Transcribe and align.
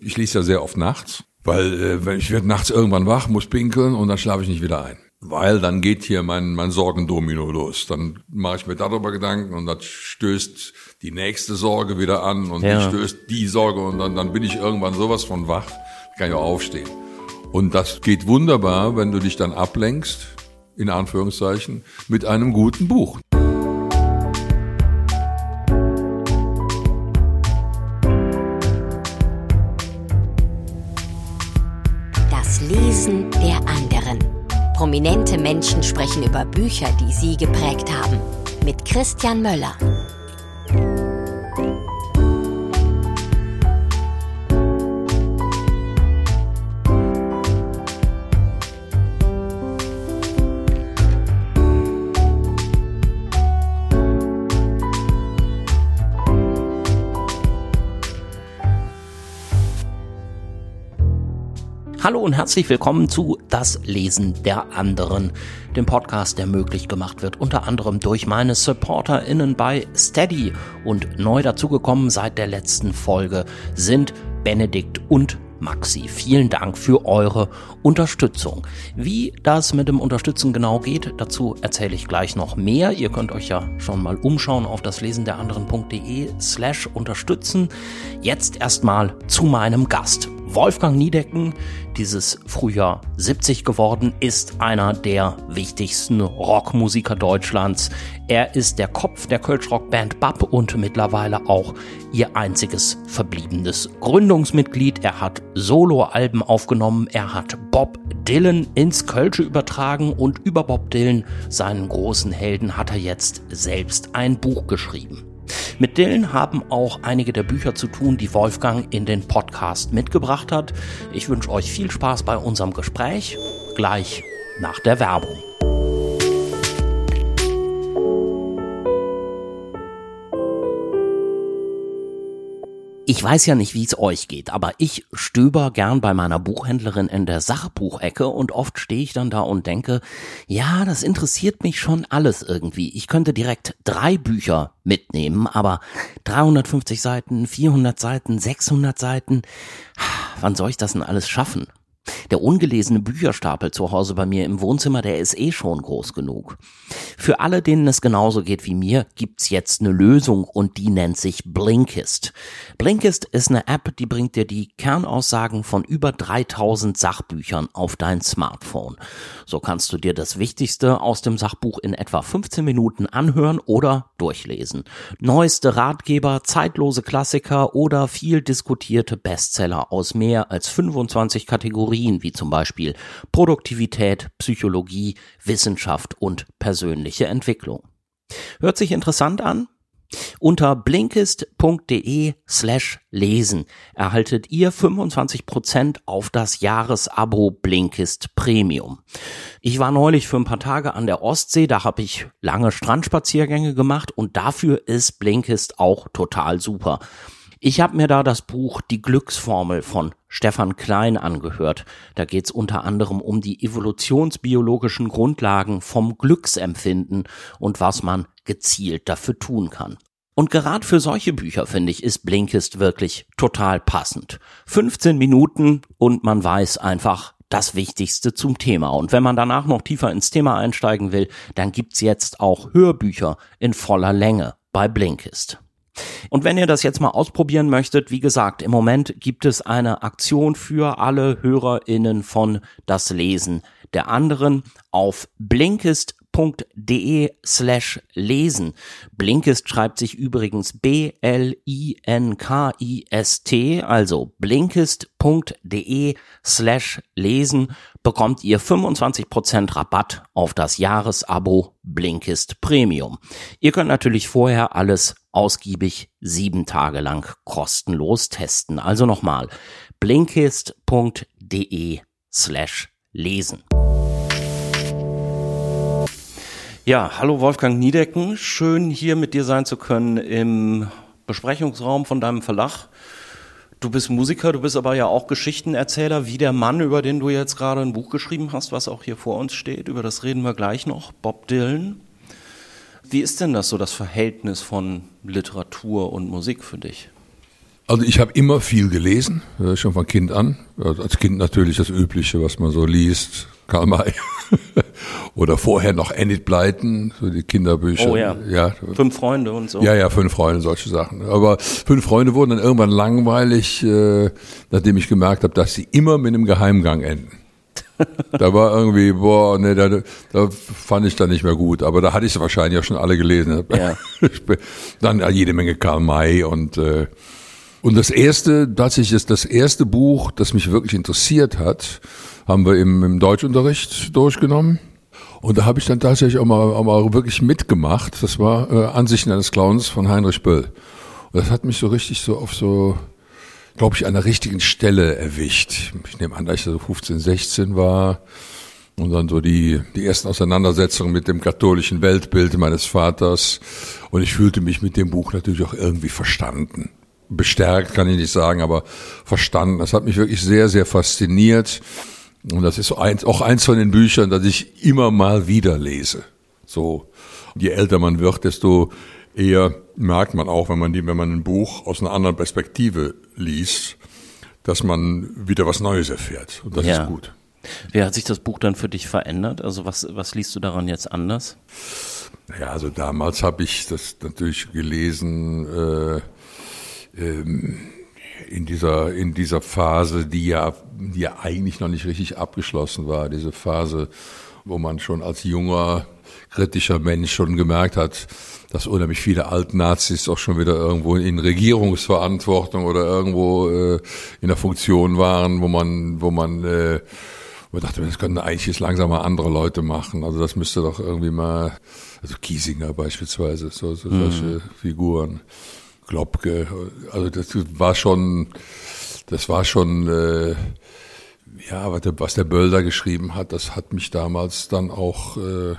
Ich 0.00 0.16
lese 0.16 0.38
ja 0.38 0.42
sehr 0.42 0.62
oft 0.62 0.76
nachts, 0.76 1.24
weil 1.44 2.00
äh, 2.06 2.16
ich 2.16 2.30
werde 2.30 2.46
nachts 2.46 2.70
irgendwann 2.70 3.06
wach, 3.06 3.28
muss 3.28 3.46
pinkeln 3.46 3.94
und 3.94 4.08
dann 4.08 4.18
schlafe 4.18 4.42
ich 4.42 4.48
nicht 4.48 4.62
wieder 4.62 4.84
ein. 4.84 4.98
Weil 5.20 5.58
dann 5.58 5.80
geht 5.80 6.04
hier 6.04 6.22
mein, 6.22 6.54
mein 6.54 6.70
Sorgendomino 6.70 7.50
los. 7.50 7.86
Dann 7.88 8.22
mache 8.28 8.56
ich 8.56 8.66
mir 8.68 8.76
darüber 8.76 9.10
Gedanken 9.10 9.54
und 9.54 9.66
das 9.66 9.84
stößt 9.84 10.72
die 11.02 11.10
nächste 11.10 11.56
Sorge 11.56 11.98
wieder 11.98 12.22
an 12.22 12.50
und 12.50 12.62
ja. 12.62 12.78
die 12.78 12.84
stößt 12.88 13.18
die 13.28 13.48
Sorge 13.48 13.80
und 13.80 13.98
dann, 13.98 14.14
dann 14.14 14.32
bin 14.32 14.44
ich 14.44 14.54
irgendwann 14.54 14.94
sowas 14.94 15.24
von 15.24 15.48
wach, 15.48 15.66
kann 16.18 16.32
auch 16.32 16.42
aufstehen. 16.42 16.88
Und 17.50 17.74
das 17.74 18.00
geht 18.00 18.26
wunderbar, 18.26 18.96
wenn 18.96 19.10
du 19.10 19.18
dich 19.18 19.36
dann 19.36 19.52
ablenkst, 19.52 20.28
in 20.76 20.90
Anführungszeichen, 20.90 21.82
mit 22.06 22.24
einem 22.24 22.52
guten 22.52 22.86
Buch. 22.86 23.18
Lesen 32.68 33.30
der 33.30 33.56
anderen. 33.66 34.18
Prominente 34.76 35.38
Menschen 35.38 35.82
sprechen 35.82 36.22
über 36.22 36.44
Bücher, 36.44 36.88
die 37.00 37.10
sie 37.10 37.34
geprägt 37.34 37.90
haben. 37.90 38.20
Mit 38.62 38.84
Christian 38.84 39.40
Möller. 39.40 39.74
Hallo 62.08 62.20
und 62.20 62.32
herzlich 62.32 62.66
willkommen 62.70 63.10
zu 63.10 63.36
Das 63.50 63.80
Lesen 63.84 64.32
der 64.42 64.72
anderen, 64.72 65.30
dem 65.76 65.84
Podcast, 65.84 66.38
der 66.38 66.46
möglich 66.46 66.88
gemacht 66.88 67.20
wird, 67.20 67.38
unter 67.38 67.68
anderem 67.68 68.00
durch 68.00 68.26
meine 68.26 68.54
SupporterInnen 68.54 69.56
bei 69.56 69.86
Steady. 69.94 70.54
Und 70.86 71.18
neu 71.18 71.42
dazugekommen 71.42 72.08
seit 72.08 72.38
der 72.38 72.46
letzten 72.46 72.94
Folge 72.94 73.44
sind 73.74 74.14
Benedikt 74.42 75.02
und 75.10 75.36
Maxi. 75.60 76.08
Vielen 76.08 76.48
Dank 76.48 76.78
für 76.78 77.04
eure 77.04 77.50
Unterstützung. 77.82 78.66
Wie 78.96 79.34
das 79.42 79.74
mit 79.74 79.88
dem 79.88 80.00
Unterstützen 80.00 80.54
genau 80.54 80.80
geht, 80.80 81.12
dazu 81.18 81.56
erzähle 81.60 81.94
ich 81.94 82.08
gleich 82.08 82.36
noch 82.36 82.56
mehr. 82.56 82.92
Ihr 82.92 83.10
könnt 83.10 83.32
euch 83.32 83.48
ja 83.48 83.68
schon 83.76 84.02
mal 84.02 84.16
umschauen 84.16 84.64
auf 84.64 84.80
das 84.80 85.02
anderen.de 85.02 86.30
slash 86.40 86.86
unterstützen. 86.86 87.68
Jetzt 88.22 88.62
erstmal 88.62 89.14
zu 89.26 89.44
meinem 89.44 89.90
Gast. 89.90 90.30
Wolfgang 90.54 90.96
Niedecken, 90.96 91.52
dieses 91.98 92.40
Frühjahr 92.46 93.02
70 93.18 93.66
geworden, 93.66 94.14
ist 94.20 94.60
einer 94.60 94.94
der 94.94 95.36
wichtigsten 95.48 96.22
Rockmusiker 96.22 97.14
Deutschlands. 97.14 97.90
Er 98.28 98.54
ist 98.54 98.78
der 98.78 98.88
Kopf 98.88 99.26
der 99.26 99.40
Kölsch-Rockband 99.40 100.20
BAP 100.20 100.42
und 100.42 100.74
mittlerweile 100.78 101.46
auch 101.48 101.74
ihr 102.12 102.34
einziges 102.34 102.96
verbliebenes 103.06 103.90
Gründungsmitglied. 104.00 105.04
Er 105.04 105.20
hat 105.20 105.42
Soloalben 105.54 106.42
aufgenommen, 106.42 107.08
er 107.12 107.34
hat 107.34 107.58
Bob 107.70 107.98
Dylan 108.24 108.66
ins 108.74 109.06
Kölsche 109.06 109.42
übertragen 109.42 110.14
und 110.14 110.38
über 110.44 110.64
Bob 110.64 110.90
Dylan, 110.90 111.24
seinen 111.50 111.90
großen 111.90 112.32
Helden, 112.32 112.78
hat 112.78 112.90
er 112.90 112.98
jetzt 112.98 113.42
selbst 113.50 114.14
ein 114.14 114.40
Buch 114.40 114.66
geschrieben. 114.66 115.27
Mit 115.78 115.98
Dylan 115.98 116.32
haben 116.32 116.62
auch 116.70 117.00
einige 117.02 117.32
der 117.32 117.42
Bücher 117.42 117.74
zu 117.74 117.86
tun, 117.86 118.16
die 118.16 118.32
Wolfgang 118.34 118.92
in 118.92 119.06
den 119.06 119.26
Podcast 119.26 119.92
mitgebracht 119.92 120.52
hat. 120.52 120.72
Ich 121.12 121.28
wünsche 121.28 121.50
euch 121.50 121.70
viel 121.70 121.90
Spaß 121.90 122.22
bei 122.22 122.36
unserem 122.36 122.72
Gespräch. 122.72 123.36
Gleich 123.76 124.24
nach 124.60 124.80
der 124.80 124.98
Werbung. 124.98 125.47
Ich 133.10 133.22
weiß 133.22 133.46
ja 133.46 133.54
nicht, 133.54 133.72
wie 133.72 133.86
es 133.86 133.98
euch 133.98 134.28
geht, 134.28 134.50
aber 134.50 134.74
ich 134.76 135.06
stöber 135.14 135.70
gern 135.70 136.02
bei 136.02 136.12
meiner 136.12 136.38
Buchhändlerin 136.38 137.08
in 137.08 137.24
der 137.24 137.40
Sachbuchecke 137.40 138.28
und 138.28 138.52
oft 138.52 138.78
stehe 138.78 139.02
ich 139.02 139.14
dann 139.14 139.30
da 139.30 139.40
und 139.40 139.66
denke, 139.66 140.02
ja, 140.46 140.84
das 140.84 141.02
interessiert 141.02 141.62
mich 141.62 141.80
schon 141.80 142.04
alles 142.10 142.42
irgendwie. 142.42 142.94
Ich 142.94 143.06
könnte 143.06 143.32
direkt 143.32 143.76
drei 143.84 144.18
Bücher 144.18 144.74
mitnehmen, 144.84 145.46
aber 145.46 145.80
350 146.24 147.00
Seiten, 147.00 147.46
400 147.46 147.98
Seiten, 147.98 148.38
600 148.38 148.98
Seiten, 148.98 149.40
wann 150.42 150.54
soll 150.54 150.68
ich 150.68 150.76
das 150.76 150.92
denn 150.92 151.02
alles 151.02 151.30
schaffen? 151.30 151.66
Der 152.30 152.42
ungelesene 152.42 153.00
Bücherstapel 153.00 153.70
zu 153.70 153.90
Hause 153.90 154.14
bei 154.14 154.26
mir 154.26 154.44
im 154.44 154.60
Wohnzimmer, 154.60 155.02
der 155.02 155.18
ist 155.18 155.38
eh 155.38 155.52
schon 155.52 155.82
groß 155.82 156.12
genug. 156.12 156.56
Für 157.16 157.40
alle, 157.40 157.62
denen 157.62 157.86
es 157.86 158.00
genauso 158.00 158.42
geht 158.42 158.64
wie 158.64 158.74
mir, 158.74 159.06
gibt's 159.14 159.50
jetzt 159.50 159.80
eine 159.80 159.90
Lösung 159.90 160.44
und 160.44 160.78
die 160.78 160.90
nennt 160.90 161.16
sich 161.16 161.42
Blinkist. 161.44 162.32
Blinkist 162.78 163.26
ist 163.26 163.50
eine 163.50 163.66
App, 163.66 163.96
die 163.96 164.06
bringt 164.06 164.36
dir 164.36 164.46
die 164.46 164.68
Kernaussagen 164.78 165.64
von 165.64 165.84
über 165.84 166.12
3000 166.12 166.96
Sachbüchern 166.96 167.68
auf 167.72 167.96
dein 167.96 168.20
Smartphone. 168.20 168.96
So 169.46 169.60
kannst 169.60 169.92
du 169.92 169.98
dir 169.98 170.14
das 170.14 170.38
Wichtigste 170.38 171.00
aus 171.00 171.22
dem 171.22 171.38
Sachbuch 171.38 171.78
in 171.78 171.94
etwa 171.94 172.22
15 172.22 172.64
Minuten 172.64 173.06
anhören 173.06 173.58
oder 173.58 174.10
durchlesen. 174.18 174.84
Neueste 175.18 175.76
Ratgeber, 175.76 176.42
zeitlose 176.44 177.02
Klassiker 177.02 177.74
oder 177.74 178.08
viel 178.08 178.42
diskutierte 178.42 179.16
Bestseller 179.16 179.92
aus 179.92 180.14
mehr 180.14 180.50
als 180.50 180.68
25 180.68 181.46
Kategorien 181.46 181.97
Kategorien 181.98 182.22
wie 182.22 182.32
zum 182.32 182.50
Beispiel 182.50 182.94
Produktivität, 183.32 184.28
Psychologie, 184.38 185.16
Wissenschaft 185.44 186.14
und 186.20 186.46
persönliche 186.58 187.26
Entwicklung. 187.26 187.82
Hört 188.60 188.76
sich 188.76 188.92
interessant 188.92 189.40
an? 189.40 189.68
Unter 190.40 190.74
blinkist.de 190.74 192.32
slash 192.48 192.98
lesen 193.10 193.66
erhaltet 193.94 194.50
ihr 194.50 194.72
25% 194.72 195.98
auf 196.06 196.30
das 196.30 196.60
Jahresabo 196.60 197.50
Blinkist 197.50 198.34
Premium. 198.34 199.00
Ich 199.60 199.78
war 199.78 199.90
neulich 199.90 200.26
für 200.26 200.38
ein 200.38 200.44
paar 200.44 200.60
Tage 200.60 200.94
an 200.94 201.06
der 201.06 201.20
Ostsee, 201.22 201.66
da 201.66 201.84
habe 201.84 202.00
ich 202.00 202.26
lange 202.40 202.72
Strandspaziergänge 202.72 203.74
gemacht 203.74 204.10
und 204.12 204.38
dafür 204.38 204.80
ist 204.86 205.18
Blinkist 205.18 205.78
auch 205.78 206.08
total 206.14 206.58
super. 206.58 207.00
Ich 207.60 207.80
habe 207.80 207.96
mir 207.96 208.06
da 208.06 208.22
das 208.22 208.42
Buch 208.42 208.80
Die 208.80 209.02
Glücksformel 209.02 209.82
von 209.82 210.14
Stefan 210.28 210.76
Klein 210.76 211.16
angehört. 211.16 211.84
Da 212.14 212.24
geht's 212.24 212.52
unter 212.52 212.84
anderem 212.84 213.20
um 213.20 213.40
die 213.40 213.64
evolutionsbiologischen 213.64 215.08
Grundlagen 215.08 215.80
vom 215.80 216.18
Glücksempfinden 216.18 217.24
und 217.58 217.80
was 217.80 218.04
man 218.04 218.28
gezielt 218.44 219.08
dafür 219.08 219.38
tun 219.38 219.70
kann. 219.70 219.98
Und 220.36 220.50
gerade 220.50 220.86
für 220.86 221.00
solche 221.00 221.32
Bücher, 221.32 221.66
finde 221.66 221.90
ich, 221.90 222.04
ist 222.04 222.24
Blinkist 222.24 222.78
wirklich 222.78 223.26
total 223.36 223.80
passend. 223.80 224.38
15 224.66 225.18
Minuten 225.18 225.82
und 225.96 226.22
man 226.22 226.44
weiß 226.44 226.78
einfach 226.78 227.34
das 227.48 227.74
Wichtigste 227.74 228.34
zum 228.34 228.56
Thema. 228.56 228.90
Und 228.90 229.10
wenn 229.10 229.24
man 229.24 229.34
danach 229.34 229.66
noch 229.66 229.82
tiefer 229.82 230.12
ins 230.12 230.30
Thema 230.30 230.56
einsteigen 230.56 231.10
will, 231.10 231.26
dann 231.56 231.72
gibt's 231.72 232.00
jetzt 232.00 232.38
auch 232.38 232.72
Hörbücher 232.72 233.36
in 233.58 233.74
voller 233.74 234.12
Länge 234.12 234.54
bei 234.70 234.86
Blinkist. 234.86 235.58
Und 236.30 236.44
wenn 236.44 236.58
ihr 236.58 236.66
das 236.66 236.82
jetzt 236.82 237.00
mal 237.00 237.08
ausprobieren 237.08 237.68
möchtet, 237.68 238.10
wie 238.10 238.20
gesagt, 238.20 238.62
im 238.62 238.70
Moment 238.70 239.14
gibt 239.18 239.44
es 239.44 239.62
eine 239.62 240.02
Aktion 240.02 240.54
für 240.54 240.98
alle 240.98 241.38
HörerInnen 241.42 242.22
von 242.22 242.60
das 242.86 243.10
Lesen 243.10 243.62
der 243.94 244.08
anderen 244.08 244.64
auf 244.90 245.28
Blinkist 245.38 246.18
blinkist.de 246.38 247.30
slash 247.44 248.00
lesen. 248.14 248.74
Blinkist 249.16 249.68
schreibt 249.68 249.98
sich 249.98 250.14
übrigens 250.14 250.78
B-L-I-N-K-I-S-T, 250.78 251.22
also 253.82 254.32
blinkist.de 254.38 256.14
slash 256.44 257.02
lesen 257.16 257.74
bekommt 258.02 258.44
ihr 258.44 258.60
25% 258.60 259.74
Rabatt 259.74 260.22
auf 260.32 260.54
das 260.54 260.78
Jahresabo 260.78 261.74
Blinkist 261.82 262.60
Premium. 262.60 263.18
Ihr 263.60 263.72
könnt 263.72 263.88
natürlich 263.88 264.28
vorher 264.28 264.76
alles 264.76 265.16
ausgiebig 265.32 266.10
sieben 266.20 266.66
Tage 266.66 267.00
lang 267.00 267.26
kostenlos 267.44 268.28
testen. 268.28 268.78
Also 268.78 269.06
nochmal 269.06 269.48
blinkist.de 270.00 272.00
slash 272.32 272.88
lesen. 273.12 273.62
Ja, 276.84 277.18
hallo 277.18 277.40
Wolfgang 277.40 277.78
Niedecken. 277.78 278.38
Schön 278.38 278.90
hier 278.90 279.14
mit 279.14 279.34
dir 279.34 279.44
sein 279.44 279.66
zu 279.66 279.76
können 279.76 280.16
im 280.16 280.88
Besprechungsraum 281.26 282.06
von 282.06 282.20
deinem 282.20 282.40
Verlag. 282.40 282.88
Du 283.80 283.90
bist 283.90 284.10
Musiker, 284.10 284.52
du 284.52 284.60
bist 284.60 284.76
aber 284.76 284.96
ja 284.96 285.06
auch 285.06 285.26
Geschichtenerzähler, 285.26 286.26
wie 286.26 286.38
der 286.38 286.52
Mann, 286.52 286.80
über 286.80 287.02
den 287.02 287.20
du 287.20 287.28
jetzt 287.28 287.56
gerade 287.56 287.82
ein 287.82 287.92
Buch 287.92 288.10
geschrieben 288.10 288.48
hast, 288.52 288.72
was 288.72 288.88
auch 288.88 289.04
hier 289.04 289.16
vor 289.16 289.36
uns 289.36 289.52
steht. 289.52 289.88
Über 289.88 290.02
das 290.02 290.24
reden 290.24 290.42
wir 290.42 290.54
gleich 290.54 290.86
noch. 290.86 291.12
Bob 291.12 291.46
Dylan. 291.46 292.00
Wie 293.10 293.20
ist 293.20 293.40
denn 293.40 293.54
das 293.54 293.70
so, 293.70 293.78
das 293.78 293.92
Verhältnis 293.92 294.60
von 294.60 295.02
Literatur 295.24 296.12
und 296.12 296.28
Musik 296.28 296.62
für 296.62 296.78
dich? 296.78 297.08
Also 297.86 298.02
ich 298.02 298.18
habe 298.20 298.32
immer 298.32 298.60
viel 298.60 298.90
gelesen, 298.90 299.42
äh, 299.58 299.76
schon 299.76 299.94
von 299.94 300.06
Kind 300.06 300.30
an. 300.30 300.58
Also 300.76 301.02
als 301.02 301.18
Kind 301.18 301.38
natürlich 301.38 301.78
das 301.78 301.88
Übliche, 301.88 302.42
was 302.42 302.58
man 302.58 302.70
so 302.70 302.84
liest. 302.84 303.48
Karl 303.66 303.86
May. 303.86 304.12
Oder 305.34 305.56
vorher 305.56 305.92
noch 305.92 306.10
Enid 306.10 306.44
Blyton, 306.44 307.12
so 307.18 307.30
die 307.30 307.42
Kinderbücher. 307.42 308.10
Oh 308.10 308.16
ja. 308.16 308.36
ja. 308.48 308.74
Fünf 308.94 309.16
Freunde 309.16 309.52
und 309.52 309.70
so. 309.70 309.80
Ja, 309.80 309.94
ja, 309.94 310.10
fünf 310.10 310.32
Freunde, 310.32 310.60
solche 310.60 310.88
Sachen. 310.88 311.22
Aber 311.22 311.58
fünf 311.58 312.04
Freunde 312.04 312.34
wurden 312.34 312.50
dann 312.50 312.58
irgendwann 312.58 312.90
langweilig, 312.90 313.82
äh, 313.82 314.30
nachdem 314.70 314.96
ich 314.96 315.08
gemerkt 315.08 315.44
habe, 315.44 315.54
dass 315.54 315.74
sie 315.74 315.86
immer 315.90 316.18
mit 316.18 316.34
einem 316.34 316.44
Geheimgang 316.44 317.02
enden. 317.02 317.30
Da 318.32 318.52
war 318.54 318.76
irgendwie, 318.76 319.12
boah, 319.12 319.58
nee, 319.58 319.74
da, 319.74 319.88
da 320.32 320.48
fand 320.50 321.06
ich 321.06 321.16
dann 321.16 321.30
nicht 321.30 321.44
mehr 321.44 321.56
gut. 321.56 321.82
Aber 321.82 322.00
da 322.00 322.12
hatte 322.12 322.26
ich 322.26 322.32
sie 322.32 322.40
wahrscheinlich 322.40 322.78
auch 322.78 322.84
schon 322.84 322.96
alle 322.96 323.16
gelesen. 323.16 323.64
Ja. 323.70 323.96
dann 325.00 325.22
jede 325.32 325.52
Menge 325.52 325.74
Karl 325.74 326.00
May 326.00 326.44
und 326.44 326.78
äh, 326.78 327.06
und 327.80 327.96
das 327.96 328.10
erste, 328.10 328.74
tatsächlich 328.74 329.12
ist 329.12 329.30
das 329.30 329.44
erste 329.44 329.86
Buch, 329.86 330.32
das 330.32 330.52
mich 330.52 330.70
wirklich 330.70 330.94
interessiert 330.94 331.58
hat, 331.58 332.00
haben 332.46 332.66
wir 332.66 332.76
im, 332.76 333.04
im 333.04 333.20
Deutschunterricht 333.20 334.16
durchgenommen. 334.16 334.80
Und 335.40 335.58
da 335.58 335.64
habe 335.64 335.78
ich 335.78 335.86
dann 335.86 336.00
tatsächlich 336.00 336.38
auch 336.38 336.44
mal, 336.44 336.60
auch 336.60 336.82
mal 336.82 337.14
wirklich 337.14 337.40
mitgemacht. 337.40 338.20
Das 338.22 338.38
war 338.38 338.70
äh, 338.72 338.86
Ansichten 338.86 339.30
eines 339.30 339.52
Clowns 339.52 339.88
von 339.88 340.08
Heinrich 340.08 340.42
Böll. 340.42 340.72
Und 341.32 341.40
das 341.40 341.50
hat 341.50 341.64
mich 341.64 341.78
so 341.78 341.86
richtig 341.86 342.20
so 342.20 342.36
auf 342.36 342.54
so, 342.54 342.98
glaube 343.78 343.96
ich, 343.96 344.06
an 344.06 344.14
der 344.14 344.24
richtigen 344.24 344.60
Stelle 344.60 345.16
erwischt. 345.16 345.92
Ich 346.08 346.18
nehme 346.20 346.36
an, 346.36 346.44
dass 346.44 346.56
ich 346.56 346.62
so 346.62 346.78
15, 346.78 347.18
16 347.18 347.76
war. 347.76 348.22
Und 348.96 349.12
dann 349.12 349.28
so 349.28 349.40
die, 349.40 349.80
die 349.94 350.04
ersten 350.04 350.26
Auseinandersetzungen 350.26 351.12
mit 351.12 351.28
dem 351.28 351.40
katholischen 351.40 352.02
Weltbild 352.02 352.58
meines 352.58 352.84
Vaters. 352.84 353.60
Und 354.10 354.22
ich 354.22 354.34
fühlte 354.34 354.60
mich 354.60 354.82
mit 354.82 354.96
dem 354.96 355.10
Buch 355.10 355.32
natürlich 355.32 355.62
auch 355.62 355.74
irgendwie 355.74 356.08
verstanden 356.08 356.90
bestärkt, 357.30 357.94
kann 357.94 358.08
ich 358.08 358.16
nicht 358.16 358.32
sagen, 358.32 358.62
aber 358.62 358.84
verstanden. 359.24 359.78
Das 359.78 359.92
hat 359.92 360.04
mich 360.04 360.16
wirklich 360.16 360.40
sehr, 360.42 360.68
sehr 360.68 360.86
fasziniert. 360.86 361.80
Und 362.50 362.62
das 362.62 362.78
ist 362.78 362.92
auch 362.92 363.40
eins 363.40 363.64
von 363.64 363.78
den 363.78 363.90
Büchern, 363.90 364.30
das 364.30 364.44
ich 364.44 364.84
immer 364.84 365.10
mal 365.10 365.46
wieder 365.46 365.78
lese. 365.78 366.24
So, 366.64 367.10
je 367.54 367.68
älter 367.70 367.98
man 367.98 368.18
wird, 368.18 368.44
desto 368.44 368.90
eher 369.34 369.74
merkt 369.98 370.34
man 370.34 370.48
auch, 370.48 370.68
wenn 370.68 370.78
man 370.78 370.92
die, 370.92 371.04
wenn 371.06 371.16
man 371.16 371.32
ein 371.32 371.42
Buch 371.42 371.86
aus 371.86 372.00
einer 372.00 372.12
anderen 372.12 372.36
Perspektive 372.36 373.14
liest, 373.34 373.96
dass 374.62 374.82
man 374.82 375.30
wieder 375.36 375.66
was 375.66 375.80
Neues 375.80 376.08
erfährt. 376.08 376.62
Und 376.64 376.76
das 376.76 376.86
ja. 376.86 377.02
ist 377.02 377.08
gut. 377.08 377.34
Wie 377.92 378.02
hat 378.02 378.14
sich 378.14 378.24
das 378.24 378.38
Buch 378.38 378.58
dann 378.58 378.76
für 378.76 378.88
dich 378.88 379.08
verändert? 379.08 379.62
Also 379.62 379.84
was, 379.84 380.06
was 380.10 380.34
liest 380.34 380.54
du 380.54 380.60
daran 380.60 380.88
jetzt 380.88 381.10
anders? 381.10 381.56
Naja, 382.46 382.68
also 382.68 382.88
damals 382.88 383.42
habe 383.42 383.64
ich 383.64 383.86
das 383.88 384.16
natürlich 384.22 384.72
gelesen, 384.72 385.66
äh, 385.66 386.20
ähm, 387.20 387.78
in 388.48 388.64
dieser, 388.64 389.12
in 389.12 389.34
dieser 389.34 389.60
Phase, 389.60 390.26
die 390.26 390.46
ja, 390.46 390.72
die 390.96 391.20
ja 391.20 391.40
eigentlich 391.42 391.80
noch 391.80 391.88
nicht 391.88 392.06
richtig 392.06 392.38
abgeschlossen 392.38 393.08
war, 393.08 393.28
diese 393.28 393.52
Phase, 393.52 394.08
wo 394.64 394.78
man 394.78 395.00
schon 395.00 395.22
als 395.22 395.42
junger, 395.42 396.06
kritischer 396.50 397.00
Mensch 397.00 397.32
schon 397.32 397.56
gemerkt 397.56 397.96
hat, 397.96 398.28
dass 398.70 398.86
unheimlich 398.86 399.20
viele 399.20 399.46
Altnazis 399.46 400.28
auch 400.28 400.38
schon 400.38 400.58
wieder 400.58 400.74
irgendwo 400.74 401.16
in 401.16 401.38
Regierungsverantwortung 401.38 402.84
oder 402.84 403.04
irgendwo 403.04 403.68
äh, 403.70 404.00
in 404.40 404.48
der 404.48 404.56
Funktion 404.56 405.16
waren, 405.16 405.60
wo 405.60 405.68
man, 405.68 406.20
wo 406.20 406.30
man, 406.30 406.64
äh, 406.64 407.00
wo 407.70 407.78
man 407.78 407.82
dachte, 407.82 408.02
das 408.02 408.18
könnten 408.18 408.38
eigentlich 408.38 408.66
jetzt 408.66 408.80
langsam 408.80 409.10
mal 409.10 409.22
andere 409.22 409.48
Leute 409.48 409.82
machen. 409.82 410.24
Also 410.24 410.38
das 410.38 410.56
müsste 410.56 410.82
doch 410.82 411.00
irgendwie 411.00 411.30
mal, 411.30 411.78
also 412.20 412.34
Kiesinger 412.40 412.92
beispielsweise, 412.92 413.70
so, 413.70 413.94
so 413.94 414.10
mhm. 414.10 414.30
solche 414.30 414.60
Figuren. 414.80 415.40
Globke. 416.08 416.66
Also 417.12 417.30
das 417.30 417.54
war 417.78 417.94
schon, 417.94 418.48
das 419.26 419.48
war 419.48 419.64
schon, 419.64 420.08
äh, 420.08 420.56
ja, 421.70 421.92
was 421.92 422.00
der, 422.00 422.18
was 422.18 422.34
der 422.34 422.44
Bölder 422.44 422.82
geschrieben 422.82 423.34
hat, 423.34 423.52
das 423.52 423.76
hat 423.76 423.92
mich 423.92 424.10
damals 424.10 424.68
dann 424.68 424.90
auch, 424.90 425.36
äh, 425.36 425.76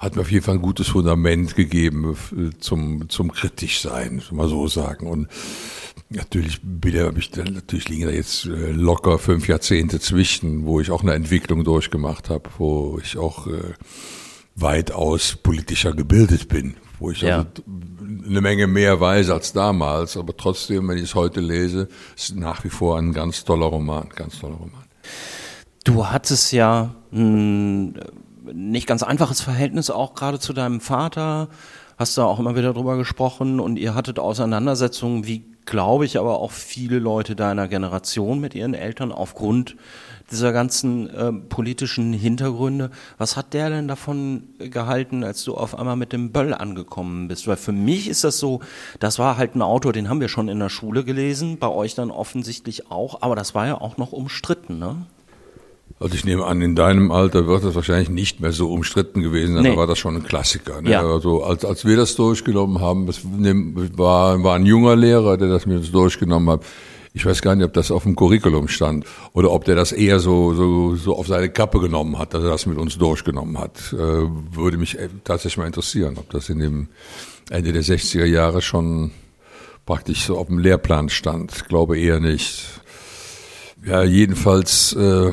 hat 0.00 0.16
mir 0.16 0.22
auf 0.22 0.32
jeden 0.32 0.44
Fall 0.44 0.54
ein 0.54 0.62
gutes 0.62 0.88
Fundament 0.88 1.54
gegeben 1.54 2.16
äh, 2.32 2.58
zum, 2.58 3.10
zum 3.10 3.32
kritisch 3.32 3.82
sein, 3.82 4.22
mal 4.32 4.48
so 4.48 4.66
sagen. 4.66 5.06
Und 5.06 5.28
natürlich, 6.08 6.60
bitte, 6.62 7.12
ich, 7.18 7.36
natürlich 7.36 7.90
liegen 7.90 8.06
da 8.06 8.10
jetzt 8.10 8.46
äh, 8.46 8.72
locker 8.72 9.18
fünf 9.18 9.46
Jahrzehnte 9.46 10.00
zwischen, 10.00 10.64
wo 10.64 10.80
ich 10.80 10.90
auch 10.90 11.02
eine 11.02 11.12
Entwicklung 11.12 11.64
durchgemacht 11.64 12.30
habe, 12.30 12.48
wo 12.56 12.98
ich 13.02 13.18
auch 13.18 13.46
äh, 13.46 13.74
weitaus 14.56 15.36
politischer 15.36 15.92
gebildet 15.92 16.48
bin, 16.48 16.76
wo 16.98 17.10
ich 17.10 17.20
ja. 17.20 17.40
also 17.40 17.50
eine 18.26 18.40
Menge 18.40 18.66
mehr 18.66 19.00
weiß 19.00 19.28
als 19.28 19.52
damals, 19.52 20.16
aber 20.16 20.34
trotzdem, 20.34 20.88
wenn 20.88 20.96
ich 20.96 21.04
es 21.04 21.14
heute 21.14 21.40
lese, 21.40 21.88
ist 22.16 22.34
nach 22.36 22.64
wie 22.64 22.70
vor 22.70 22.96
ein 22.98 23.12
ganz 23.12 23.44
toller 23.44 23.66
Roman, 23.66 24.08
ganz 24.14 24.40
toller 24.40 24.56
Roman. 24.56 24.84
Du 25.84 26.06
hattest 26.06 26.52
ja 26.52 26.94
ein 27.12 27.98
nicht 28.52 28.86
ganz 28.86 29.02
einfaches 29.02 29.40
Verhältnis 29.40 29.90
auch 29.90 30.14
gerade 30.14 30.38
zu 30.38 30.52
deinem 30.52 30.80
Vater, 30.80 31.48
hast 31.98 32.16
da 32.16 32.24
auch 32.24 32.38
immer 32.38 32.56
wieder 32.56 32.72
drüber 32.72 32.96
gesprochen 32.96 33.60
und 33.60 33.76
ihr 33.76 33.94
hattet 33.94 34.18
Auseinandersetzungen, 34.18 35.26
wie 35.26 35.44
glaube 35.66 36.04
ich, 36.04 36.18
aber 36.18 36.40
auch 36.40 36.50
viele 36.50 36.98
Leute 36.98 37.36
deiner 37.36 37.68
Generation 37.68 38.40
mit 38.40 38.54
ihren 38.54 38.74
Eltern 38.74 39.12
aufgrund 39.12 39.76
dieser 40.30 40.52
ganzen 40.52 41.08
äh, 41.10 41.32
politischen 41.32 42.12
Hintergründe. 42.12 42.90
Was 43.18 43.36
hat 43.36 43.52
der 43.52 43.70
denn 43.70 43.88
davon 43.88 44.44
gehalten, 44.58 45.24
als 45.24 45.44
du 45.44 45.54
auf 45.54 45.78
einmal 45.78 45.96
mit 45.96 46.12
dem 46.12 46.32
Böll 46.32 46.54
angekommen 46.54 47.28
bist? 47.28 47.46
Weil 47.46 47.56
für 47.56 47.72
mich 47.72 48.08
ist 48.08 48.24
das 48.24 48.38
so, 48.38 48.60
das 48.98 49.18
war 49.18 49.36
halt 49.36 49.54
ein 49.54 49.62
Autor, 49.62 49.92
den 49.92 50.08
haben 50.08 50.20
wir 50.20 50.28
schon 50.28 50.48
in 50.48 50.58
der 50.58 50.68
Schule 50.68 51.04
gelesen, 51.04 51.58
bei 51.58 51.68
euch 51.68 51.94
dann 51.94 52.10
offensichtlich 52.10 52.90
auch, 52.90 53.22
aber 53.22 53.36
das 53.36 53.54
war 53.54 53.66
ja 53.66 53.80
auch 53.80 53.96
noch 53.96 54.12
umstritten, 54.12 54.78
ne? 54.78 54.96
Also 55.98 56.14
ich 56.14 56.24
nehme 56.24 56.44
an, 56.46 56.62
in 56.62 56.74
deinem 56.74 57.10
Alter 57.10 57.46
wird 57.46 57.64
das 57.64 57.74
wahrscheinlich 57.74 58.08
nicht 58.08 58.40
mehr 58.40 58.52
so 58.52 58.72
umstritten 58.72 59.22
gewesen 59.22 59.54
sein, 59.54 59.64
nee. 59.64 59.70
da 59.70 59.76
war 59.76 59.86
das 59.86 59.98
schon 59.98 60.16
ein 60.16 60.22
Klassiker. 60.22 60.80
Ne? 60.80 60.90
Ja. 60.90 61.02
Also 61.04 61.42
als, 61.42 61.64
als 61.64 61.84
wir 61.84 61.96
das 61.96 62.14
durchgenommen 62.16 62.80
haben, 62.80 63.06
das 63.06 63.20
war, 63.24 64.42
war 64.42 64.54
ein 64.54 64.66
junger 64.66 64.96
Lehrer, 64.96 65.36
der 65.36 65.48
das 65.48 65.66
mit 65.66 65.78
uns 65.78 65.90
durchgenommen 65.90 66.48
hat. 66.50 66.64
Ich 67.12 67.26
weiß 67.26 67.42
gar 67.42 67.56
nicht, 67.56 67.64
ob 67.66 67.72
das 67.72 67.90
auf 67.90 68.04
dem 68.04 68.14
Curriculum 68.14 68.68
stand 68.68 69.04
oder 69.32 69.50
ob 69.50 69.64
der 69.64 69.74
das 69.74 69.90
eher 69.90 70.20
so, 70.20 70.54
so, 70.54 70.94
so 70.94 71.16
auf 71.16 71.26
seine 71.26 71.50
Kappe 71.50 71.80
genommen 71.80 72.18
hat, 72.18 72.34
dass 72.34 72.44
er 72.44 72.50
das 72.50 72.66
mit 72.66 72.78
uns 72.78 72.96
durchgenommen 72.98 73.58
hat. 73.58 73.92
Äh, 73.92 73.96
würde 73.96 74.78
mich 74.78 74.96
tatsächlich 75.24 75.58
mal 75.58 75.66
interessieren, 75.66 76.16
ob 76.18 76.30
das 76.30 76.48
in 76.48 76.60
dem 76.60 76.88
Ende 77.50 77.72
der 77.72 77.82
60er 77.82 78.26
Jahre 78.26 78.62
schon 78.62 79.10
praktisch 79.86 80.24
so 80.24 80.38
auf 80.38 80.46
dem 80.46 80.58
Lehrplan 80.58 81.08
stand. 81.08 81.52
Ich 81.56 81.64
glaube 81.64 81.98
eher 81.98 82.20
nicht. 82.20 82.80
Ja, 83.84 84.04
jedenfalls 84.04 84.92
äh, 84.92 85.32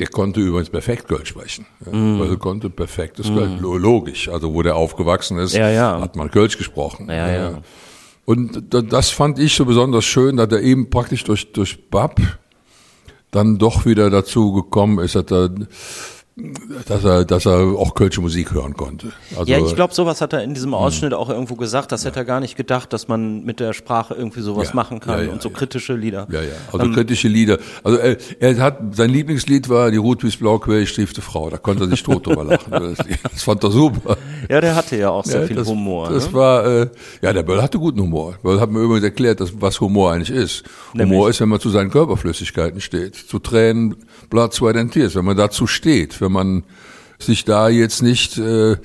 Der 0.00 0.08
konnte 0.08 0.40
übrigens 0.40 0.70
perfekt 0.70 1.06
Kölsch 1.06 1.28
sprechen. 1.28 1.66
Ja, 1.86 1.92
weil 1.92 2.30
er 2.30 2.36
konnte 2.36 2.70
perfektes 2.70 3.26
Kölsch. 3.28 3.60
Lo- 3.60 3.76
Logisch. 3.76 4.28
Also, 4.28 4.52
wo 4.52 4.62
der 4.62 4.74
aufgewachsen 4.74 5.38
ist, 5.38 5.54
Ja, 5.54 5.68
ja. 5.70 6.00
hat 6.00 6.16
man 6.16 6.30
Kölsch 6.30 6.58
gesprochen. 6.58 7.08
Ja, 7.08 7.30
ja. 7.30 7.62
Und 8.24 8.62
da- 8.72 8.82
das 8.82 9.10
fand 9.10 9.38
ich 9.38 9.54
so 9.54 9.64
besonders 9.64 10.04
schön, 10.04 10.36
dass 10.36 10.50
er 10.52 10.60
eben 10.62 10.90
praktisch 10.90 11.24
durch, 11.24 11.52
durch 11.52 11.90
Bab 11.90 12.20
dann 13.30 13.58
doch 13.58 13.84
wieder 13.86 14.10
dazu 14.10 14.52
gekommen 14.52 14.98
ist, 15.00 15.14
dass 15.16 15.30
er, 15.30 15.50
dass 16.86 17.04
er, 17.04 17.24
dass 17.24 17.46
er 17.46 17.58
auch 17.78 17.94
kölsche 17.94 18.20
Musik 18.20 18.52
hören 18.52 18.74
konnte. 18.74 19.12
Also, 19.36 19.50
Ja, 19.50 19.58
ich 19.58 19.74
glaube, 19.74 19.92
sowas 19.94 20.20
hat 20.20 20.32
er 20.32 20.42
in 20.42 20.54
diesem 20.54 20.72
Ausschnitt 20.72 21.12
auch 21.14 21.28
irgendwo 21.28 21.56
gesagt. 21.56 21.92
Das 21.92 22.04
hätte 22.04 22.20
er 22.20 22.24
gar 22.24 22.40
nicht 22.40 22.56
gedacht, 22.56 22.92
dass 22.92 23.08
man 23.08 23.44
mit 23.44 23.58
der 23.60 23.72
Sprache 23.74 24.14
irgendwie 24.14 24.40
sowas 24.40 24.68
Ja, 24.68 24.74
machen 24.74 25.00
kann 25.00 25.18
ja, 25.18 25.24
ja, 25.26 25.32
und 25.32 25.42
so 25.42 25.48
ja. 25.50 25.54
kritische 25.54 25.94
Lieder. 25.94 26.26
Ja, 26.30 26.42
ja. 26.42 26.52
Also 26.72 26.90
kritische 26.90 27.28
Lieder. 27.28 27.58
Also 27.84 27.98
er, 27.98 28.16
er 28.40 28.56
hat 28.58 28.78
sein 28.94 29.10
Lieblingslied 29.10 29.68
war 29.68 29.90
die 29.90 29.98
Rotwies 29.98 30.36
Blauquell 30.36 30.86
stiefte 30.86 31.20
Frau. 31.22 31.50
Da 31.50 31.58
konnte 31.58 31.84
er 31.84 31.88
sich 31.88 32.02
tot 32.02 32.26
drüber 32.26 32.44
lachen. 32.44 32.70
Das, 32.70 32.98
das 33.30 33.42
fand 33.42 33.62
er 33.64 33.70
super. 33.70 34.16
Ja, 34.48 34.60
der 34.60 34.74
hatte 34.74 34.96
ja 34.96 35.10
auch 35.10 35.24
sehr 35.24 35.42
Ja, 35.42 35.46
viel 35.46 35.56
das, 35.56 35.68
Humor. 35.68 36.10
Das 36.10 36.28
ne? 36.28 36.34
war 36.34 36.66
äh, 36.66 36.90
ja 37.20 37.32
der 37.32 37.42
Böll 37.42 37.62
hatte 37.62 37.78
guten 37.78 38.00
Humor. 38.00 38.34
Böll 38.42 38.60
hat 38.60 38.70
mir 38.70 38.80
übrigens 38.80 39.04
erklärt, 39.04 39.40
dass, 39.40 39.60
was 39.60 39.80
Humor 39.80 40.12
eigentlich 40.12 40.30
ist. 40.30 40.64
Nämlich? 40.94 41.16
Humor 41.16 41.30
ist, 41.30 41.40
wenn 41.40 41.48
man 41.48 41.60
zu 41.60 41.70
seinen 41.70 41.90
Körperflüssigkeiten 41.90 42.80
steht, 42.80 43.14
zu 43.14 43.38
Tränen, 43.38 43.96
Blood, 44.30 44.54
Sweat 44.54 44.76
and 44.76 44.92
Tears, 44.92 45.14
wenn 45.14 45.24
man 45.24 45.36
dazu 45.36 45.66
steht, 45.66 46.20
wenn 46.20 46.32
man 46.32 46.64
sich 47.18 47.44
da 47.44 47.68
jetzt 47.68 48.02
nicht 48.02 48.38
äh, 48.38 48.76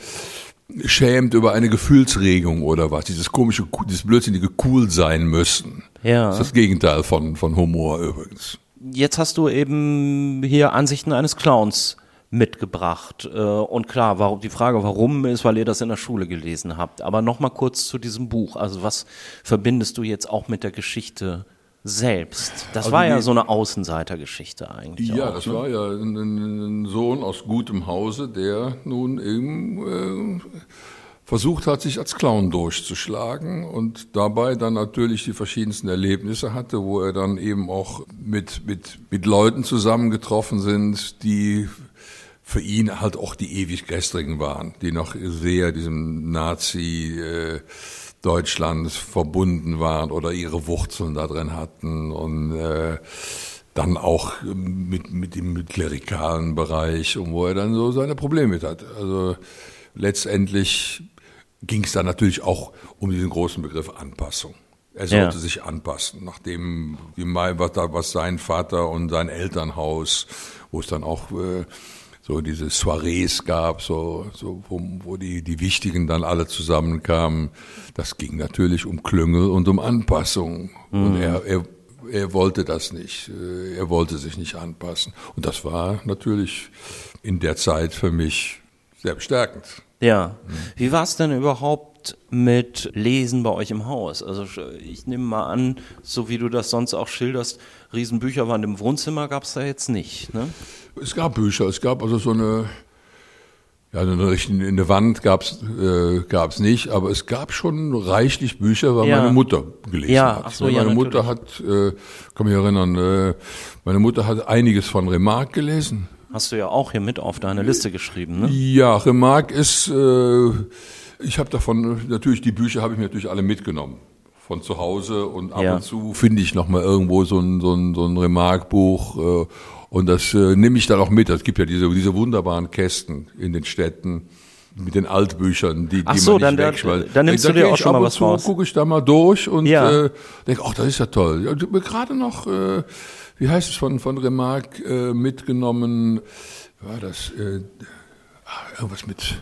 schämt 0.85 1.33
über 1.33 1.53
eine 1.53 1.69
Gefühlsregung 1.69 2.61
oder 2.61 2.91
was, 2.91 3.05
dieses 3.05 3.31
komische, 3.31 3.65
dieses 3.87 4.05
blödsinnige 4.05 4.49
cool 4.65 4.89
sein 4.89 5.25
müssen. 5.25 5.83
Ja. 6.03 6.27
Das 6.27 6.35
ist 6.35 6.47
das 6.47 6.53
Gegenteil 6.53 7.03
von 7.03 7.35
von 7.35 7.55
Humor 7.55 7.99
übrigens. 7.99 8.59
Jetzt 8.91 9.17
hast 9.17 9.37
du 9.37 9.49
eben 9.49 10.43
hier 10.43 10.73
Ansichten 10.73 11.13
eines 11.13 11.35
Clowns 11.35 11.97
mitgebracht. 12.29 13.29
Äh, 13.33 13.37
Und 13.39 13.87
klar, 13.87 14.19
warum, 14.19 14.39
die 14.41 14.49
Frage, 14.49 14.83
warum, 14.83 15.25
ist, 15.25 15.45
weil 15.45 15.57
ihr 15.57 15.65
das 15.65 15.81
in 15.81 15.89
der 15.89 15.97
Schule 15.97 16.27
gelesen 16.27 16.77
habt. 16.77 17.01
Aber 17.01 17.21
nochmal 17.21 17.51
kurz 17.51 17.87
zu 17.87 17.97
diesem 17.97 18.29
Buch. 18.29 18.55
Also 18.55 18.83
was 18.83 19.05
verbindest 19.43 19.97
du 19.97 20.03
jetzt 20.03 20.29
auch 20.29 20.47
mit 20.47 20.63
der 20.63 20.71
Geschichte 20.71 21.45
selbst? 21.83 22.67
Das 22.73 22.85
Also 22.85 22.91
war 22.91 23.05
ja 23.07 23.17
die- 23.17 23.21
so 23.21 23.31
eine 23.31 23.47
Außenseitergeschichte 23.49 24.69
eigentlich. 24.69 25.09
Ja, 25.09 25.29
auch, 25.29 25.33
das 25.35 25.45
ne? 25.45 25.53
war 25.53 25.67
ja 25.69 25.87
ein, 25.89 26.15
ein 26.17 26.83
ein 26.83 26.85
Sohn 26.87 27.23
aus 27.23 27.43
gutem 27.45 27.87
Hause, 27.87 28.27
der 28.27 28.75
nun 28.83 29.19
eben 29.19 30.37
äh, 30.39 30.41
versucht 31.23 31.67
hat, 31.67 31.81
sich 31.81 31.97
als 31.99 32.15
Clown 32.15 32.51
durchzuschlagen 32.51 33.65
und 33.65 34.15
dabei 34.15 34.55
dann 34.55 34.73
natürlich 34.73 35.23
die 35.25 35.33
verschiedensten 35.33 35.87
Erlebnisse 35.89 36.53
hatte, 36.53 36.81
wo 36.83 37.01
er 37.01 37.11
dann 37.13 37.37
eben 37.37 37.69
auch 37.69 38.05
mit, 38.17 38.65
mit, 38.65 38.99
mit 39.09 39.25
Leuten 39.25 39.63
zusammengetroffen 39.63 40.59
sind, 40.59 41.23
die 41.23 41.67
für 42.47 42.61
ihn 42.61 43.01
halt 43.01 43.17
auch 43.17 43.35
die 43.35 43.59
ewig 43.59 43.87
gestrigen 43.87 44.39
waren, 44.39 44.73
die 44.81 44.93
noch 44.93 45.15
sehr 45.19 45.73
diesem 45.73 46.31
Nazi 46.31 47.19
äh, 47.19 47.59
Deutschland 48.21 48.89
verbunden 48.89 49.81
waren 49.81 50.11
oder 50.11 50.31
ihre 50.31 50.65
Wurzeln 50.65 51.13
da 51.13 51.27
drin 51.27 51.57
hatten 51.57 52.13
und 52.13 52.55
äh, 52.55 52.99
dann 53.73 53.97
auch 53.97 54.41
mit, 54.43 55.11
mit 55.11 55.35
dem 55.35 55.65
klerikalen 55.65 56.55
Bereich 56.55 57.17
und 57.17 57.33
wo 57.33 57.47
er 57.47 57.53
dann 57.53 57.73
so 57.73 57.91
seine 57.91 58.15
Probleme 58.15 58.47
mit 58.53 58.63
hat. 58.63 58.81
Also 58.95 59.35
letztendlich 59.93 61.03
ging 61.63 61.83
es 61.83 61.91
dann 61.91 62.05
natürlich 62.05 62.43
auch 62.43 62.71
um 62.97 63.11
diesen 63.11 63.29
großen 63.29 63.61
Begriff 63.61 63.89
Anpassung. 63.89 64.55
Er 64.93 65.07
sollte 65.07 65.35
Ja. 65.35 65.41
sich 65.41 65.63
anpassen, 65.63 66.23
nachdem 66.23 66.97
was, 67.17 67.71
da, 67.73 67.91
was 67.91 68.11
sein 68.11 68.39
Vater 68.39 68.87
und 68.87 69.09
sein 69.09 69.27
Elternhaus, 69.27 70.27
wo 70.71 70.79
es 70.79 70.87
dann 70.87 71.03
auch 71.03 71.29
äh, 71.31 71.65
so 72.27 72.41
diese 72.41 72.69
Soirees 72.69 73.45
gab, 73.45 73.81
so, 73.81 74.25
so 74.33 74.61
wo, 74.67 74.81
wo 75.05 75.15
die, 75.15 75.41
die 75.43 75.61
Wichtigen 75.61 76.07
dann 76.07 76.25
alle 76.25 76.45
zusammenkamen. 76.45 77.51
Das 77.93 78.17
ging 78.17 78.35
natürlich 78.35 78.85
um 78.85 79.01
Klüngel 79.01 79.49
und 79.49 79.69
um 79.69 79.79
Anpassung. 79.79 80.71
Und 80.91 81.21
er, 81.21 81.45
er, 81.45 81.63
er 82.11 82.33
wollte 82.33 82.65
das 82.65 82.91
nicht. 82.91 83.29
Äh, 83.29 83.77
Er 83.77 83.87
wollte 83.89 84.17
sich 84.17 84.37
nicht 84.37 84.55
anpassen. 84.55 85.13
Und 85.37 85.45
das 85.45 85.63
war 85.63 86.01
natürlich 86.03 86.69
in 87.23 87.39
der 87.39 87.55
Zeit 87.55 87.93
für 87.93 88.11
mich 88.11 88.59
sehr 89.01 89.15
bestärkend. 89.15 89.63
Ja. 90.01 90.35
Wie 90.75 90.91
war 90.91 91.03
es 91.03 91.15
denn 91.15 91.31
überhaupt 91.35 92.17
mit 92.29 92.91
Lesen 92.93 93.43
bei 93.43 93.51
euch 93.51 93.71
im 93.71 93.85
Haus? 93.85 94.21
Also 94.21 94.45
ich 94.79 95.07
nehme 95.07 95.23
mal 95.23 95.45
an, 95.45 95.77
so 96.03 96.27
wie 96.27 96.37
du 96.37 96.49
das 96.49 96.69
sonst 96.69 96.93
auch 96.93 97.07
schilderst, 97.07 97.59
Riesenbücher 97.93 98.47
waren 98.47 98.63
im 98.63 98.79
Wohnzimmer, 98.79 99.27
gab 99.27 99.43
es 99.43 99.53
da 99.53 99.63
jetzt 99.63 99.89
nicht, 99.89 100.33
ne? 100.33 100.49
Es 101.01 101.15
gab 101.15 101.35
Bücher, 101.35 101.65
es 101.65 101.79
gab 101.79 102.03
also 102.03 102.17
so 102.17 102.31
eine, 102.31 102.65
ja, 103.93 104.01
eine 104.01 104.29
richtige 104.29 104.67
eine 104.67 104.89
Wand 104.89 105.21
gab's 105.21 105.59
äh, 105.79 106.19
gab's 106.27 106.59
nicht, 106.59 106.89
aber 106.89 107.09
es 107.11 107.25
gab 107.27 107.53
schon 107.53 107.95
reichlich 107.95 108.59
Bücher, 108.59 108.95
weil 108.97 109.07
Ja. 109.07 109.21
meine 109.21 109.33
Mutter 109.33 109.63
gelesen 109.89 110.13
Ja, 110.13 110.43
hat. 110.43 110.53
so, 110.53 110.67
ja, 110.67 110.83
meine 110.83 110.95
Mutter 110.95 111.25
hat, 111.25 111.59
äh, 111.61 111.93
kann 112.35 112.45
mich 112.47 112.53
erinnern, 112.55 112.95
äh, 112.95 113.33
meine 113.85 113.99
Mutter 113.99 114.27
hat 114.27 114.47
einiges 114.47 114.87
von 114.87 115.07
Remarque 115.07 115.53
gelesen. 115.53 116.09
Hast 116.33 116.51
du 116.51 116.57
ja 116.57 116.67
auch 116.67 116.91
hier 116.91 116.99
mit 116.99 117.19
auf 117.19 117.39
deine 117.39 117.61
Liste 117.63 117.89
geschrieben, 117.89 118.41
ne? 118.41 118.49
Ja, 118.49 118.97
Remarque 118.97 119.53
ist, 119.53 119.87
äh, 119.87 120.49
ich 121.19 121.39
habe 121.39 121.49
davon, 121.49 122.01
natürlich 122.09 122.41
die 122.41 122.51
Bücher 122.51 122.81
habe 122.81 122.93
ich 122.93 122.99
mir 122.99 123.05
natürlich 123.05 123.29
alle 123.29 123.41
mitgenommen. 123.43 123.97
Von 124.47 124.61
zu 124.61 124.77
Hause 124.77 125.25
und 125.25 125.51
ab 125.51 125.61
Ja. 125.61 125.75
und 125.75 125.83
zu 125.83 126.13
finde 126.13 126.41
ich 126.41 126.55
noch 126.55 126.67
mal 126.69 126.81
irgendwo 126.81 127.25
so 127.25 127.37
ein, 127.39 127.59
so 127.59 127.73
ein, 127.73 127.93
so 127.93 128.05
ein 128.05 128.17
Remarkbuch 128.17 129.17
äh, 129.43 129.47
und 129.89 130.05
das 130.07 130.33
äh, 130.33 130.55
nehme 130.55 130.77
ich 130.77 130.87
dann 130.87 130.99
auch 130.99 131.09
mit. 131.09 131.29
Es 131.29 131.43
gibt 131.43 131.59
ja 131.59 131.65
diese, 131.65 131.89
diese 131.89 132.13
wunderbaren 132.13 132.71
Kästen 132.71 133.27
in 133.37 133.51
den 133.53 133.65
Städten 133.65 134.29
mit 134.75 134.95
den 134.95 135.05
Altbüchern, 135.07 135.89
die, 135.89 136.03
Ach 136.05 136.13
die 136.13 136.19
so, 136.19 136.33
man 136.33 136.41
dann- 136.41 136.53
nicht 136.55 136.59
dann- 136.63 136.71
wegschmeißt. 136.73 137.07
dann 137.15 137.25
nimmst 137.25 137.43
Da 137.45 137.49
du 137.49 137.55
dir 137.55 137.67
auch 137.67 137.77
schon 137.77 137.91
mal 137.91 137.97
ab 137.97 138.01
und 138.01 138.05
was 138.07 138.13
zu, 138.13 138.23
raus. 138.25 138.43
gucke 138.43 138.63
ich 138.63 138.73
da 138.73 138.85
mal 138.85 139.01
durch 139.01 139.49
und 139.49 139.65
Ja. 139.65 139.89
äh, 140.05 140.09
denke, 140.45 140.61
ach, 140.65 140.73
das 140.75 140.85
ist 140.85 140.99
ja 140.99 141.07
toll. 141.07 141.43
Ja, 141.45 141.53
Gerade 141.79 142.13
noch, 142.15 142.47
äh, 142.47 142.83
wie 143.39 143.49
heißt 143.49 143.69
es 143.69 143.75
von, 143.75 143.99
von 143.99 144.17
Remarque 144.17 144.83
äh, 144.85 145.13
mitgenommen, 145.13 146.21
war 146.79 146.99
das 147.01 147.31
äh, 147.37 147.61
ah, 148.45 148.75
irgendwas 148.77 149.07
mit 149.07 149.41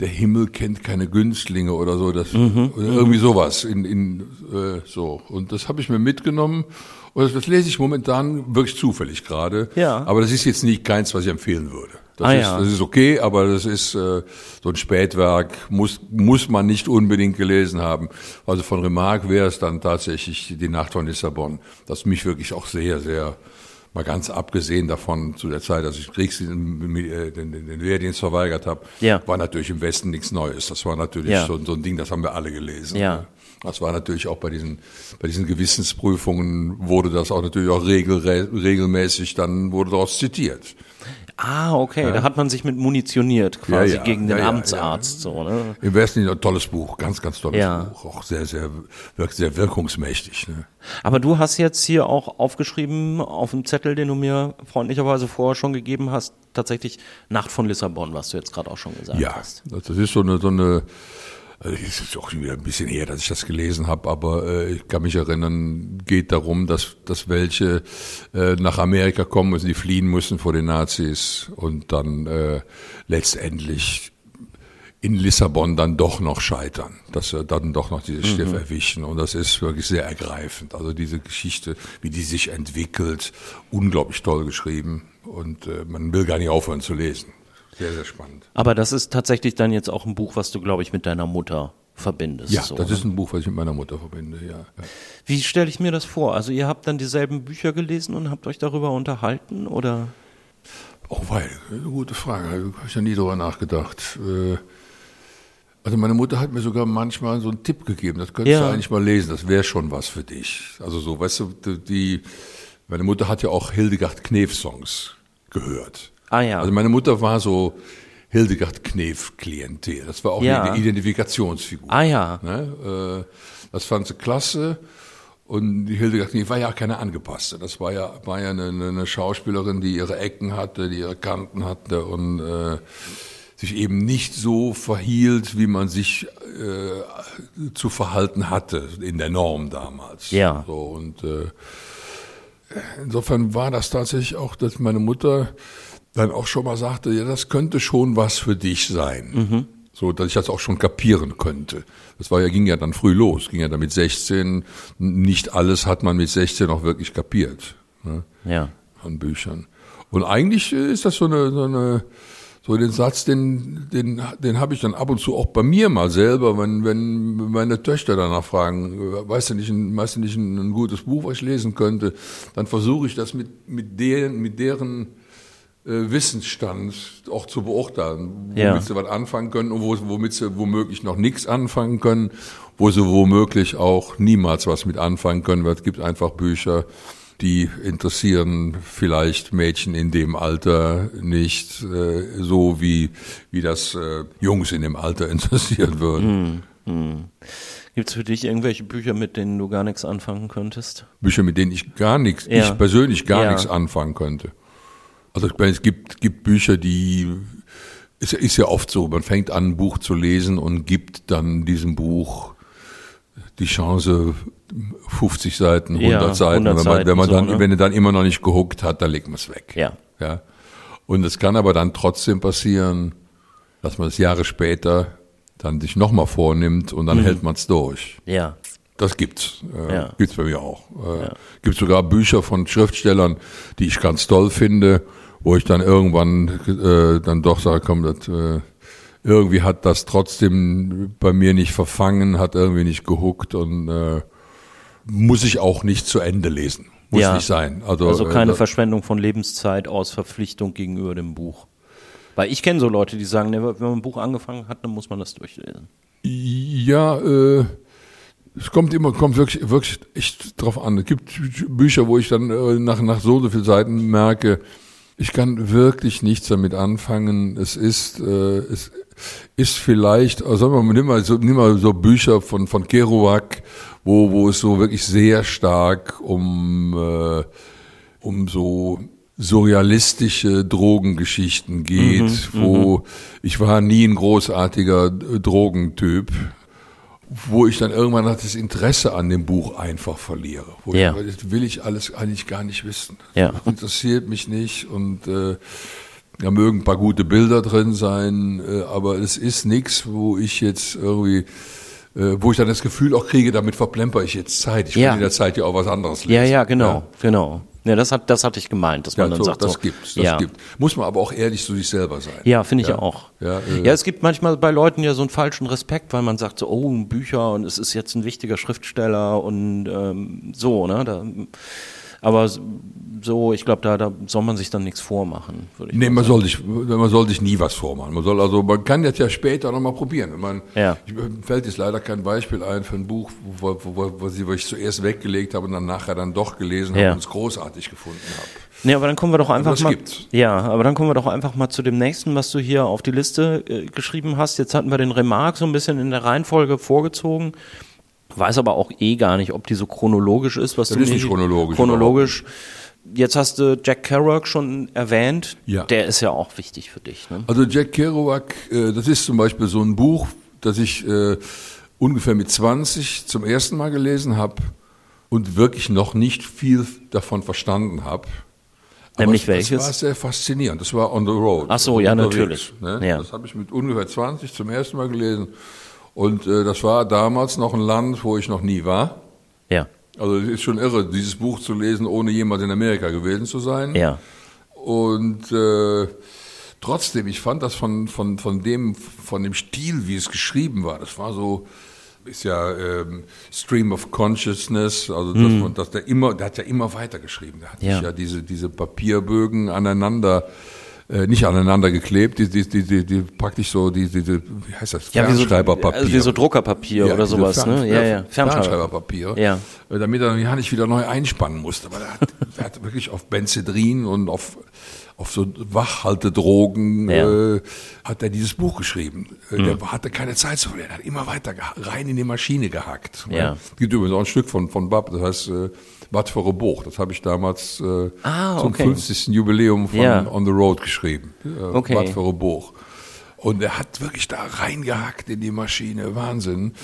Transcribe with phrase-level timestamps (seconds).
[0.00, 4.20] der Himmel kennt keine Günstlinge oder so, das Mhm, oder irgendwie sowas in, in
[4.52, 6.64] äh, so und das habe ich mir mitgenommen
[7.12, 9.70] und das, das lese ich momentan wirklich zufällig gerade.
[9.76, 10.04] Ja.
[10.04, 11.92] Aber das ist jetzt nicht keins, was ich empfehlen würde.
[12.16, 12.58] Das, Ah, ist, ja.
[12.58, 14.22] das ist okay, aber das ist äh,
[14.62, 18.08] so ein Spätwerk, muss, muss man nicht unbedingt gelesen haben.
[18.46, 22.66] Also von Remarque wäre es dann tatsächlich die Nacht von Lissabon, das mich wirklich auch
[22.66, 23.36] sehr, sehr,
[23.94, 27.80] mal ganz abgesehen davon zu der Zeit, dass ich Kriegs den, äh, den, den, den
[27.80, 29.22] Wehrdienst verweigert habe, Ja.
[29.26, 30.66] war natürlich im Westen nichts Neues.
[30.66, 31.46] Das war natürlich Ja.
[31.46, 32.98] so, so ein Ding, das haben wir alle gelesen.
[32.98, 33.26] Ja.
[33.62, 34.80] Das war natürlich auch bei diesen,
[35.20, 40.74] bei diesen Gewissensprüfungen wurde das auch natürlich auch regel, regelmäßig, dann wurde daraus zitiert.
[41.36, 44.48] Ah, okay, da hat man sich mit munitioniert, quasi Ja, ja, gegen ja, den ja,
[44.48, 45.74] Amtsarzt, so, ne?
[45.82, 47.84] Im Westen ein tolles Buch, ganz, ganz tolles Ja.
[47.84, 48.04] Buch.
[48.04, 48.70] Auch sehr, sehr,
[49.16, 50.46] wirkt sehr wirkungsmächtig.
[50.46, 50.64] Ne?
[51.02, 55.56] Aber du hast jetzt hier auch aufgeschrieben auf dem Zettel, den du mir freundlicherweise vorher
[55.56, 56.98] schon gegeben hast, tatsächlich
[57.28, 59.64] Nacht von Lissabon, was du jetzt gerade auch schon gesagt Ja, hast.
[59.70, 60.82] das das ist so eine, so eine,
[61.60, 64.46] also es ist auch schon wieder ein bisschen her, dass ich das gelesen habe, aber
[64.46, 67.82] äh, ich kann mich erinnern, geht darum, dass, dass welche
[68.34, 72.60] äh, nach Amerika kommen müssen, die fliehen müssen vor den Nazis und dann äh,
[73.06, 74.12] letztendlich
[75.04, 79.04] in Lissabon dann doch noch scheitern, dass sie dann doch noch dieses Schiff erwischen.
[79.04, 80.74] Und das ist wirklich sehr ergreifend.
[80.74, 83.34] Also diese Geschichte, wie die sich entwickelt,
[83.70, 85.02] unglaublich toll geschrieben.
[85.22, 87.34] Und äh, man will gar nicht aufhören zu lesen.
[87.78, 88.48] Sehr, sehr spannend.
[88.54, 91.26] Aber das ist tatsächlich dann jetzt auch ein Buch, was du, glaube ich, mit deiner
[91.26, 92.52] Mutter verbindest.
[92.52, 92.94] Ja, so, das ne?
[92.94, 94.58] ist ein Buch, was ich mit meiner Mutter verbinde, ja.
[94.58, 94.84] ja.
[95.26, 96.34] Wie stelle ich mir das vor?
[96.34, 100.08] Also ihr habt dann dieselben Bücher gelesen und habt euch darüber unterhalten oder?
[101.08, 104.18] Oh, weil, eine gute Frage, habe ich ja nie drüber nachgedacht.
[104.26, 104.56] Äh,
[105.84, 108.66] Also meine Mutter hat mir sogar manchmal so einen Tipp gegeben, das könntest Ja.
[108.68, 110.62] du eigentlich mal lesen, das wäre schon was für dich.
[110.80, 112.22] Also so, weißt du, die- die,
[112.88, 115.14] meine Mutter hat ja auch Hildegard Knef Songs
[115.50, 116.10] gehört.
[116.34, 116.60] Ah ja.
[116.60, 117.74] Also meine Mutter war so
[118.28, 120.62] Hildegard Knef Klientel, das war auch Ja.
[120.64, 121.88] eine Identifikationsfigur.
[121.90, 122.40] Ah ja.
[122.42, 123.24] Ne?
[123.24, 124.78] Äh, das fand sie klasse.
[125.46, 127.58] Und die Hildegard Knef war ja auch keine angepasste.
[127.58, 131.64] Das war ja, war ja eine, eine Schauspielerin, die ihre Ecken hatte, die ihre Kanten
[131.66, 132.78] hatte und äh,
[133.56, 136.26] sich eben nicht so verhielt, wie man sich
[136.60, 140.30] äh, zu verhalten hatte in der Norm damals.
[140.30, 140.64] Ja.
[140.66, 141.46] So, und äh,
[143.02, 145.54] insofern war das tatsächlich auch, dass meine Mutter
[146.14, 149.66] dann auch schon mal sagte, ja, das könnte schon was für dich sein.
[149.92, 151.84] So, dass ich das auch schon kapieren könnte.
[152.18, 154.64] Das war ja, ging ja dann früh los, ging ja dann mit 16.
[154.98, 157.76] Nicht alles hat man mit 16 auch wirklich kapiert.
[158.02, 158.24] Ne?
[158.44, 158.70] Ja.
[159.00, 159.66] Von Büchern.
[160.10, 162.04] Und eigentlich äh, ist das so eine, so eine,
[162.66, 165.88] so den Satz, den, den, den habe ich dann ab und zu auch bei mir
[165.88, 170.20] mal selber, wenn, wenn meine Töchter danach fragen, äh, weißt du nicht, ein, weißt du
[170.20, 172.14] nicht ein, ein gutes Buch, was ich lesen könnte,
[172.54, 175.08] dann versuche ich das mit, mit deren, mit deren
[175.84, 176.94] Wissensstand
[177.30, 178.80] auch zu beurteilen, womit Ja.
[178.80, 182.30] sie was anfangen können und wo, womit sie womöglich noch nichts anfangen können,
[182.78, 186.84] wo sie womöglich auch niemals was mit anfangen können, weil es gibt einfach Bücher,
[187.40, 193.10] die interessieren vielleicht Mädchen in dem Alter nicht äh, so, wie,
[193.50, 196.62] wie das äh, Jungs in dem Alter interessieren würden.
[197.94, 201.06] Gibt es für dich irgendwelche Bücher, mit denen du gar nichts anfangen könntest?
[201.20, 202.70] Bücher, mit denen ich gar nichts, Ja.
[202.70, 203.50] ich persönlich gar Ja.
[203.52, 204.50] nichts anfangen könnte.
[205.34, 207.28] Also ich meine, es gibt, gibt Bücher, die
[208.20, 211.66] es ist ja oft so, man fängt an, ein Buch zu lesen und gibt dann
[211.66, 212.54] diesem Buch
[213.58, 214.34] die Chance,
[215.08, 216.66] 50 Seiten, 100 Ja, Seiten.
[216.66, 217.58] 100 wenn man, wenn man Seiten dann, so, ne?
[217.58, 219.74] wenn er dann immer noch nicht gehuckt hat, dann legt man es weg.
[219.76, 219.92] Ja.
[220.20, 220.40] Ja.
[221.06, 223.14] Und es kann aber dann trotzdem passieren,
[223.82, 225.18] dass man es Jahre später
[225.58, 227.08] dann sich nochmal vornimmt und Mhm.
[227.08, 228.18] dann hält man es durch.
[228.24, 228.56] Ja.
[228.96, 229.62] Das gibt's.
[229.88, 230.14] Äh, Ja.
[230.16, 230.84] Gibt's bei mir auch.
[230.92, 231.28] Äh,
[231.62, 233.36] Gibt sogar Bücher von Schriftstellern,
[233.78, 235.02] die ich ganz toll finde,
[235.44, 238.60] wo ich dann irgendwann äh, dann doch sage, komm, das, äh,
[239.22, 244.22] irgendwie hat das trotzdem bei mir nicht verfangen, hat irgendwie nicht gehuckt und äh,
[245.06, 246.86] muss ich auch nicht zu Ende lesen.
[247.10, 247.34] Muss Ja.
[247.34, 247.82] nicht sein.
[247.86, 251.66] Also, Also keine äh, Verschwendung von Lebenszeit aus Verpflichtung gegenüber dem Buch.
[252.34, 255.08] Weil ich kenne so Leute, die sagen, wenn man ein Buch angefangen hat, dann muss
[255.08, 255.88] man das durchlesen.
[256.22, 257.64] Ja, äh,
[258.56, 260.98] es kommt immer, kommt wirklich, wirklich echt drauf an.
[260.98, 261.30] Es gibt
[261.68, 264.60] Bücher, wo ich dann äh, nach, nach so so vielen Seiten merke,
[265.16, 267.56] ich kann wirklich nichts damit anfangen.
[267.56, 268.90] Es ist, äh, es,
[269.56, 272.88] ist vielleicht, also sagen wir mal, nimm mal so, nimm mal so Bücher von, von
[272.88, 273.62] Kerouac,
[274.02, 277.44] wo, wo es so wirklich sehr stark um, äh,
[278.20, 278.98] um so
[279.36, 283.02] surrealistische Drogengeschichten geht, mhm, wo mhm.
[283.42, 286.30] ich war nie ein großartiger Drogentyp,
[287.28, 290.66] wo ich dann irgendwann das Interesse an dem Buch einfach verliere.
[290.84, 291.16] Wo ja.
[291.16, 293.18] ich, das will ich alles eigentlich gar nicht wissen.
[293.34, 293.52] Ja.
[293.52, 295.56] Das interessiert mich nicht und äh,
[296.38, 300.60] da mögen ein paar gute Bilder drin sein, äh, aber es ist nichts, wo ich
[300.60, 301.44] jetzt irgendwie
[302.16, 304.88] äh, wo ich dann das Gefühl auch kriege, damit verplemper ich jetzt Zeit.
[304.88, 305.14] Ich ja.
[305.14, 306.44] in der Zeit ja auch was anderes lesen.
[306.44, 307.02] Ja, ja, genau, ja.
[307.20, 307.62] genau.
[307.84, 309.78] Ja, das hat, das hatte ich gemeint, dass man ja, dann so, sagt, das so,
[309.78, 310.36] gibt's, das ja.
[310.38, 310.56] gibt.
[310.78, 312.40] Muss man aber auch ehrlich zu sich selber sein.
[312.44, 312.98] Ja, finde ich ja.
[312.98, 313.30] auch.
[313.40, 316.38] Ja, äh, ja, es gibt manchmal bei Leuten ja so einen falschen Respekt, weil man
[316.38, 321.04] sagt so, oh, Bücher und es ist jetzt ein wichtiger Schriftsteller und ähm, so, ne?
[321.04, 321.24] Da,
[322.20, 322.48] aber
[323.24, 325.68] so, ich glaube, da, da soll man sich dann nichts vormachen.
[325.78, 328.12] Würde ich nee, man soll, sich, man soll sich nie was vormachen.
[328.12, 330.38] Man soll also, man kann das ja später nochmal probieren.
[330.38, 330.96] Man, ja.
[331.06, 334.66] ich, fällt jetzt leider kein Beispiel ein für ein Buch, wo, wo, wo, wo ich
[334.66, 337.02] zuerst weggelegt habe und dann nachher dann doch gelesen ja.
[337.02, 338.48] habe und es großartig gefunden habe.
[338.82, 339.90] Nee, aber dann kommen wir doch einfach mal.
[339.90, 340.26] Gibt's.
[340.30, 343.00] Ja, aber dann kommen wir doch einfach mal zu dem nächsten, was du hier auf
[343.00, 344.58] die Liste äh, geschrieben hast.
[344.58, 347.52] Jetzt hatten wir den Remark so ein bisschen in der Reihenfolge vorgezogen.
[348.36, 351.10] Weiß aber auch eh gar nicht, ob die so chronologisch ist, was das du ist
[351.10, 351.76] nicht chronologisch.
[351.76, 352.44] Chronologisch.
[353.14, 355.56] Jetzt hast du Jack Kerouac schon erwähnt.
[355.66, 355.84] Ja.
[355.84, 357.28] Der ist ja auch wichtig für dich.
[357.30, 357.44] Ne?
[357.46, 360.26] Also Jack Kerouac, äh, das ist zum Beispiel so ein Buch,
[360.60, 361.36] das ich äh,
[361.98, 364.56] ungefähr mit 20 zum ersten Mal gelesen habe
[365.28, 368.28] und wirklich noch nicht viel davon verstanden habe.
[369.18, 369.78] Nämlich welches?
[369.78, 370.80] Das war sehr faszinierend.
[370.80, 371.66] Das war On the Road.
[371.68, 372.72] Ach so, ja, natürlich.
[372.80, 373.00] Ne?
[373.06, 373.18] Ja.
[373.18, 375.48] Das habe ich mit ungefähr 20 zum ersten Mal gelesen.
[376.14, 379.20] Und äh, das war damals noch ein Land, wo ich noch nie war.
[379.68, 379.88] Ja.
[380.16, 383.58] Also es ist schon irre, dieses Buch zu lesen, ohne jemals in Amerika gewesen zu
[383.58, 383.94] sein.
[383.96, 384.18] Ja.
[384.74, 386.06] Und äh,
[386.80, 391.00] trotzdem, ich fand das von, von, von, dem, von dem Stil, wie es geschrieben war,
[391.00, 391.66] das war so,
[392.24, 395.58] ist ja ähm, Stream of Consciousness, also dass mm.
[395.58, 397.60] man, dass der immer, der hat ja immer weitergeschrieben.
[397.60, 398.00] Der hat ja.
[398.00, 400.44] ja diese, diese Papierbögen aneinander
[401.08, 404.74] äh, nicht aneinander geklebt, die, die, die, die, die praktisch so, die, die, die wie
[404.74, 405.92] heißt das, ja, Fernschreiberpapier.
[405.92, 407.88] Wie so, also wie so Druckerpapier ja, oder sowas, Fern, ne?
[407.88, 409.34] Ja, ja, Fernschreiberpapier.
[409.36, 409.58] Ja.
[409.90, 412.20] Äh, damit er ja nicht wieder neu einspannen musste, weil er hat,
[412.56, 414.56] er hat wirklich auf Benzedrin und auf,
[415.18, 417.56] auf so Wachhaltedrogen ja.
[417.56, 417.60] äh,
[418.02, 419.36] hat er dieses Buch geschrieben.
[419.50, 419.64] Äh, mhm.
[419.78, 423.26] Der hatte keine Zeit zu verlieren, er hat immer weiter rein in die Maschine gehackt.
[423.28, 423.52] Ja.
[423.52, 425.70] Es gibt übrigens auch ein Stück von, von Bab, das heißt, äh,
[426.14, 426.82] Ein Buch.
[426.84, 428.84] Das habe ich damals äh, ah, zum okay.
[428.84, 429.28] 50.
[429.28, 430.26] Jubiläum von ja.
[430.30, 431.34] On the Road geschrieben.
[431.44, 431.96] Äh, okay.
[431.96, 432.72] Ein Buch.
[433.36, 436.14] Und er hat wirklich da reingehackt in die Maschine.
[436.14, 436.74] Wahnsinn.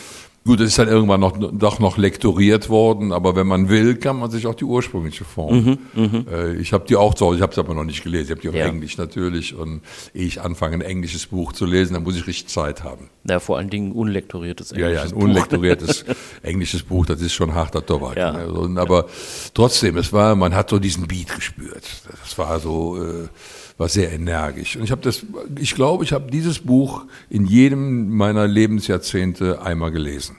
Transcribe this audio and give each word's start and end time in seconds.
Gut, 0.50 0.58
das 0.58 0.70
ist 0.70 0.80
dann 0.80 0.88
irgendwann 0.88 1.20
noch, 1.20 1.38
doch 1.38 1.78
noch 1.78 1.96
lektoriert 1.96 2.68
worden, 2.68 3.12
aber 3.12 3.36
wenn 3.36 3.46
man 3.46 3.68
will, 3.68 3.94
kann 3.94 4.18
man 4.18 4.32
sich 4.32 4.48
auch 4.48 4.54
die 4.56 4.64
ursprüngliche 4.64 5.22
Form. 5.22 5.78
Mhm, 5.94 6.02
mhm. 6.02 6.26
äh, 6.28 6.56
ich 6.56 6.72
habe 6.72 6.84
die 6.88 6.96
auch 6.96 7.14
zu 7.14 7.24
Hause, 7.24 7.36
ich 7.36 7.42
habe 7.42 7.54
sie 7.54 7.60
aber 7.60 7.72
noch 7.72 7.84
nicht 7.84 8.02
gelesen. 8.02 8.24
Ich 8.24 8.30
habe 8.32 8.40
die 8.40 8.48
auf 8.48 8.56
ja. 8.56 8.66
Englisch 8.66 8.98
natürlich 8.98 9.54
und 9.54 9.80
ehe 10.12 10.26
ich 10.26 10.40
anfange, 10.40 10.74
ein 10.74 10.80
englisches 10.80 11.26
Buch 11.26 11.52
zu 11.52 11.66
lesen, 11.66 11.94
dann 11.94 12.02
muss 12.02 12.16
ich 12.16 12.26
richtig 12.26 12.48
Zeit 12.48 12.82
haben. 12.82 13.10
Ja, 13.28 13.38
vor 13.38 13.58
allen 13.58 13.70
Dingen 13.70 13.92
unlektoriertes 13.92 14.72
englisches 14.72 14.90
Buch. 14.90 14.98
Ja, 14.98 15.04
ja, 15.04 15.16
ein 15.16 15.22
unlektoriertes 15.22 16.04
englisches 16.42 16.82
Buch, 16.82 17.06
das 17.06 17.20
ist 17.20 17.32
schon 17.32 17.54
harter 17.54 17.86
Tobak. 17.86 18.16
Ja. 18.16 18.32
Ne? 18.32 18.80
Aber 18.80 19.06
trotzdem, 19.54 19.98
es 19.98 20.12
war, 20.12 20.34
man 20.34 20.52
hat 20.56 20.70
so 20.70 20.80
diesen 20.80 21.06
Beat 21.06 21.32
gespürt. 21.32 21.84
Das 22.24 22.36
war 22.38 22.58
so... 22.58 23.00
Äh, 23.00 23.28
war 23.80 23.88
sehr 23.88 24.12
energisch. 24.12 24.76
Und 24.76 24.84
ich 24.84 24.90
habe 24.90 25.00
das, 25.00 25.24
ich 25.58 25.74
glaube, 25.74 26.04
ich 26.04 26.12
habe 26.12 26.30
dieses 26.30 26.58
Buch 26.58 27.06
in 27.30 27.46
jedem 27.46 28.14
meiner 28.14 28.46
Lebensjahrzehnte 28.46 29.62
einmal 29.62 29.90
gelesen. 29.90 30.36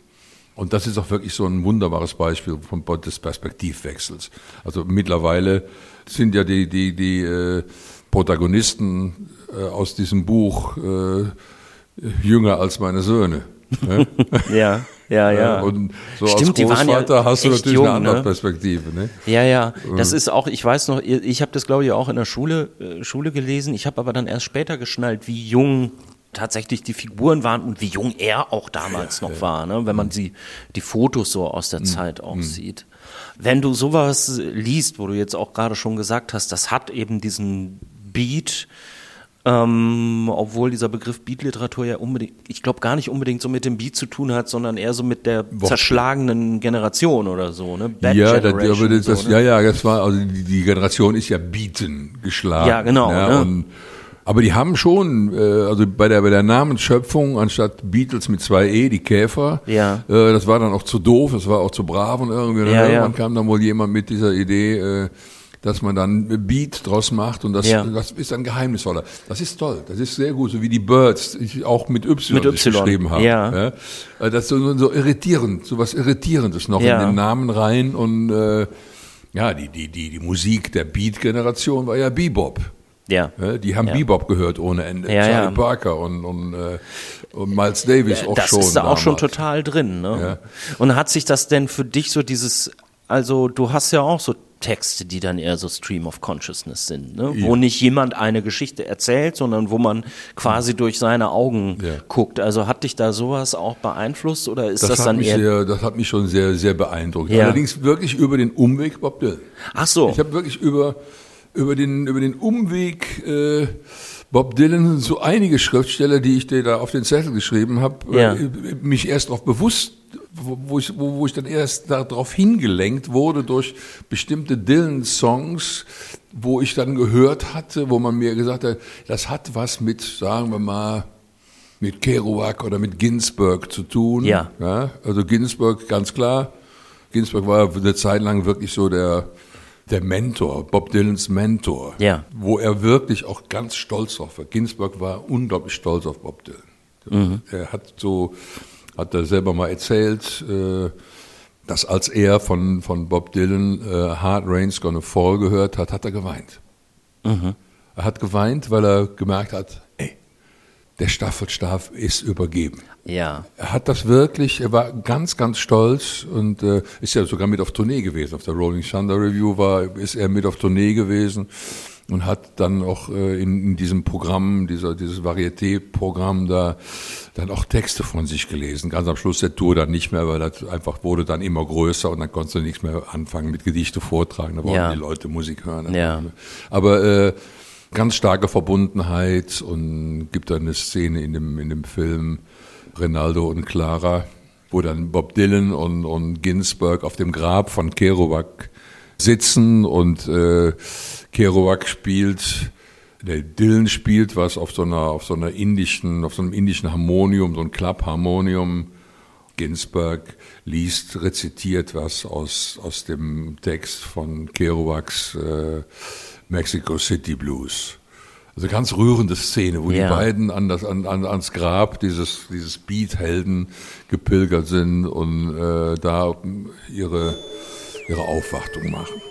Und 0.54 0.74
das 0.74 0.86
ist 0.86 1.00
auch 1.00 1.10
wirklich 1.10 1.34
so 1.34 1.48
ein 1.48 1.64
wunderbares 1.64 2.14
Beispiel 2.14 2.60
von, 2.62 2.84
des 3.02 3.18
Perspektivwechsels. 3.18 4.30
Also 4.64 4.86
mittlerweile 4.86 5.64
sind 6.08 6.36
ja 6.36 6.44
die, 6.44 6.70
die, 6.70 6.96
die 6.96 7.22
äh, 7.22 7.64
Protagonisten 8.12 9.32
äh, 9.52 9.64
aus 9.64 9.96
diesem 9.96 10.24
Buch 10.24 10.78
äh, 10.78 11.24
jünger 12.22 12.60
als 12.60 12.80
meine 12.80 13.02
Söhne. 13.02 13.46
Ne? 13.82 14.08
ja. 14.54 14.86
Ja, 15.12 15.30
ja. 15.30 15.60
Und 15.60 15.92
so 16.20 16.28
Stimmt, 16.28 16.58
als 16.58 16.70
Großvater 16.70 17.16
ja 17.16 17.26
hast 17.26 17.44
du 17.44 17.50
natürlich 17.50 17.74
jung, 17.74 17.86
eine 17.86 17.96
andere 17.96 18.16
ne? 18.16 18.24
Perspektive. 18.24 18.96
Ne? 18.96 19.10
Ja, 19.26 19.44
ja. 19.44 19.74
Das 19.98 20.14
ist 20.14 20.30
auch, 20.30 20.48
ich 20.48 20.64
weiß 20.64 20.88
noch, 20.88 21.02
ich 21.02 21.42
habe 21.42 21.52
das 21.52 21.66
glaube 21.66 21.84
ich 21.84 21.92
auch 21.92 22.08
in 22.08 22.16
der 22.16 22.24
Schule, 22.24 22.70
äh, 22.80 23.04
Schule 23.04 23.34
gelesen. 23.34 23.74
Ich 23.74 23.86
habe 23.86 24.00
aber 24.00 24.14
dann 24.14 24.26
erst 24.28 24.46
später 24.46 24.78
geschnallt, 24.78 25.28
wie 25.28 25.50
jung 25.50 25.92
tatsächlich 26.32 26.82
die 26.82 26.94
Figuren 26.94 27.44
waren 27.44 27.62
und 27.62 27.82
wie 27.82 27.88
jung 27.88 28.16
er 28.18 28.54
auch 28.54 28.70
damals 28.70 29.20
ja, 29.20 29.28
noch 29.28 29.36
ja. 29.36 29.42
war, 29.42 29.66
ne? 29.66 29.86
wenn 29.86 29.98
man 29.98 30.12
sie, 30.12 30.32
die 30.78 30.82
Fotos 30.82 31.34
so 31.34 31.46
aus 31.46 31.70
der 31.70 31.82
mhm. 31.82 31.86
Zeit 31.86 32.22
auch 32.22 32.36
mhm. 32.36 32.44
sieht. 32.44 32.86
Wenn 33.38 33.62
du 33.62 33.74
sowas 33.74 34.40
liest, 34.42 34.98
wo 34.98 35.08
du 35.08 35.14
jetzt 35.14 35.36
auch 35.36 35.52
gerade 35.52 35.76
schon 35.76 35.98
gesagt 35.98 36.34
hast, 36.34 36.54
das 36.54 36.72
hat 36.72 36.90
eben 36.90 37.20
diesen 37.20 37.82
Beat, 38.14 38.70
ähm, 39.44 40.30
obwohl 40.30 40.70
dieser 40.70 40.90
Begriff 40.90 41.22
Beatliteratur 41.22 41.86
ja 41.86 41.98
unbedingt, 41.98 42.34
ich 42.48 42.62
glaube 42.62 42.80
gar 42.80 42.96
nicht 42.96 43.10
unbedingt 43.10 43.42
so 43.42 43.50
mit 43.50 43.66
dem 43.66 43.78
Beat 43.78 43.96
zu 43.96 44.06
tun 44.06 44.32
hat, 44.32 44.50
sondern 44.50 44.78
eher 44.78 44.94
so 44.94 45.04
mit 45.04 45.26
der 45.26 45.44
Boah. 45.44 45.68
zerschlagenen 45.68 46.60
Generation 46.60 47.28
oder 47.28 47.52
so, 47.52 47.76
ne? 47.76 47.90
Bad 47.90 48.16
ja, 48.16 48.40
das, 48.40 48.54
aber 48.54 48.64
das, 48.64 48.78
so, 48.78 49.30
ne? 49.30 49.32
ja, 49.32 49.40
ja, 49.40 49.62
das 49.62 49.84
war, 49.84 50.04
also 50.04 50.20
die, 50.20 50.44
die, 50.44 50.64
Generation 50.64 51.16
ist 51.16 51.30
ja 51.30 51.40
Beaten 51.40 52.20
geschlagen. 52.22 52.70
Ja, 52.70 52.82
genau. 52.84 53.12
Ja, 53.12 53.30
ne? 53.30 53.42
und, 53.42 53.66
aber 54.26 54.44
die 54.44 54.54
haben 54.54 54.76
schon, 54.76 55.34
äh, 55.34 55.40
also 55.40 55.86
bei 55.88 56.08
der, 56.08 56.22
bei 56.22 56.30
der 56.30 56.44
Namensschöpfung 56.44 57.40
anstatt 57.40 57.80
Beatles 57.84 58.30
mit 58.30 58.42
zwei 58.42 58.70
E, 58.70 58.90
die 58.90 59.00
Käfer, 59.00 59.62
ja. 59.66 60.04
Äh, 60.08 60.34
das 60.34 60.46
war 60.46 60.60
dann 60.60 60.72
auch 60.72 60.84
zu 60.84 61.00
doof, 61.00 61.32
das 61.34 61.48
war 61.48 61.60
auch 61.60 61.72
zu 61.72 61.84
brav 61.84 62.22
und 62.22 62.30
irgendwie, 62.30 62.72
ja, 62.72 62.84
irgendwann 62.84 63.12
ja. 63.12 63.18
kam 63.18 63.34
dann 63.34 63.48
wohl 63.48 63.62
jemand 63.62 63.92
mit 63.92 64.10
dieser 64.12 64.32
Idee, 64.34 64.78
äh, 64.78 65.10
dass 65.62 65.84
man 65.84 65.96
dann 65.96 66.48
Beat 66.48 66.88
draus 66.88 67.12
macht 67.12 67.46
und 67.46 67.54
das, 67.54 67.70
ja. 67.70 67.84
das 67.84 68.12
ist 68.12 68.32
dann 68.32 68.44
geheimnisvoller. 68.44 69.04
Das 69.28 69.42
ist 69.42 69.60
toll, 69.60 69.84
das 69.88 70.00
ist 70.00 70.16
sehr 70.16 70.34
gut, 70.34 70.52
so 70.52 70.62
wie 70.62 70.70
die 70.70 70.80
Birds, 70.80 71.36
ich 71.36 71.64
auch 71.66 71.88
mit 71.88 72.06
Y, 72.06 72.36
mit 72.36 72.46
y. 72.46 72.72
geschrieben 72.74 73.12
habe. 73.12 73.24
Ja. 73.24 73.52
ja. 73.52 73.68
Äh, 74.20 74.32
das 74.32 74.46
ist 74.46 74.50
so, 74.50 74.78
so 74.78 74.92
irritierend, 74.92 75.66
so 75.66 75.78
was 75.78 75.94
Irritierendes 75.94 76.68
noch 76.68 76.82
ja. 76.82 77.00
in 77.00 77.10
den 77.10 77.16
Namen 77.16 77.50
rein 77.52 77.94
und 77.94 78.32
äh, 78.32 78.66
ja, 79.34 79.54
die, 79.54 79.70
die, 79.70 79.88
die, 79.88 80.10
die 80.10 80.20
Musik 80.20 80.72
der 80.72 80.84
Beat-Generation 80.84 81.88
war 81.88 81.96
ja 81.96 82.10
Bebop. 82.10 82.60
Ja. 83.08 83.32
ja. 83.40 83.58
Die 83.58 83.76
haben 83.76 83.88
ja. 83.88 83.94
Bebop 83.94 84.28
gehört 84.28 84.58
ohne 84.58 84.84
Ende. 84.84 85.14
Ja, 85.14 85.22
Charlie 85.22 85.46
ja. 85.46 85.52
Parker 85.52 85.98
und, 85.98 86.26
und, 86.26 86.54
äh, 86.54 86.80
und 87.34 87.56
Miles 87.56 87.84
Davis 87.84 88.26
auch 88.26 88.36
das 88.36 88.50
schon. 88.50 88.60
Das 88.60 88.68
ist 88.68 88.76
da 88.76 88.84
auch 88.86 88.98
schon 88.98 89.16
total 89.16 89.64
drin. 89.64 90.02
Ne? 90.02 90.20
Ja. 90.42 90.50
Und 90.80 90.96
hat 90.96 91.10
sich 91.10 91.24
das 91.24 91.48
denn 91.48 91.68
für 91.68 91.86
dich 91.86 92.12
so 92.12 92.24
dieses, 92.24 92.72
also 93.08 93.48
du 93.48 93.72
hast 93.72 93.92
ja 93.92 94.02
auch 94.02 94.20
so 94.20 94.36
Texte, 94.62 95.04
die 95.04 95.20
dann 95.20 95.38
eher 95.38 95.58
so 95.58 95.68
Stream 95.68 96.08
of 96.08 96.22
Consciousness 96.22 96.88
sind, 96.88 97.16
ne? 97.18 97.34
wo 97.40 97.56
nicht 97.58 97.82
jemand 97.82 98.16
eine 98.16 98.42
Geschichte 98.42 98.86
erzählt, 98.86 99.36
sondern 99.36 99.70
wo 99.70 99.78
man 99.78 100.06
quasi 100.36 100.74
durch 100.76 100.98
seine 100.98 101.30
Augen 101.32 101.78
Ja. 101.84 101.96
guckt. 102.08 102.40
Also 102.40 102.68
hat 102.68 102.84
dich 102.86 102.96
da 102.96 103.12
sowas 103.12 103.54
auch 103.56 103.76
beeinflusst 103.78 104.48
oder 104.48 104.72
ist 104.72 104.84
das, 104.84 104.90
Das, 104.92 105.04
dann 105.04 105.20
eher? 105.20 105.38
sehr, 105.38 105.66
das 105.66 105.82
hat 105.82 105.98
mich 105.98 106.08
schon 106.08 106.28
sehr, 106.28 106.56
sehr 106.56 106.74
beeindruckt. 106.74 107.30
Ja. 107.32 107.44
Allerdings 107.46 107.82
wirklich 107.84 108.14
über 108.14 108.38
den 108.38 108.52
Umweg 108.52 109.02
Bob 109.02 109.20
Dylan. 109.20 109.40
Ach 109.74 109.88
so, 109.88 110.10
Ich 110.10 110.20
habe 110.20 110.32
wirklich 110.32 110.62
über, 110.62 110.96
über, 111.54 111.76
den, 111.76 112.08
über 112.08 112.22
den 112.22 112.36
Umweg 112.36 113.26
äh, 113.28 113.68
Bob 114.32 114.56
Dylan 114.56 115.00
so 115.00 115.20
einige 115.20 115.60
Schriftsteller, 115.60 116.20
die 116.22 116.38
ich 116.38 116.48
dir 116.48 116.64
da 116.64 116.78
auf 116.78 116.92
den 116.92 117.04
Zettel 117.04 117.34
geschrieben 117.34 117.82
habe, 117.82 117.98
Ja. 118.18 118.34
äh, 118.36 118.50
mich 118.82 119.08
erst 119.10 119.28
darauf 119.28 119.44
bewusst, 119.44 119.98
wo, 120.34 120.58
wo, 120.66 120.80
ich, 120.80 120.98
wo, 120.98 121.18
wo 121.18 121.26
ich 121.26 121.34
dann 121.34 121.46
erst 121.46 121.90
darauf 121.92 122.34
hingelenkt 122.34 123.12
wurde 123.12 123.44
durch 123.44 123.76
bestimmte 124.10 124.58
Dylan-Songs, 124.58 125.86
wo 126.32 126.62
ich 126.62 126.74
dann 126.74 126.96
gehört 126.96 127.54
hatte, 127.54 127.90
wo 127.90 128.00
man 128.00 128.16
mir 128.16 128.36
gesagt 128.36 128.64
hat, 128.64 128.78
das 129.08 129.30
hat 129.30 129.54
was 129.56 129.82
mit, 129.82 130.02
sagen 130.02 130.52
wir 130.52 130.60
mal, 130.60 131.06
mit 131.80 132.02
Kerouac 132.02 132.64
oder 132.64 132.80
mit 132.80 133.00
Ginsberg 133.00 133.72
zu 133.72 133.84
tun. 133.84 134.24
Ja. 134.24 134.52
ja 134.60 134.92
also 135.04 135.26
Ginsberg, 135.26 135.88
ganz 135.88 136.14
klar. 136.14 136.54
Ginsberg 137.12 137.46
war 137.48 137.76
eine 137.76 137.96
Zeit 137.96 138.22
lang 138.22 138.46
wirklich 138.46 138.72
so 138.72 138.88
der, 138.88 139.30
der 139.90 140.02
Mentor, 140.02 140.68
Bob 140.68 140.92
Dylans 140.92 141.28
Mentor. 141.28 141.96
Ja. 141.98 142.24
Wo 142.34 142.60
er 142.60 142.82
wirklich 142.82 143.26
auch 143.26 143.50
ganz 143.50 143.76
stolz 143.76 144.16
drauf 144.16 144.38
war. 144.38 144.46
Ginsberg 144.46 145.00
war 145.00 145.30
unglaublich 145.30 145.74
stolz 145.74 146.06
auf 146.06 146.20
Bob 146.20 146.44
Dylan. 146.46 146.62
Mhm. 147.10 147.42
Er 147.52 147.74
hat 147.74 147.96
so, 147.98 148.36
hat 148.98 149.14
er 149.14 149.26
selber 149.26 149.54
mal 149.54 149.70
erzählt, 149.70 150.44
äh, 150.50 150.90
dass 151.68 151.86
als 151.86 152.08
er 152.08 152.40
von, 152.40 152.82
von 152.82 153.08
Bob 153.08 153.32
Dylan 153.32 153.82
äh, 153.82 154.16
Hard 154.16 154.46
Rain's 154.48 154.82
Gonna 154.82 155.02
Fall 155.02 155.38
gehört 155.38 155.78
hat, 155.78 155.92
hat 155.92 156.06
er 156.06 156.12
geweint. 156.12 156.60
Mhm. 157.24 157.56
Er 157.96 158.04
hat 158.04 158.20
geweint, 158.20 158.70
weil 158.72 158.86
er 158.86 159.08
gemerkt 159.08 159.54
hat, 159.54 159.82
ey, 159.98 160.18
der 161.00 161.08
Staffelstab 161.08 161.92
ist 161.92 162.22
übergeben. 162.22 162.82
ja. 163.06 163.46
Er 163.58 163.74
hat 163.74 163.88
das 163.88 164.08
wirklich, 164.08 164.62
er 164.62 164.72
war 164.72 164.92
ganz, 164.92 165.38
ganz 165.38 165.58
stolz 165.60 166.24
und 166.24 166.64
äh, 166.64 166.82
ist 167.00 167.14
ja 167.14 167.26
sogar 167.26 167.48
mit 167.48 167.62
auf 167.62 167.72
Tournee 167.72 168.02
gewesen. 168.02 168.36
Auf 168.36 168.44
der 168.44 168.54
Rolling 168.54 168.84
Thunder 168.84 169.16
Review 169.16 169.58
war, 169.58 169.96
ist 169.98 170.16
er 170.16 170.30
mit 170.30 170.46
auf 170.46 170.58
Tournee 170.58 170.94
gewesen 170.94 171.48
und 172.12 172.26
hat 172.26 172.60
dann 172.60 172.84
auch 172.84 173.10
äh, 173.10 173.42
in, 173.42 173.64
in 173.64 173.76
diesem 173.78 174.04
Programm, 174.04 174.68
dieser, 174.68 174.96
dieses 174.96 175.24
Varieté-Programm 175.24 176.48
da, 176.48 176.76
dann 177.36 177.50
auch 177.50 177.64
Texte 177.66 178.04
von 178.04 178.28
sich 178.28 178.50
gelesen. 178.50 178.90
Ganz 178.90 179.08
am 179.08 179.16
Schluss 179.16 179.40
der 179.40 179.56
Tour 179.56 179.76
dann 179.76 179.90
nicht 179.90 180.12
mehr, 180.12 180.28
weil 180.28 180.40
das 180.40 180.64
einfach 180.68 181.04
wurde 181.04 181.24
dann 181.24 181.42
immer 181.42 181.66
größer 181.66 182.10
und 182.10 182.20
dann 182.20 182.32
konntest 182.32 182.56
du 182.56 182.60
nichts 182.60 182.84
mehr 182.84 183.04
anfangen 183.12 183.50
mit 183.50 183.64
Gedichte 183.64 184.02
vortragen. 184.02 184.58
Da 184.58 184.64
wollten 184.64 184.76
Ja. 184.76 184.94
die 184.94 185.00
Leute 185.00 185.30
Musik 185.30 185.66
hören. 185.66 185.94
Ja. 185.94 186.22
Aber 186.70 187.02
äh, 187.04 187.34
ganz 187.94 188.16
starke 188.16 188.50
Verbundenheit 188.50 189.62
und 189.62 190.30
gibt 190.34 190.50
dann 190.50 190.64
eine 190.64 190.74
Szene 190.74 191.22
in 191.22 191.32
dem, 191.34 191.60
in 191.60 191.70
dem 191.70 191.86
Film 191.86 192.40
Rinaldo 193.00 193.48
und 193.48 193.66
Clara, 193.66 194.26
wo 194.70 194.82
dann 194.82 195.12
Bob 195.12 195.34
Dylan 195.34 195.72
und, 195.72 196.04
und 196.06 196.42
Ginsberg 196.44 197.06
auf 197.06 197.16
dem 197.16 197.32
Grab 197.32 197.70
von 197.70 197.90
Kerouac 197.96 198.70
sitzen 199.18 199.86
und 199.86 200.28
äh, 200.28 200.74
Kerouac 201.32 201.88
spielt, 201.88 202.72
der 203.22 203.42
Dylan 203.42 203.88
spielt 203.88 204.36
was 204.36 204.58
auf 204.58 204.72
so 204.72 204.82
einer, 204.82 204.98
auf 204.98 205.24
so 205.24 205.34
einer 205.34 205.52
indischen, 205.52 206.24
auf 206.26 206.34
so 206.34 206.42
einem 206.42 206.54
indischen 206.54 206.92
Harmonium, 206.92 207.56
so 207.56 207.62
ein 207.62 207.72
Klappharmonium. 207.72 208.88
Ginsberg 209.58 210.38
liest, 210.66 211.22
rezitiert 211.22 211.94
was 211.94 212.26
aus, 212.26 212.80
aus 212.82 213.04
dem 213.06 213.58
Text 213.62 214.00
von 214.00 214.52
Kerouacs 214.52 215.36
äh, 215.36 215.84
Mexico 216.50 216.98
City 216.98 217.36
Blues. 217.36 218.00
Also 218.56 218.68
ganz 218.68 218.94
rührende 218.94 219.36
Szene, 219.36 219.84
wo 219.84 219.92
Ja. 219.92 220.08
die 220.08 220.14
beiden 220.14 220.52
an 220.52 220.68
das, 220.68 220.84
an, 220.84 221.06
an, 221.06 221.26
ans 221.26 221.52
Grab 221.52 222.00
dieses, 222.00 222.48
dieses 222.50 222.78
Beat-Helden 222.80 223.68
gepilgert 224.10 224.68
sind 224.68 225.06
und 225.06 225.56
äh, 225.56 225.96
da 225.96 226.36
ihre, 226.92 227.38
ihre 228.08 228.22
Aufwartung 228.22 228.90
machen. 228.90 229.22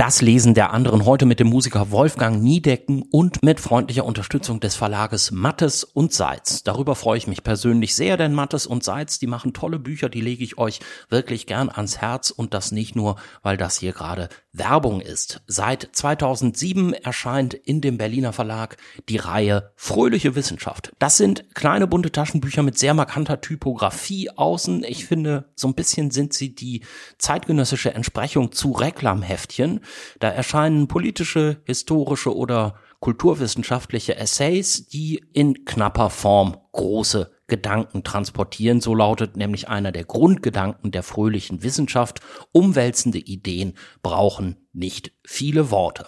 Das 0.00 0.22
Lesen 0.22 0.54
der 0.54 0.72
anderen 0.72 1.04
heute 1.04 1.26
mit 1.26 1.40
dem 1.40 1.48
Musiker 1.48 1.90
Wolfgang 1.90 2.42
Niedecken 2.42 3.02
und 3.02 3.42
mit 3.42 3.60
freundlicher 3.60 4.06
Unterstützung 4.06 4.58
des 4.58 4.74
Verlages 4.74 5.30
Mattes 5.30 5.84
und 5.84 6.14
Seitz. 6.14 6.62
Darüber 6.62 6.94
freue 6.94 7.18
ich 7.18 7.26
mich 7.26 7.44
persönlich 7.44 7.94
sehr, 7.94 8.16
denn 8.16 8.32
Mattes 8.32 8.66
und 8.66 8.82
Seitz, 8.82 9.18
die 9.18 9.26
machen 9.26 9.52
tolle 9.52 9.78
Bücher, 9.78 10.08
die 10.08 10.22
lege 10.22 10.42
ich 10.42 10.56
euch 10.56 10.80
wirklich 11.10 11.44
gern 11.44 11.68
ans 11.68 11.98
Herz 11.98 12.30
und 12.30 12.54
das 12.54 12.72
nicht 12.72 12.96
nur, 12.96 13.16
weil 13.42 13.58
das 13.58 13.76
hier 13.76 13.92
gerade 13.92 14.30
Werbung 14.52 15.02
ist. 15.02 15.42
Seit 15.46 15.90
2007 15.92 16.94
erscheint 16.94 17.52
in 17.52 17.82
dem 17.82 17.98
Berliner 17.98 18.32
Verlag 18.32 18.78
die 19.10 19.18
Reihe 19.18 19.70
Fröhliche 19.76 20.34
Wissenschaft. 20.34 20.92
Das 20.98 21.18
sind 21.18 21.54
kleine 21.54 21.86
bunte 21.86 22.10
Taschenbücher 22.10 22.62
mit 22.62 22.78
sehr 22.78 22.94
markanter 22.94 23.42
Typografie 23.42 24.30
außen. 24.30 24.82
Ich 24.84 25.04
finde, 25.04 25.50
so 25.54 25.68
ein 25.68 25.74
bisschen 25.74 26.10
sind 26.10 26.32
sie 26.32 26.54
die 26.54 26.84
zeitgenössische 27.18 27.92
Entsprechung 27.92 28.50
zu 28.50 28.72
Reklamheftchen. 28.72 29.80
Da 30.18 30.28
erscheinen 30.28 30.88
politische, 30.88 31.62
historische 31.64 32.34
oder 32.36 32.74
kulturwissenschaftliche 33.00 34.16
Essays, 34.16 34.86
die 34.88 35.24
in 35.32 35.64
knapper 35.64 36.10
Form 36.10 36.58
große 36.72 37.30
Gedanken 37.46 38.04
transportieren. 38.04 38.80
So 38.80 38.94
lautet 38.94 39.36
nämlich 39.36 39.68
einer 39.68 39.92
der 39.92 40.04
Grundgedanken 40.04 40.90
der 40.90 41.02
fröhlichen 41.02 41.62
Wissenschaft. 41.62 42.20
Umwälzende 42.52 43.18
Ideen 43.18 43.74
brauchen 44.02 44.68
nicht 44.72 45.12
viele 45.24 45.70
Worte. 45.70 46.06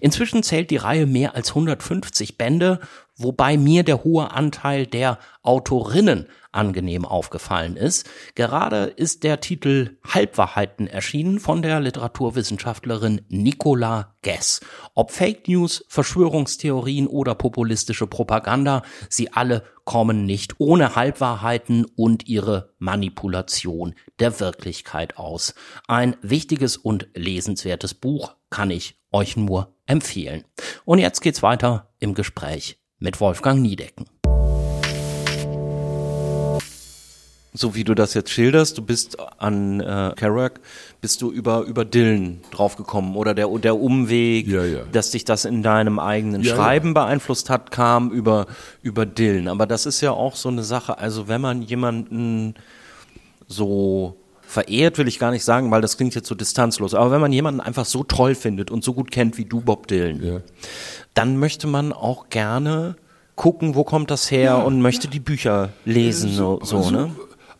Inzwischen 0.00 0.42
zählt 0.42 0.70
die 0.70 0.76
Reihe 0.76 1.06
mehr 1.06 1.34
als 1.34 1.50
150 1.50 2.38
Bände, 2.38 2.78
wobei 3.16 3.56
mir 3.56 3.82
der 3.82 4.04
hohe 4.04 4.30
Anteil 4.30 4.86
der 4.86 5.18
Autorinnen 5.42 6.26
angenehm 6.54 7.04
aufgefallen 7.04 7.76
ist. 7.76 8.08
Gerade 8.34 8.84
ist 8.84 9.24
der 9.24 9.40
Titel 9.40 9.98
Halbwahrheiten 10.06 10.86
erschienen 10.86 11.40
von 11.40 11.62
der 11.62 11.80
Literaturwissenschaftlerin 11.80 13.22
Nicola 13.28 14.14
Guess. 14.22 14.60
Ob 14.94 15.10
Fake 15.10 15.48
News, 15.48 15.84
Verschwörungstheorien 15.88 17.06
oder 17.06 17.34
populistische 17.34 18.06
Propaganda, 18.06 18.82
sie 19.08 19.32
alle 19.32 19.64
kommen 19.84 20.24
nicht 20.24 20.60
ohne 20.60 20.96
Halbwahrheiten 20.96 21.84
und 21.84 22.26
ihre 22.26 22.74
Manipulation 22.78 23.94
der 24.18 24.40
Wirklichkeit 24.40 25.18
aus. 25.18 25.54
Ein 25.88 26.16
wichtiges 26.22 26.76
und 26.76 27.08
lesenswertes 27.14 27.94
Buch 27.94 28.36
kann 28.48 28.70
ich 28.70 28.98
euch 29.10 29.36
nur 29.36 29.74
empfehlen. 29.86 30.44
Und 30.84 30.98
jetzt 30.98 31.20
geht's 31.20 31.42
weiter 31.42 31.92
im 31.98 32.14
Gespräch 32.14 32.78
mit 33.04 33.20
Wolfgang 33.20 33.60
Niedecken. 33.60 34.06
So 37.56 37.76
wie 37.76 37.84
du 37.84 37.94
das 37.94 38.14
jetzt 38.14 38.30
schilderst, 38.30 38.78
du 38.78 38.82
bist 38.82 39.16
an 39.38 39.78
äh, 39.80 40.12
Kerouac, 40.16 40.58
bist 41.00 41.22
du 41.22 41.30
über 41.30 41.60
über 41.60 41.84
Dylan 41.84 42.40
draufgekommen 42.50 43.14
oder 43.14 43.32
der 43.34 43.46
der 43.58 43.76
Umweg, 43.78 44.48
Ja, 44.48 44.64
ja. 44.64 44.80
dass 44.90 45.10
dich 45.10 45.24
das 45.24 45.44
in 45.44 45.62
deinem 45.62 45.98
eigenen 46.00 46.42
Ja, 46.42 46.48
ja. 46.50 46.56
Schreiben 46.56 46.94
beeinflusst 46.94 47.50
hat, 47.50 47.70
kam 47.70 48.10
über 48.10 48.46
über 48.82 49.04
Dylan. 49.06 49.46
Aber 49.48 49.66
das 49.66 49.84
ist 49.86 50.00
ja 50.00 50.10
auch 50.10 50.34
so 50.34 50.48
eine 50.48 50.64
Sache. 50.64 50.98
Also 50.98 51.28
wenn 51.28 51.42
man 51.42 51.60
jemanden 51.62 52.54
so 53.46 54.16
verehrt, 54.46 54.98
will 54.98 55.08
ich 55.08 55.18
gar 55.18 55.30
nicht 55.30 55.44
sagen, 55.44 55.70
weil 55.70 55.80
das 55.80 55.96
klingt 55.96 56.14
jetzt 56.14 56.28
so 56.28 56.34
distanzlos. 56.34 56.94
Aber 56.94 57.10
wenn 57.10 57.20
man 57.20 57.32
jemanden 57.32 57.60
einfach 57.60 57.84
so 57.84 58.04
toll 58.04 58.34
findet 58.34 58.70
und 58.70 58.84
so 58.84 58.92
gut 58.94 59.10
kennt 59.10 59.36
wie 59.38 59.44
du 59.44 59.60
Bob 59.60 59.86
Dylan, 59.88 60.22
Ja. 60.22 60.40
dann 61.14 61.38
möchte 61.38 61.66
man 61.66 61.92
auch 61.92 62.28
gerne 62.28 62.96
gucken, 63.36 63.74
wo 63.74 63.82
kommt 63.84 64.10
das 64.10 64.30
her 64.30 64.64
und 64.64 64.80
möchte 64.80 65.08
die 65.08 65.18
Bücher 65.20 65.70
lesen, 65.84 66.30
so, 66.32 66.60
so, 66.62 66.90
ne? 66.90 67.10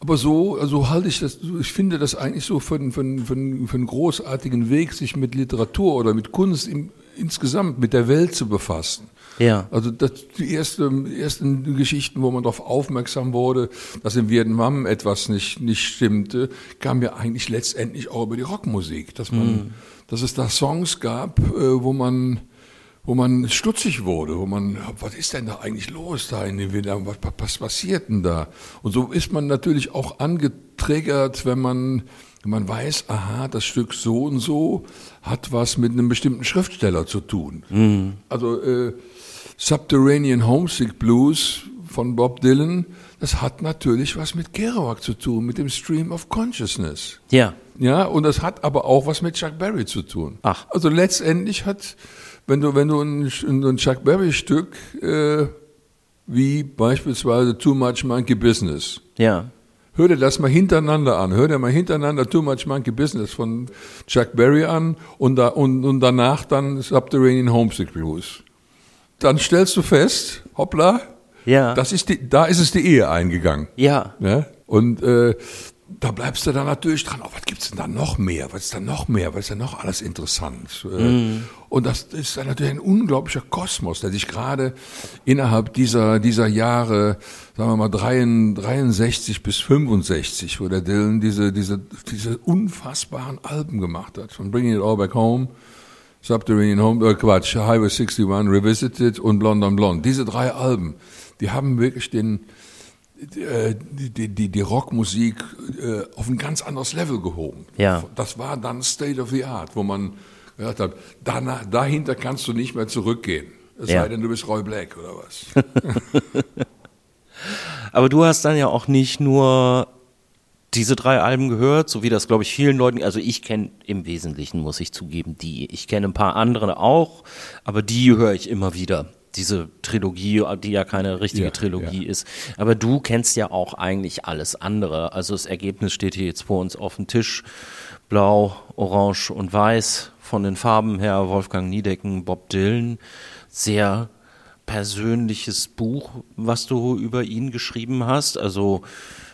Aber 0.00 0.16
so, 0.18 0.56
also 0.58 0.90
halte 0.90 1.08
ich 1.08 1.18
das, 1.20 1.38
ich 1.60 1.72
finde 1.72 1.98
das 1.98 2.14
eigentlich 2.14 2.44
so 2.44 2.60
für, 2.60 2.74
einen- 2.74 2.92
für, 2.92 3.02
für, 3.02 3.24
für 3.34 3.34
einen 3.34 3.86
großartigen 3.86 4.68
Weg, 4.68 4.92
sich 4.92 5.16
mit 5.16 5.34
Literatur 5.34 5.94
oder 5.94 6.12
mit 6.12 6.30
Kunst 6.30 6.68
im, 6.68 6.90
insgesamt 7.16 7.78
mit 7.78 7.92
der 7.94 8.06
Welt 8.06 8.34
zu 8.34 8.46
befassen. 8.48 9.06
Ja. 9.38 9.66
Also 9.70 9.90
das, 9.90 10.12
die 10.38 10.52
erste, 10.52 10.90
ersten 11.18 11.76
Geschichten, 11.76 12.22
wo 12.22 12.30
man 12.30 12.42
darauf 12.42 12.60
aufmerksam 12.60 13.32
wurde, 13.32 13.68
dass 14.02 14.16
in 14.16 14.28
Vietnam 14.28 14.86
etwas 14.86 15.28
nicht, 15.28 15.60
nicht 15.60 15.82
stimmte, 15.82 16.50
kam 16.80 17.02
ja 17.02 17.14
eigentlich 17.14 17.48
letztendlich 17.48 18.10
auch 18.10 18.24
über 18.24 18.36
die 18.36 18.42
Rockmusik. 18.42 19.14
Dass 19.14 19.32
man, 19.32 19.74
dass 20.06 20.22
es 20.22 20.34
da 20.34 20.48
Songs 20.48 21.00
gab, 21.00 21.38
äh, 21.40 21.82
wo 21.82 21.92
man, 21.92 22.40
wo 23.04 23.14
man 23.14 23.48
stutzig 23.48 24.04
wurde, 24.04 24.38
wo 24.38 24.46
man, 24.46 24.78
was 24.98 25.14
ist 25.14 25.32
denn 25.32 25.46
da 25.46 25.56
eigentlich 25.56 25.90
los 25.90 26.28
da 26.28 26.44
in 26.44 26.58
den 26.58 26.72
Vietnam? 26.72 27.06
Was, 27.06 27.18
was 27.38 27.58
passiert 27.58 28.08
denn 28.08 28.22
da? 28.22 28.48
Und 28.82 28.92
so 28.92 29.12
ist 29.12 29.32
man 29.32 29.46
natürlich 29.46 29.94
auch 29.94 30.20
angetriggert, 30.20 31.44
wenn 31.44 31.58
man, 31.58 32.04
wenn 32.42 32.50
man 32.50 32.68
weiß, 32.68 33.04
aha, 33.08 33.48
das 33.48 33.64
Stück 33.64 33.94
so 33.94 34.24
und 34.24 34.38
so 34.38 34.84
hat 35.22 35.52
was 35.52 35.76
mit 35.76 35.92
einem 35.92 36.08
bestimmten 36.08 36.44
Schriftsteller 36.44 37.06
zu 37.06 37.20
tun. 37.20 37.64
Also 38.28 38.62
äh, 38.62 38.94
Subterranean 39.56 40.46
Homesick 40.46 40.98
Blues 40.98 41.62
von 41.86 42.16
Bob 42.16 42.40
Dylan, 42.40 42.86
das 43.20 43.40
hat 43.40 43.62
natürlich 43.62 44.16
was 44.16 44.34
mit 44.34 44.52
Kerouac 44.52 45.02
zu 45.02 45.14
tun, 45.14 45.44
mit 45.46 45.58
dem 45.58 45.68
Stream 45.68 46.12
of 46.12 46.28
Consciousness. 46.28 47.20
Ja. 47.30 47.54
Ja, 47.78 48.04
und 48.04 48.22
das 48.22 48.42
hat 48.42 48.62
aber 48.62 48.84
auch 48.84 49.06
was 49.06 49.22
mit 49.22 49.34
Chuck 49.34 49.58
Berry 49.58 49.84
zu 49.84 50.02
tun. 50.02 50.38
Ach. 50.42 50.66
Also 50.70 50.88
letztendlich 50.88 51.66
hat, 51.66 51.96
wenn 52.46 52.60
du, 52.60 52.74
wenn 52.74 52.88
du 52.88 53.00
ein, 53.00 53.30
ein 53.46 53.76
Chuck 53.76 54.04
Berry-Stück, 54.04 54.76
äh, 55.02 55.46
wie 56.26 56.62
beispielsweise 56.62 57.58
Too 57.58 57.74
Much 57.74 58.04
Monkey 58.04 58.34
Business, 58.34 59.00
Ja. 59.18 59.50
Hör 59.96 60.08
dir 60.08 60.16
das 60.16 60.40
mal 60.40 60.50
hintereinander 60.50 61.18
an. 61.18 61.32
Hör 61.32 61.46
dir 61.46 61.58
mal 61.60 61.70
hintereinander 61.70 62.28
Too 62.28 62.42
Much 62.42 62.66
Monkey 62.66 62.90
Business 62.90 63.32
von 63.32 63.66
Chuck 64.08 64.34
Berry 64.34 64.64
an 64.64 64.96
und, 65.18 65.36
da, 65.36 65.48
und, 65.48 65.84
und 65.84 66.00
danach 66.00 66.44
dann 66.44 66.82
Subterranean 66.82 67.52
Homesick 67.52 67.92
Blues. 67.92 68.43
Dann 69.18 69.38
stellst 69.38 69.76
du 69.76 69.82
fest, 69.82 70.42
hoppla, 70.56 71.00
Ja. 71.44 71.74
das 71.74 71.92
ist 71.92 72.08
die, 72.08 72.28
da 72.28 72.44
ist 72.46 72.58
es 72.58 72.70
die 72.72 72.86
Ehe 72.86 73.08
eingegangen. 73.08 73.68
ja. 73.76 74.14
Ne? 74.18 74.46
Und 74.66 75.02
äh, 75.02 75.34
da 76.00 76.10
bleibst 76.10 76.46
du 76.46 76.52
dann 76.52 76.66
natürlich 76.66 77.04
dran. 77.04 77.20
Oh, 77.22 77.28
was 77.32 77.42
gibt's 77.42 77.68
denn 77.68 77.78
da 77.78 77.86
noch 77.86 78.16
mehr? 78.18 78.48
Was 78.52 78.64
ist 78.64 78.74
da 78.74 78.80
noch 78.80 79.08
mehr? 79.08 79.32
Was 79.34 79.40
ist 79.40 79.50
da 79.50 79.54
noch 79.54 79.78
alles 79.84 80.00
interessant? 80.02 80.84
Äh, 80.90 81.38
Und 81.68 81.86
das 81.86 82.04
ist 82.12 82.36
dann 82.38 82.46
natürlich 82.46 82.72
ein 82.72 82.78
unglaublicher 82.80 83.42
Kosmos, 83.48 84.00
der 84.00 84.10
sich 84.10 84.26
gerade 84.26 84.72
innerhalb 85.26 85.74
dieser, 85.74 86.18
dieser 86.18 86.46
Jahre, 86.46 87.18
sagen 87.56 87.70
wir 87.70 87.76
mal 87.76 87.88
63 87.90 89.42
bis 89.42 89.58
65, 89.58 90.60
wo 90.60 90.68
der 90.68 90.80
Dylan 90.80 91.20
diese, 91.20 91.52
diese, 91.52 91.78
diese 92.10 92.38
unfassbaren 92.38 93.38
Alben 93.42 93.80
gemacht 93.80 94.18
hat. 94.18 94.32
Von 94.32 94.50
Bringing 94.50 94.74
It 94.76 94.82
All 94.82 94.96
Back 94.96 95.14
Home, 95.14 95.48
Subterranean 96.24 96.80
Home, 96.80 97.06
äh 97.06 97.14
Quatsch, 97.14 97.54
Highway 97.54 97.90
61, 97.90 98.24
Revisited 98.26 99.18
und 99.18 99.38
Blonde 99.38 99.66
on 99.66 99.76
Blonde. 99.76 100.02
Diese 100.02 100.24
drei 100.24 100.52
Alben, 100.52 100.94
die 101.40 101.50
haben 101.50 101.78
wirklich 101.78 102.08
den, 102.08 102.46
äh, 103.36 103.74
die, 103.92 104.08
die, 104.08 104.28
die, 104.28 104.48
die 104.48 104.60
Rockmusik 104.62 105.36
äh, 105.78 106.00
auf 106.16 106.26
ein 106.28 106.38
ganz 106.38 106.62
anderes 106.62 106.94
Level 106.94 107.20
gehoben. 107.20 107.66
Ja. 107.76 108.04
Das 108.14 108.38
war 108.38 108.56
dann 108.56 108.82
State 108.82 109.20
of 109.20 109.28
the 109.30 109.44
Art, 109.44 109.76
wo 109.76 109.82
man 109.82 110.14
gesagt 110.56 110.80
hat, 110.80 110.92
danach, 111.22 111.66
dahinter 111.66 112.14
kannst 112.14 112.48
du 112.48 112.54
nicht 112.54 112.74
mehr 112.74 112.88
zurückgehen. 112.88 113.48
Es 113.78 113.90
Ja. 113.90 114.02
sei 114.02 114.08
denn, 114.08 114.22
du 114.22 114.28
bist 114.30 114.48
Roy 114.48 114.62
Black 114.62 114.96
oder 114.96 115.12
was. 115.18 115.46
Aber 117.92 118.08
du 118.08 118.24
hast 118.24 118.46
dann 118.46 118.56
ja 118.56 118.68
auch 118.68 118.88
nicht 118.88 119.20
nur 119.20 119.88
diese 120.74 120.96
drei 120.96 121.20
Alben 121.20 121.48
gehört, 121.48 121.88
so 121.88 122.02
wie 122.02 122.10
das, 122.10 122.26
glaube 122.26 122.42
ich, 122.42 122.52
vielen 122.54 122.76
Leuten, 122.76 123.02
also 123.02 123.18
ich 123.18 123.42
kenne 123.42 123.70
im 123.86 124.06
Wesentlichen, 124.06 124.60
muss 124.60 124.80
ich 124.80 124.92
zugeben, 124.92 125.36
die. 125.38 125.66
Ich 125.72 125.86
kenne 125.86 126.08
ein 126.08 126.14
paar 126.14 126.36
andere 126.36 126.76
auch, 126.78 127.24
aber 127.64 127.82
die 127.82 128.14
höre 128.14 128.32
ich 128.32 128.48
immer 128.48 128.74
wieder. 128.74 129.06
Diese 129.36 129.68
Trilogie, 129.82 130.44
die 130.62 130.70
ja 130.70 130.84
keine 130.84 131.20
richtige 131.20 131.46
Ja, 131.46 131.50
Trilogie 131.50 132.04
ja. 132.04 132.10
ist. 132.10 132.24
Aber 132.56 132.76
du 132.76 133.00
kennst 133.00 133.36
ja 133.36 133.50
auch 133.50 133.74
eigentlich 133.74 134.26
alles 134.26 134.54
andere. 134.54 135.12
Also 135.12 135.34
das 135.34 135.46
Ergebnis 135.46 135.92
steht 135.92 136.14
hier 136.14 136.26
jetzt 136.26 136.42
vor 136.42 136.60
uns 136.60 136.76
auf 136.76 136.96
dem 136.96 137.08
Tisch. 137.08 137.42
Blau, 138.08 138.56
Orange 138.76 139.32
und 139.32 139.52
Weiß 139.52 140.12
von 140.20 140.44
den 140.44 140.54
Farben 140.54 141.00
her. 141.00 141.28
Wolfgang 141.28 141.68
Niedecken, 141.68 142.24
Bob 142.24 142.48
Dylan. 142.48 142.98
Sehr 143.48 144.08
persönliches 144.66 145.66
Buch, 145.66 146.10
was 146.36 146.66
du 146.66 146.96
über 146.96 147.24
ihn 147.24 147.50
geschrieben 147.50 148.06
hast. 148.06 148.38
Also 148.38 148.82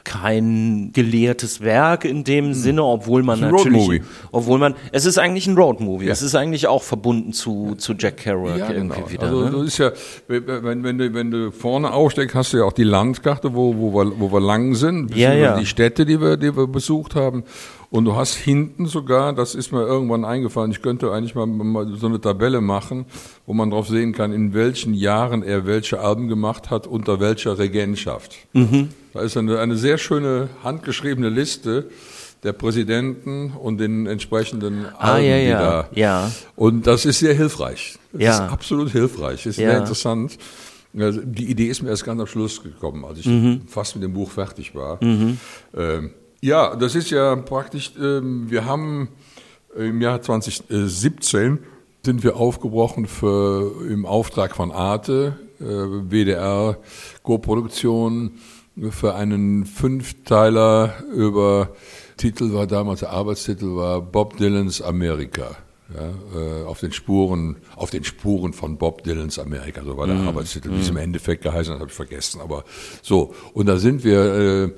kein 0.05 0.91
gelehrtes 0.93 1.61
Werk 1.61 2.05
in 2.05 2.25
dem 2.25 2.55
Sinne, 2.55 2.83
obwohl 2.85 3.23
man 3.23 3.41
Hm. 3.41 3.51
natürlich, 3.51 3.81
Roadmovie. 3.81 4.03
obwohl 4.33 4.59
man, 4.59 4.75
es 4.93 5.07
ist 5.07 5.19
eigentlich 5.19 5.47
ein 5.47 5.57
Roadmovie. 5.57 6.07
Ja. 6.07 6.13
Es 6.13 6.23
ist 6.23 6.35
eigentlich 6.35 6.67
auch 6.67 6.83
verbunden 6.83 7.33
zu, 7.33 7.75
zu 7.77 7.95
Jack 7.95 8.19
Kerouac 8.19 8.71
irgendwie 8.71 9.13
wieder. 9.13 9.23
Also 9.25 9.45
ne? 9.45 9.51
das 9.51 9.63
ist 9.67 9.79
ja, 9.79 9.91
wenn, 10.29 10.83
wenn, 10.85 10.99
du, 10.99 11.15
wenn 11.15 11.31
du 11.31 11.51
vorne 11.53 11.93
aufsteckst, 11.93 12.35
hast 12.35 12.53
du 12.53 12.59
ja 12.59 12.65
auch 12.65 12.73
die 12.73 12.85
Landkarte, 12.85 13.55
wo, 13.55 13.77
wo, 13.77 13.95
wir, 13.95 14.13
wo 14.19 14.33
wir 14.33 14.41
lang 14.41 14.75
sind, 14.75 15.15
Ja, 15.17 15.33
ja. 15.35 15.59
die 15.59 15.67
Städte, 15.67 16.05
die 16.07 16.21
wir, 16.21 16.37
die 16.37 16.57
wir 16.57 16.67
besucht 16.67 17.15
haben. 17.15 17.45
Und 17.93 18.05
du 18.05 18.15
hast 18.15 18.35
hinten 18.37 18.87
sogar, 18.87 19.33
das 19.33 19.57
ist 19.57 19.73
mir 19.73 19.83
irgendwann 19.83 20.25
eingefallen, 20.25 20.71
ich 20.71 20.81
könnte 20.81 21.11
eigentlich 21.11 21.35
mal, 21.35 21.47
mal 21.47 21.89
so 21.97 22.07
eine 22.07 22.21
Tabelle 22.21 22.61
machen, 22.61 23.05
wo 23.47 23.53
man 23.53 23.71
drauf 23.71 23.89
sehen 23.89 24.13
kann, 24.13 24.33
in 24.33 24.55
welchen 24.55 24.95
Jahren 24.95 25.43
er 25.43 25.67
welche 25.67 25.99
Alben 25.99 26.29
gemacht 26.29 26.71
hat, 26.71 26.87
unter 26.87 27.19
welcher 27.19 27.59
Regentschaft. 27.59 28.37
Mhm. 28.53 28.91
Da 29.13 29.21
ist 29.23 29.37
eine, 29.37 29.59
eine 29.59 29.77
sehr 29.77 29.99
schöne 29.99 30.49
handgeschriebene 30.63 31.29
Liste 31.29 31.91
der 32.43 32.53
Präsidenten 32.53 33.51
und 33.53 33.79
den 33.79 34.07
entsprechenden 34.07 34.87
Ah, 34.99 35.15
Alben, 35.15 35.27
ja, 35.29 35.37
die 35.39 35.45
ja. 35.49 35.61
da 35.61 35.89
Ja. 35.95 36.31
und 36.57 36.87
das 36.87 37.05
ist 37.05 37.19
sehr 37.19 37.35
hilfreich. 37.35 37.99
Das 38.13 38.23
Ja. 38.23 38.33
ist 38.47 38.53
absolut 38.53 38.91
hilfreich. 38.91 39.43
Das 39.45 39.47
ist 39.47 39.59
Ja. 39.59 39.71
sehr 39.71 39.79
interessant. 39.81 40.39
Also 40.99 41.21
die 41.23 41.51
Idee 41.51 41.67
ist 41.67 41.83
mir 41.83 41.91
erst 41.91 42.05
ganz 42.05 42.21
am 42.21 42.27
Schluss 42.27 42.63
gekommen, 42.63 43.05
als 43.05 43.19
ich 43.21 43.27
Mhm. 43.27 43.63
fast 43.67 43.95
mit 43.97 44.03
dem 44.05 44.13
Buch 44.15 44.31
fertig 44.31 44.75
war. 44.75 44.99
Ähm, 45.03 46.11
ja, 46.41 46.75
das 46.77 46.95
ist 46.95 47.11
ja 47.11 47.37
praktisch, 47.37 47.93
ähm, 48.01 48.51
wir 48.51 48.65
haben 48.65 49.09
im 49.77 50.01
Jahr 50.01 50.21
2017 50.23 51.59
sind 52.05 52.25
wir 52.25 52.37
aufgebrochen 52.37 53.07
für, 53.07 53.73
im 53.89 54.07
Auftrag 54.07 54.57
von 54.57 54.73
Arte, 54.73 55.37
äh, 55.61 55.65
WDR, 55.65 56.79
Co-Produktion, 57.23 58.33
für 58.91 59.15
einen 59.15 59.67
Fünfteiler 59.67 60.95
über, 61.13 61.75
Titel 62.17 62.53
war 62.53 62.67
damals, 62.67 63.01
der 63.01 63.11
Arbeitstitel 63.11 63.77
war 63.77 64.01
Bob 64.01 64.37
Dylans 64.37 64.81
Amerika. 64.81 65.57
Ja, 65.93 66.41
äh, 66.41 66.65
auf 66.67 66.79
den 66.79 66.93
Spuren, 66.93 67.57
auf 67.75 67.91
den 67.91 68.05
Spuren 68.05 68.53
von 68.53 68.79
Bob 68.79 69.03
Dylans 69.03 69.41
Amerika, 69.41 69.83
so 69.83 69.97
war 69.97 70.07
der 70.07 70.17
Arbeitstitel. 70.21 70.71
Wie 70.71 70.81
es 70.81 70.89
im 70.89 70.97
Endeffekt 70.97 71.43
geheißen 71.43 71.73
hat, 71.73 71.81
habe 71.81 71.91
ich 71.91 71.97
vergessen. 71.97 72.41
Aber 72.41 72.65
so, 73.03 73.35
und 73.55 73.67
da 73.67 73.77
sind 73.77 74.05
wir 74.05 74.35
äh, 74.35 74.71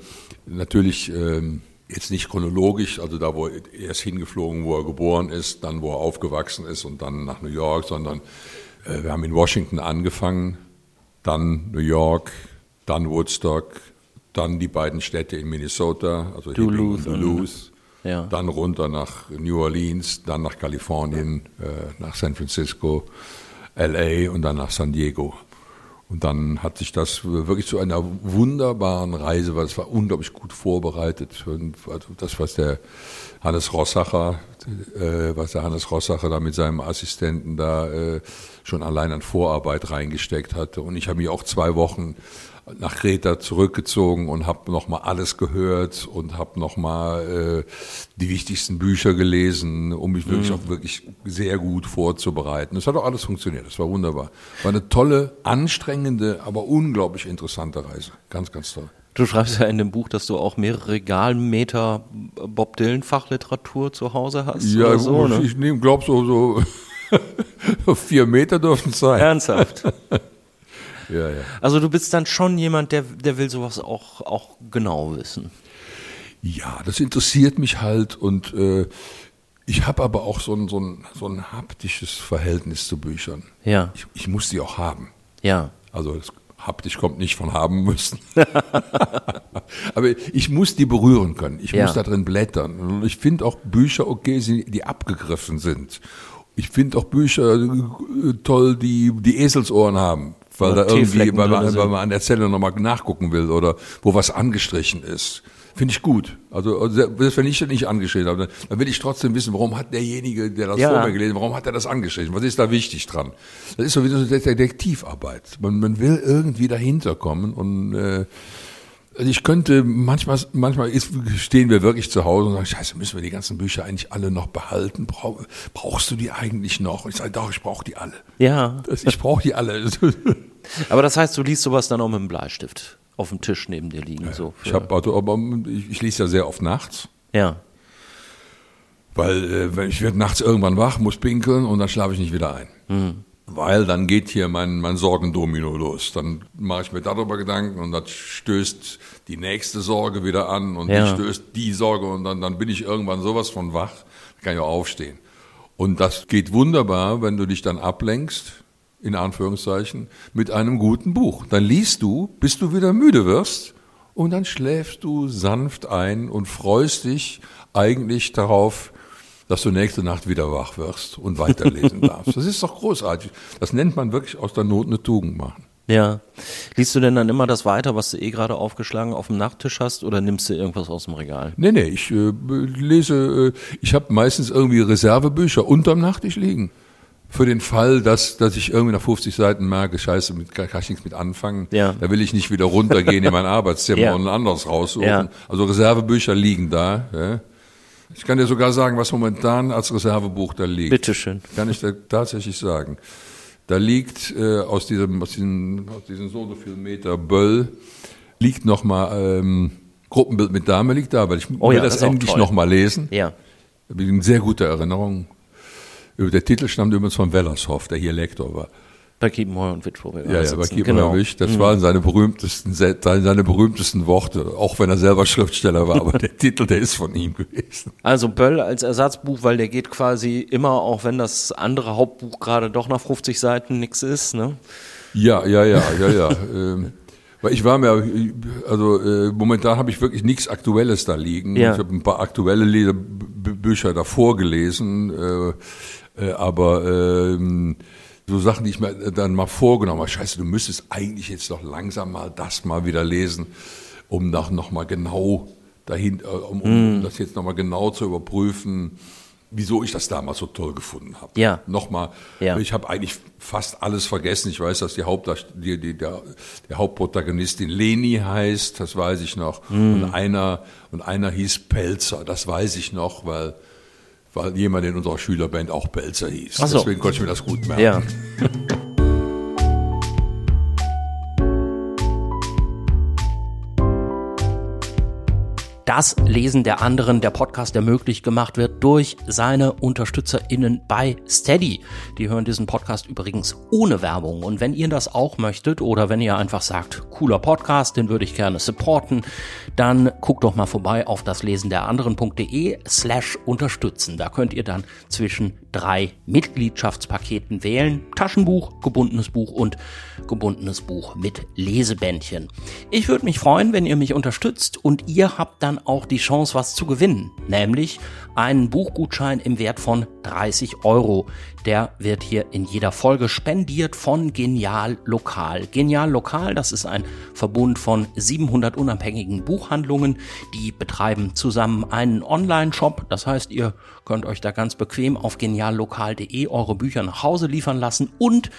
natürlich 0.47 1.09
ähm, 1.09 1.61
jetzt 1.87 2.09
nicht 2.09 2.29
chronologisch, 2.29 2.99
also 2.99 3.19
da, 3.19 3.35
wo 3.35 3.47
er 3.47 3.61
erst 3.73 4.01
hingeflogen, 4.01 4.63
wo 4.63 4.75
er 4.75 4.85
geboren 4.85 5.29
ist, 5.29 5.63
dann 5.63 5.81
wo 5.81 5.91
er 5.91 5.97
aufgewachsen 5.97 6.65
ist 6.65 6.83
und 6.83 7.03
dann 7.03 7.25
nach 7.25 7.43
New 7.43 7.49
York, 7.49 7.85
sondern 7.85 8.21
äh, 8.85 9.03
wir 9.03 9.11
haben 9.11 9.23
in 9.23 9.35
Washington 9.35 9.77
angefangen, 9.77 10.57
dann 11.21 11.71
New 11.71 11.79
York, 11.79 12.31
dann 12.87 13.07
Woodstock, 13.09 13.79
dann 14.33 14.59
die 14.59 14.67
beiden 14.67 15.01
Städte 15.01 15.37
in 15.37 15.47
Minnesota, 15.47 16.31
also 16.35 16.51
Duluth 16.51 17.07
und 17.07 17.21
Duluth, 17.21 17.71
Ja. 18.03 18.23
dann 18.25 18.49
runter 18.49 18.87
nach 18.89 19.29
New 19.29 19.61
Orleans, 19.61 20.23
dann 20.23 20.41
nach 20.41 20.57
Kalifornien, 20.57 21.43
äh, 21.59 21.93
nach 21.99 22.15
San 22.15 22.35
Francisco, 22.35 23.05
LA 23.75 24.29
und 24.31 24.41
dann 24.41 24.57
nach 24.57 24.71
San 24.71 24.91
Diego. 24.91 25.33
Und 26.09 26.23
dann 26.23 26.61
hat 26.61 26.77
sich 26.77 26.91
das 26.91 27.21
wirklich 27.23 27.65
zu 27.65 27.79
einer 27.79 28.03
wunderbaren 28.21 29.15
Reise, 29.15 29.55
weil 29.55 29.65
es 29.65 29.77
war 29.79 29.89
unglaublich 29.91 30.31
gut 30.33 30.53
vorbereitet. 30.53 31.45
Und 31.47 31.75
also 31.89 32.09
das, 32.17 32.39
was 32.39 32.53
der 32.53 32.79
Hannes 33.41 33.73
Rossacher, 33.73 34.39
äh, 34.95 35.35
was 35.35 35.53
der 35.53 35.63
Hannes 35.63 35.89
Rossacher 35.89 36.29
da 36.29 36.39
mit 36.39 36.53
seinem 36.53 36.81
Assistenten 36.81 37.57
da 37.57 37.87
äh, 37.91 38.21
schon 38.63 38.83
allein 38.83 39.11
an 39.11 39.21
Vorarbeit 39.23 39.89
reingesteckt 39.89 40.53
hatte. 40.53 40.81
Und 40.81 40.97
ich 40.97 41.07
habe 41.07 41.17
mich 41.17 41.29
auch 41.29 41.41
zwei 41.43 41.73
Wochen 41.73 42.15
nach 42.79 42.95
Kreta 42.95 43.39
zurückgezogen 43.39 44.29
und 44.29 44.47
habe 44.47 44.71
nochmal 44.71 45.01
alles 45.01 45.37
gehört 45.37 46.07
und 46.07 46.37
habe 46.37 46.59
nochmal 46.59 47.65
äh, 47.65 47.71
die 48.15 48.29
wichtigsten 48.29 48.79
Bücher 48.79 49.13
gelesen, 49.13 49.91
um 49.91 50.13
mich 50.13 50.27
wirklich 50.27 50.51
auch 50.51 50.67
wirklich 50.67 51.03
sehr 51.25 51.57
gut 51.57 51.85
vorzubereiten. 51.85 52.75
Das 52.75 52.87
hat 52.87 52.95
auch 52.95 53.05
alles 53.05 53.23
funktioniert. 53.25 53.65
Das 53.65 53.79
war 53.79 53.89
wunderbar. 53.89 54.31
War 54.63 54.69
eine 54.69 54.87
tolle, 54.87 55.37
anstrengende, 55.43 56.41
aber 56.45 56.65
unglaublich 56.65 57.25
interessante 57.25 57.83
Reise. 57.87 58.11
Ganz, 58.29 58.51
ganz 58.51 58.73
toll. 58.73 58.89
Du 59.13 59.25
schreibst 59.27 59.59
ja 59.59 59.67
in 59.67 59.77
dem 59.77 59.91
Buch, 59.91 60.09
dass 60.09 60.25
du 60.25 60.37
auch 60.37 60.57
mehrere 60.57 60.93
Regalmeter 60.93 62.05
Bob 62.47 62.77
Dylan 62.77 63.03
Fachliteratur 63.03 63.93
zu 63.93 64.13
Hause 64.13 64.47
hast. 64.47 64.63
Ja, 64.73 64.97
so, 64.97 65.27
ne? 65.27 65.41
ich 65.43 65.55
glaube 65.81 66.03
so, 66.03 66.25
so 67.85 67.93
vier 67.93 68.25
Meter 68.25 68.57
dürfen 68.57 68.91
es 68.91 68.99
sein. 68.99 69.19
Ernsthaft. 69.19 69.83
Ja, 71.13 71.29
ja. 71.29 71.41
Also 71.61 71.79
du 71.79 71.89
bist 71.89 72.13
dann 72.13 72.25
schon 72.25 72.57
jemand, 72.57 72.91
der, 72.91 73.03
der 73.03 73.37
will 73.37 73.49
sowas 73.49 73.79
auch, 73.79 74.21
auch 74.21 74.57
genau 74.71 75.15
wissen. 75.15 75.51
Ja, 76.41 76.81
das 76.85 76.99
interessiert 76.99 77.57
mich 77.59 77.81
halt 77.81 78.15
und 78.15 78.53
äh, 78.53 78.87
ich 79.65 79.87
habe 79.87 80.03
aber 80.03 80.23
auch 80.23 80.41
so 80.41 80.53
ein, 80.53 80.67
so, 80.67 80.79
ein, 80.79 81.05
so 81.17 81.27
ein 81.27 81.53
haptisches 81.53 82.11
Verhältnis 82.11 82.87
zu 82.87 82.97
Büchern. 82.97 83.43
Ja, 83.63 83.91
Ich, 83.95 84.05
ich 84.13 84.27
muss 84.27 84.49
die 84.49 84.59
auch 84.59 84.77
haben. 84.77 85.09
ja. 85.41 85.69
Also 85.93 86.15
das 86.15 86.29
haptisch 86.57 86.97
kommt 86.97 87.19
nicht 87.19 87.35
von 87.35 87.53
haben 87.53 87.83
müssen. 87.83 88.17
aber 89.95 90.09
ich 90.33 90.49
muss 90.49 90.75
die 90.75 90.85
berühren 90.85 91.35
können. 91.35 91.59
Ich 91.61 91.71
Ja. 91.71 91.85
muss 91.85 91.93
da 91.93 92.03
drin 92.03 92.25
blättern. 92.25 92.79
Und 92.79 93.05
ich 93.05 93.17
finde 93.17 93.45
auch 93.45 93.57
Bücher 93.57 94.07
okay, 94.07 94.39
die 94.39 94.83
abgegriffen 94.83 95.59
sind. 95.59 96.01
Ich 96.55 96.69
finde 96.69 96.97
auch 96.97 97.05
Bücher 97.05 97.55
äh, 97.55 98.33
toll, 98.43 98.75
die 98.75 99.11
die 99.19 99.37
Eselsohren 99.37 99.97
haben. 99.97 100.35
Weil 100.57 100.75
da 100.75 100.85
irgendwie, 100.85 101.35
weil 101.35 101.47
man, 101.49 101.75
weil 101.75 101.87
man 101.87 102.01
an 102.01 102.09
der 102.09 102.21
Zelle 102.21 102.47
nochmal 102.49 102.71
nachgucken 102.77 103.31
will 103.31 103.49
oder 103.49 103.75
wo 104.01 104.13
was 104.13 104.29
angestrichen 104.29 105.03
ist. 105.03 105.43
Finde 105.75 105.91
ich 105.91 106.03
gut. 106.03 106.37
Also, 106.51 106.79
also 106.79 106.95
selbst 106.95 107.35
wenn 107.37 107.47
ich 107.47 107.57
das 107.57 107.67
nicht 107.67 107.87
angeschrieben 107.87 108.27
habe, 108.27 108.47
dann 108.69 108.79
will 108.79 108.87
ich 108.87 108.99
trotzdem 108.99 109.33
wissen, 109.33 109.53
warum 109.53 109.75
hat 109.75 109.91
derjenige, 109.91 110.51
der 110.51 110.67
das 110.67 110.79
Ja. 110.79 110.91
vor 110.91 111.07
mir 111.07 111.11
gelesen, 111.11 111.33
warum 111.33 111.55
hat 111.55 111.65
er 111.65 111.71
das 111.71 111.87
angeschrieben? 111.87 112.35
Was 112.35 112.43
ist 112.43 112.59
da 112.59 112.69
wichtig 112.69 113.07
dran? 113.07 113.31
Das 113.77 113.87
ist 113.87 113.93
so 113.93 114.03
wie 114.03 114.09
so 114.09 114.17
eine 114.17 114.27
Detektivarbeit. 114.27 115.57
Man, 115.61 115.79
man 115.79 115.99
will 115.99 116.21
irgendwie 116.23 116.67
dahinter 116.67 117.15
kommen 117.15 117.53
und 117.53 117.95
äh, 117.95 118.25
also 119.17 119.29
ich 119.29 119.43
könnte, 119.43 119.83
manchmal, 119.83 120.39
manchmal 120.53 120.89
ist, 120.89 121.09
stehen 121.37 121.69
wir 121.69 121.81
wirklich 121.81 122.09
zu 122.11 122.23
Hause 122.25 122.47
und 122.49 122.53
sagen, 122.55 122.65
scheiße, 122.65 122.97
müssen 122.97 123.15
wir 123.17 123.21
die 123.21 123.29
ganzen 123.29 123.57
Bücher 123.57 123.85
eigentlich 123.85 124.11
alle 124.11 124.31
noch 124.31 124.47
behalten? 124.47 125.05
Brauch, 125.05 125.41
brauchst 125.73 126.09
du 126.11 126.15
die 126.15 126.31
eigentlich 126.31 126.79
noch? 126.79 127.05
Und 127.05 127.11
ich 127.11 127.17
sage, 127.17 127.31
doch, 127.31 127.49
ich 127.51 127.61
brauche 127.61 127.83
die 127.83 127.95
alle. 127.97 128.13
Ja. 128.39 128.81
Das, 128.87 129.03
ich 129.03 129.17
brauche 129.19 129.41
die 129.43 129.53
alle. 129.53 129.89
Aber 130.89 131.01
das 131.01 131.17
heißt, 131.17 131.37
du 131.37 131.43
liest 131.43 131.61
sowas 131.63 131.87
dann 131.87 132.01
auch 132.01 132.07
mit 132.07 132.17
einem 132.19 132.27
Bleistift 132.27 132.97
auf 133.17 133.29
dem 133.29 133.41
Tisch 133.41 133.69
neben 133.69 133.89
dir 133.89 134.01
liegen. 134.01 134.31
so 134.33 134.53
Ich, 134.63 134.69
für- 134.71 134.75
hab, 134.77 134.91
also, 134.91 135.15
aber 135.15 135.37
ich, 135.67 135.89
ich 135.91 136.01
lese 136.01 136.23
ja 136.23 136.27
sehr 136.27 136.47
oft 136.47 136.61
nachts. 136.61 137.07
ja. 137.33 137.57
Weil 139.15 139.69
äh, 139.77 139.85
ich 139.85 140.01
werde 140.01 140.17
nachts 140.17 140.41
irgendwann 140.41 140.75
wach, 140.75 140.97
muss 140.97 141.17
pinkeln 141.17 141.65
und 141.65 141.77
dann 141.77 141.87
schlafe 141.87 142.13
ich 142.13 142.19
nicht 142.19 142.33
wieder 142.33 142.55
ein. 142.55 142.67
Mhm. 142.87 143.23
Weil 143.45 143.85
dann 143.85 144.07
geht 144.07 144.29
hier 144.29 144.47
mein, 144.47 144.79
mein 144.79 144.95
Sorgendomino 144.97 145.75
los. 145.75 146.11
Dann 146.13 146.45
mache 146.57 146.83
ich 146.83 146.91
mir 146.93 147.01
darüber 147.01 147.37
Gedanken 147.37 147.79
und 147.79 147.91
das 147.91 148.09
stößt 148.09 148.99
die 149.27 149.37
nächste 149.37 149.81
Sorge 149.81 150.23
wieder 150.23 150.49
an 150.49 150.77
und 150.77 150.89
Ja. 150.89 151.03
die 151.03 151.09
stößt 151.09 151.43
die 151.55 151.73
Sorge 151.73 152.05
und 152.07 152.23
dann, 152.23 152.39
dann 152.41 152.57
bin 152.57 152.69
ich 152.69 152.83
irgendwann 152.83 153.21
sowas 153.21 153.49
von 153.49 153.73
wach, 153.73 153.91
kann 154.41 154.53
ich 154.53 154.59
auch 154.59 154.67
aufstehen. 154.69 155.19
Und 155.75 155.99
das 155.99 156.27
geht 156.27 156.53
wunderbar, 156.53 157.21
wenn 157.21 157.35
du 157.35 157.45
dich 157.45 157.61
dann 157.61 157.79
ablenkst, 157.79 158.63
in 159.01 159.15
Anführungszeichen, 159.15 160.07
mit 160.33 160.49
einem 160.49 160.79
guten 160.79 161.13
Buch. 161.13 161.45
Dann 161.45 161.63
liest 161.65 162.01
du, 162.01 162.29
bis 162.39 162.57
du 162.57 162.73
wieder 162.73 162.93
müde 162.93 163.25
wirst 163.25 163.73
und 164.13 164.31
dann 164.31 164.45
schläfst 164.45 165.03
du 165.03 165.27
sanft 165.27 165.85
ein 165.87 166.29
und 166.29 166.47
freust 166.47 167.03
dich 167.03 167.41
eigentlich 167.73 168.31
darauf, 168.31 168.93
dass 169.53 169.61
du 169.61 169.69
nächste 169.69 170.01
Nacht 170.01 170.27
wieder 170.27 170.51
wach 170.51 170.79
wirst 170.79 171.19
und 171.19 171.37
weiterlesen 171.37 172.01
darfst. 172.09 172.35
Das 172.35 172.45
ist 172.45 172.63
doch 172.63 172.75
großartig. 172.79 173.29
Das 173.59 173.71
nennt 173.71 173.95
man 173.95 174.11
wirklich 174.11 174.35
aus 174.37 174.51
der 174.53 174.63
Not 174.63 174.87
eine 174.87 175.01
Tugend 175.01 175.37
machen. 175.37 175.63
Ja. 175.87 176.21
Liest 176.75 176.95
du 176.95 176.99
denn 176.99 177.13
dann 177.13 177.29
immer 177.29 177.45
das 177.45 177.63
weiter, 177.65 177.93
was 177.95 178.09
du 178.09 178.17
eh 178.17 178.31
gerade 178.31 178.55
aufgeschlagen 178.55 179.13
auf 179.13 179.27
dem 179.27 179.37
Nachttisch 179.37 179.79
hast, 179.79 180.03
oder 180.03 180.21
nimmst 180.21 180.49
du 180.49 180.55
irgendwas 180.55 180.89
aus 180.89 181.05
dem 181.05 181.13
Regal? 181.13 181.53
Nee, 181.55 181.71
nee, 181.71 181.83
ich 181.83 182.09
äh, 182.09 182.31
lese, 182.49 183.53
äh, 183.53 183.77
ich 183.81 183.93
habe 183.93 184.11
meistens 184.11 184.49
irgendwie 184.49 184.81
Reservebücher 184.81 185.67
unterm 185.67 185.99
Nachttisch 185.99 186.35
liegen. 186.35 186.71
Für 187.29 187.45
den 187.45 187.61
Fall, 187.61 188.01
dass, 188.01 188.37
dass 188.37 188.55
ich 188.57 188.71
irgendwie 188.71 188.93
nach 188.93 189.01
50 189.01 189.35
Seiten 189.35 189.67
merke, 189.67 189.99
scheiße, 189.99 190.33
mit, 190.33 190.53
kann 190.55 190.67
ich 190.81 190.89
nichts 190.89 191.03
mit 191.03 191.13
anfangen. 191.13 191.67
Ja. 191.71 191.93
Da 191.99 192.09
will 192.09 192.21
ich 192.21 192.33
nicht 192.33 192.49
wieder 192.49 192.65
runtergehen 192.65 193.23
in 193.23 193.31
mein 193.31 193.45
Arbeitszimmer 193.59 194.01
Ja. 194.01 194.15
und 194.15 194.21
ein 194.23 194.27
anderes 194.33 194.67
raussuchen. 194.67 195.07
Ja. 195.07 195.29
Also 195.47 195.65
Reservebücher 195.65 196.33
liegen 196.33 196.69
da. 196.69 197.05
Ja. 197.13 197.39
Ich 198.15 198.25
kann 198.25 198.37
dir 198.37 198.47
sogar 198.47 198.71
sagen, 198.71 198.97
was 198.97 199.11
momentan 199.11 199.71
als 199.71 199.93
Reservebuch 199.93 200.53
da 200.53 200.65
liegt. 200.65 200.91
Bitteschön. 200.91 201.41
Kann 201.55 201.69
ich 201.69 201.79
dir 201.79 202.07
tatsächlich 202.07 202.57
sagen. 202.57 202.97
Da 203.67 203.77
liegt 203.77 204.33
äh, 204.35 204.59
aus 204.59 204.87
diesem, 204.87 205.21
aus 205.21 205.31
diesen, 205.31 205.87
aus 205.89 206.05
diesen 206.07 206.29
so 206.29 206.41
und 206.41 206.49
so 206.49 206.55
viel 206.55 206.75
Meter 206.75 207.17
Böll, 207.17 207.69
liegt 208.39 208.65
nochmal, 208.65 209.39
ähm, 209.39 209.71
Gruppenbild 210.09 210.51
mit 210.51 210.67
Dame 210.67 210.93
liegt 210.93 211.13
da, 211.13 211.29
weil 211.29 211.39
ich 211.39 211.47
Oh 211.59 211.69
will 211.69 211.77
ja, 211.77 211.83
das, 211.83 211.95
das 211.95 212.03
auch 212.03 212.11
endlich 212.11 212.35
nochmal 212.35 212.69
lesen. 212.69 213.07
Ja. 213.09 213.33
Da 213.87 213.93
habe 213.93 214.03
ich 214.03 214.09
eine 214.09 214.21
sehr 214.21 214.39
gute 214.39 214.65
Erinnerung. 214.65 215.27
Der 216.17 216.45
Titel 216.45 216.67
stammt 216.67 216.93
übrigens 216.93 217.15
von 217.15 217.33
Wellershoff, 217.33 217.87
der 217.87 217.97
hier 217.97 218.13
Lektor 218.13 218.53
war. 218.53 218.69
Bei 219.23 219.29
Kiepenheuer 219.29 219.71
und 219.71 219.85
Witsch, 219.85 220.03
wo 220.03 220.13
wir 220.13 220.25
Ja, 220.29 220.41
ja, 220.41 220.55
bei. 220.55 220.63
Kiepenheuer 220.67 221.03
genau. 221.11 221.13
Wisch. 221.15 221.37
Das 221.37 221.57
waren 221.57 221.79
seine 221.79 222.01
berühmtesten, 222.01 222.73
Se- 222.73 222.97
seine 223.01 223.43
berühmtesten 223.45 224.05
Worte, 224.05 224.47
auch 224.57 224.79
wenn 224.79 224.89
er 224.89 224.97
selber 224.97 225.25
Schriftsteller 225.25 225.87
war, 225.87 226.01
aber 226.01 226.17
der 226.19 226.35
Titel, 226.37 226.65
der 226.65 226.79
ist 226.79 226.95
von 226.95 227.15
ihm 227.15 227.33
gewesen. 227.33 227.93
Also 228.03 228.27
Böll 228.27 228.59
als 228.59 228.83
Ersatzbuch, 228.83 229.39
weil 229.41 229.55
der 229.55 229.69
geht 229.69 229.89
quasi 229.89 230.39
immer, 230.41 230.71
auch 230.71 231.05
wenn 231.05 231.17
das 231.17 231.53
andere 231.53 231.95
Hauptbuch 231.95 232.41
gerade 232.41 232.69
doch 232.69 232.89
nach 232.89 232.99
50 232.99 233.39
Seiten 233.39 233.79
nix 233.79 234.03
ist, 234.03 234.33
ne? 234.35 234.57
Ja, 235.13 235.45
ja, 235.45 235.63
ja, 235.63 235.81
ja, 236.01 236.09
ja. 236.09 236.29
ähm, 236.53 236.91
weil 237.41 237.53
ich 237.53 237.63
war 237.63 237.77
mir, 237.77 238.03
also 238.69 239.01
äh, 239.01 239.31
momentan 239.31 239.77
habe 239.77 239.89
ich 239.89 240.01
wirklich 240.01 240.23
nichts 240.25 240.47
Aktuelles 240.49 241.05
da 241.05 241.15
liegen. 241.15 241.55
Ja. 241.55 241.71
Ich 241.73 241.79
habe 241.79 241.95
ein 241.95 242.03
paar 242.03 242.19
aktuelle 242.19 242.65
Lese- 242.65 242.93
B- 242.93 243.51
Bücher 243.53 243.93
davor 243.93 244.35
gelesen, 244.35 245.11
äh, 246.17 246.25
äh, 246.25 246.31
aber 246.33 246.83
ähm, 246.85 247.77
so 248.27 248.39
Sachen, 248.39 248.63
die 248.63 248.69
ich 248.69 248.79
mir 248.79 248.93
dann 249.11 249.33
mal 249.35 249.47
vorgenommen 249.47 249.99
habe. 249.99 250.09
Scheiße, 250.09 250.37
du 250.37 250.43
müsstest 250.45 250.85
eigentlich 250.89 251.29
jetzt 251.29 251.49
doch 251.51 251.61
langsam 251.63 252.11
mal 252.13 252.31
das 252.33 252.63
mal 252.65 252.85
wieder 252.85 253.03
lesen, 253.03 253.47
um 254.09 254.29
nach 254.29 254.49
noch 254.49 254.71
mal 254.71 254.85
genau 254.85 255.47
dahin, 255.85 256.21
äh, 256.21 256.23
um, 256.27 256.61
um 256.61 256.97
Mhm. 256.99 257.03
das 257.03 257.17
jetzt 257.17 257.35
noch 257.35 257.43
mal 257.43 257.51
genau 257.53 257.89
zu 257.89 258.05
überprüfen, 258.05 258.97
wieso 259.55 259.83
ich 259.83 259.91
das 259.91 260.07
damals 260.07 260.37
so 260.39 260.47
toll 260.47 260.73
gefunden 260.73 261.19
habe. 261.21 261.39
Ja. 261.39 261.59
Nochmal, 261.67 262.09
Ja. 262.39 262.57
ich 262.57 262.73
habe 262.73 262.89
eigentlich 262.89 263.15
fast 263.37 263.83
alles 263.83 264.05
vergessen. 264.05 264.49
Ich 264.49 264.59
weiß, 264.59 264.79
dass 264.79 264.95
die, 264.95 265.03
Hauptdarst- 265.03 265.45
die, 265.53 265.77
die 265.79 265.95
der, 265.95 266.21
der 266.69 266.77
Hauptprotagonistin 266.77 267.69
Leni 267.69 268.21
heißt, 268.23 268.79
das 268.79 268.95
weiß 268.95 269.21
ich 269.21 269.35
noch. 269.35 269.69
Mhm. 269.69 270.03
Und 270.05 270.13
einer 270.13 270.63
und 270.91 271.01
einer 271.01 271.29
hieß 271.29 271.59
Pelzer, 271.67 272.23
das 272.23 272.47
weiß 272.47 272.77
ich 272.77 272.93
noch, 272.93 273.25
weil 273.25 273.53
weil 274.33 274.57
jemand 274.57 274.85
in 274.85 274.95
unserer 274.95 275.17
Schülerband 275.17 275.71
auch 275.71 275.91
Pelzer 275.91 276.29
hieß. 276.29 276.55
So. 276.55 276.77
Deswegen 276.79 276.99
konnte 276.99 277.15
ich 277.15 277.21
mir 277.21 277.27
das 277.27 277.43
gut 277.43 277.67
merken. 277.67 277.81
Ja. 277.81 278.01
Das 285.85 286.15
Lesen 286.25 286.63
der 286.63 286.81
anderen, 286.81 287.19
der 287.19 287.29
Podcast, 287.29 287.75
der 287.75 287.81
möglich 287.81 288.23
gemacht 288.23 288.55
wird 288.55 288.81
durch 288.81 289.17
seine 289.27 289.73
UnterstützerInnen 289.73 290.79
bei 290.87 291.17
Steady. 291.27 291.81
Die 292.17 292.29
hören 292.29 292.45
diesen 292.45 292.67
Podcast 292.67 293.07
übrigens 293.07 293.57
ohne 293.69 294.01
Werbung. 294.01 294.43
Und 294.43 294.61
wenn 294.61 294.73
ihr 294.73 294.87
das 294.87 295.13
auch 295.13 295.37
möchtet 295.37 295.81
oder 295.81 296.07
wenn 296.07 296.21
ihr 296.21 296.37
einfach 296.37 296.61
sagt, 296.61 297.09
cooler 297.11 297.37
Podcast, 297.37 297.97
den 297.97 298.07
würde 298.07 298.23
ich 298.23 298.33
gerne 298.33 298.59
supporten, 298.59 299.23
dann 299.75 300.09
guckt 300.21 300.45
doch 300.45 300.55
mal 300.55 300.67
vorbei 300.67 301.05
auf 301.05 301.21
das 301.21 301.43
Lesen 301.43 301.69
der 301.69 301.85
anderen.de 301.85 302.79
slash 302.87 303.37
unterstützen. 303.45 304.15
Da 304.15 304.29
könnt 304.29 304.53
ihr 304.53 304.63
dann 304.63 304.85
zwischen 305.09 305.59
drei 305.73 306.13
Mitgliedschaftspaketen 306.25 307.65
wählen. 307.65 308.05
Taschenbuch, 308.15 308.79
gebundenes 308.79 309.29
Buch 309.29 309.51
und 309.51 309.75
gebundenes 310.27 310.79
Buch 310.79 311.15
mit 311.15 311.45
Lesebändchen. 311.55 312.47
Ich 312.89 313.09
würde 313.09 313.25
mich 313.25 313.39
freuen, 313.39 313.73
wenn 313.73 313.85
ihr 313.85 313.97
mich 313.97 314.13
unterstützt 314.13 314.77
und 314.83 315.09
ihr 315.09 315.37
habt 315.37 315.61
dann 315.61 315.72
auch 315.79 316.05
die 316.05 316.17
Chance, 316.17 316.55
was 316.55 316.75
zu 316.75 316.85
gewinnen. 316.85 317.31
Nämlich 317.47 317.99
einen 318.35 318.69
Buchgutschein 318.69 319.39
im 319.39 319.59
Wert 319.59 319.79
von 319.79 320.07
30 320.23 320.83
Euro. 320.83 321.27
Der 321.65 321.93
wird 321.99 322.23
hier 322.23 322.45
in 322.51 322.65
jeder 322.65 322.91
Folge 322.91 323.29
spendiert 323.29 323.95
von 323.95 324.33
Genial 324.33 324.97
Lokal. 325.05 325.67
Genial 325.67 326.09
Lokal, 326.09 326.55
das 326.55 326.71
ist 326.71 326.85
ein 326.85 327.03
Verbund 327.33 327.79
von 327.79 328.07
700 328.15 328.75
unabhängigen 328.75 329.45
Buchhandlungen. 329.45 330.17
Die 330.53 330.71
betreiben 330.71 331.35
zusammen 331.35 331.85
einen 331.91 332.23
Online-Shop. 332.23 333.05
Das 333.09 333.27
heißt, 333.27 333.51
ihr 333.51 333.73
könnt 334.05 334.25
euch 334.25 334.41
da 334.41 334.51
ganz 334.51 334.75
bequem 334.75 335.15
auf 335.15 335.37
geniallokal.de 335.37 336.47
eure 336.47 336.75
Bücher 336.75 337.03
nach 337.03 337.23
Hause 337.23 337.47
liefern 337.47 337.79
lassen 337.79 338.11
und 338.17 338.49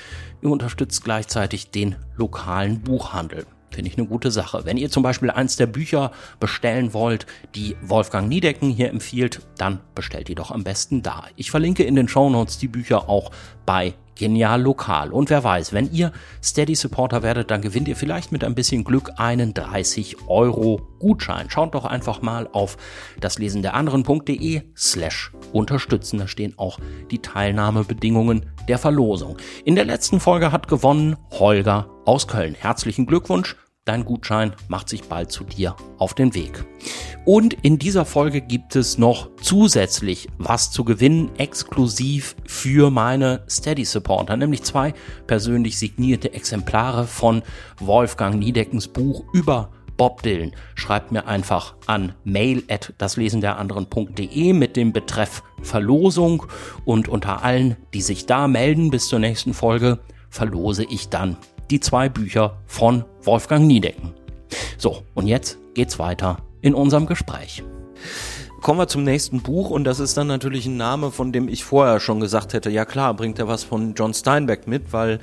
ihr 0.43 0.51
unterstützt 0.51 1.05
gleichzeitig 1.05 1.71
den 1.71 1.97
lokalen 2.17 2.81
Buchhandel. 2.81 3.47
Finde 3.75 3.91
ich 3.91 3.99
eine 3.99 4.07
gute 4.07 4.31
Sache. 4.31 4.61
Wenn 4.65 4.77
ihr 4.77 4.89
zum 4.89 5.03
Beispiel 5.03 5.31
eins 5.31 5.57
der 5.57 5.67
Bücher 5.67 6.13
bestellen 6.39 6.95
wollt, 6.95 7.27
die 7.57 7.77
Wolfgang 7.83 8.29
Niedecken 8.29 8.71
hier 8.71 8.89
empfiehlt, 8.89 9.41
dann 9.59 9.81
bestellt 9.97 10.29
die 10.29 10.37
doch 10.37 10.53
am 10.53 10.63
besten 10.63 11.03
da. 11.03 11.25
Ich 11.35 11.51
verlinke 11.51 11.83
in 11.83 11.97
den 11.97 12.07
Shownotes 12.07 12.59
die 12.59 12.69
Bücher 12.69 13.09
auch 13.09 13.33
bei 13.67 13.95
Genial 14.15 14.63
Lokal. 14.63 15.13
Und 15.13 15.29
wer 15.29 15.43
weiß, 15.43 15.73
wenn 15.73 15.93
ihr 15.93 16.13
Steady 16.43 16.77
Supporter 16.77 17.25
werdet, 17.25 17.51
dann 17.51 17.63
gewinnt 17.63 17.89
ihr 17.89 17.97
vielleicht 17.97 18.31
mit 18.31 18.45
ein 18.45 18.55
bisschen 18.55 18.85
Glück 18.85 19.11
einen 19.17 19.55
30 19.55 20.29
Euro 20.29 20.83
Gutschein. 21.01 21.51
Schaut 21.51 21.75
doch 21.75 21.85
einfach 21.85 22.23
mal 22.23 22.49
auf 22.53 22.77
daslesen 23.21 23.63
der 23.63 23.75
anderen.de 23.75 24.63
slash 24.77 25.33
unterstützen. 25.53 26.19
Da 26.19 26.29
stehen 26.29 26.55
auch 26.59 26.79
die 27.11 27.19
Teilnahmebedingungen 27.19 28.47
der 28.69 28.79
Verlosung. 28.79 29.37
In 29.65 29.75
der 29.75 29.85
letzten 29.85 30.21
Folge 30.21 30.53
hat 30.53 30.69
gewonnen 30.69 31.17
Holger 31.33 31.89
aus 32.05 32.29
Köln. 32.29 32.55
Herzlichen 32.55 33.07
Glückwunsch. 33.07 33.57
Dein 33.87 34.07
Gutschein 34.07 34.55
macht 34.69 34.89
sich 34.89 35.05
bald 35.05 35.31
zu 35.31 35.45
dir 35.45 35.77
auf 35.99 36.15
den 36.15 36.35
Weg. 36.35 36.65
Und 37.27 37.53
in 37.53 37.79
dieser 37.79 38.07
Folge 38.07 38.41
gibt 38.41 38.77
es 38.77 38.97
noch 38.97 39.29
zusätzlich 39.43 40.29
was 40.39 40.71
zu 40.71 40.85
gewinnen, 40.85 41.31
exklusiv 41.37 42.35
für 42.47 42.91
meine 42.91 43.45
Steady 43.47 43.85
Supporter, 43.85 44.39
nämlich 44.39 44.63
zwei 44.63 44.95
persönlich 45.27 45.79
signierte 45.79 46.33
Exemplare 46.33 47.07
von 47.07 47.43
Wolfgang 47.79 48.39
Niedeckens 48.39 48.89
Buch 48.89 49.23
über 49.35 49.71
Bob 49.99 50.23
Dylan. 50.23 50.53
Schreibt 50.75 51.13
mir 51.13 51.27
einfach 51.27 51.75
an 51.87 52.15
mail 52.25 52.63
at 52.71 52.95
daslesenderanderen.de 52.97 54.55
mit 54.55 54.77
dem 54.77 54.95
Betreff 54.95 55.43
Verlosung 55.61 56.47
und 56.87 57.09
unter 57.09 57.45
allen, 57.45 57.77
die 57.93 58.01
sich 58.03 58.25
da 58.25 58.49
melden 58.49 58.89
bis 58.89 59.09
zur 59.09 59.19
nächsten 59.19 59.53
Folge, 59.53 59.99
verlose 60.31 60.85
ich 60.85 61.11
dann 61.11 61.37
die 61.71 61.81
zwei 61.81 62.09
Bücher 62.09 62.59
von 62.67 63.05
Wolfgang 63.23 63.67
Niedecken. 63.67 64.13
So, 64.79 65.03
und 65.15 65.27
jetzt 65.27 65.59
geht's 65.75 65.99
weiter 65.99 66.39
in 66.61 66.75
unserem 66.75 67.07
Gespräch. 67.07 67.63
Kommen 68.63 68.79
wir 68.79 68.89
zum 68.89 69.05
nächsten 69.05 69.43
Buch 69.43 69.71
und 69.71 69.85
das 69.85 70.01
ist 70.01 70.17
dann 70.17 70.27
natürlich 70.27 70.67
ein 70.67 70.79
Name, 70.79 71.11
von 71.11 71.33
dem 71.33 71.49
ich 71.49 71.65
vorher 71.65 72.01
schon 72.01 72.21
gesagt 72.21 72.55
hätte, 72.55 72.71
ja 72.71 72.85
klar, 72.85 73.13
bringt 73.15 73.39
er 73.39 73.47
was 73.47 73.63
von 73.63 73.95
John 73.95 74.15
Steinbeck 74.15 74.67
mit, 74.67 74.93
weil 74.93 75.21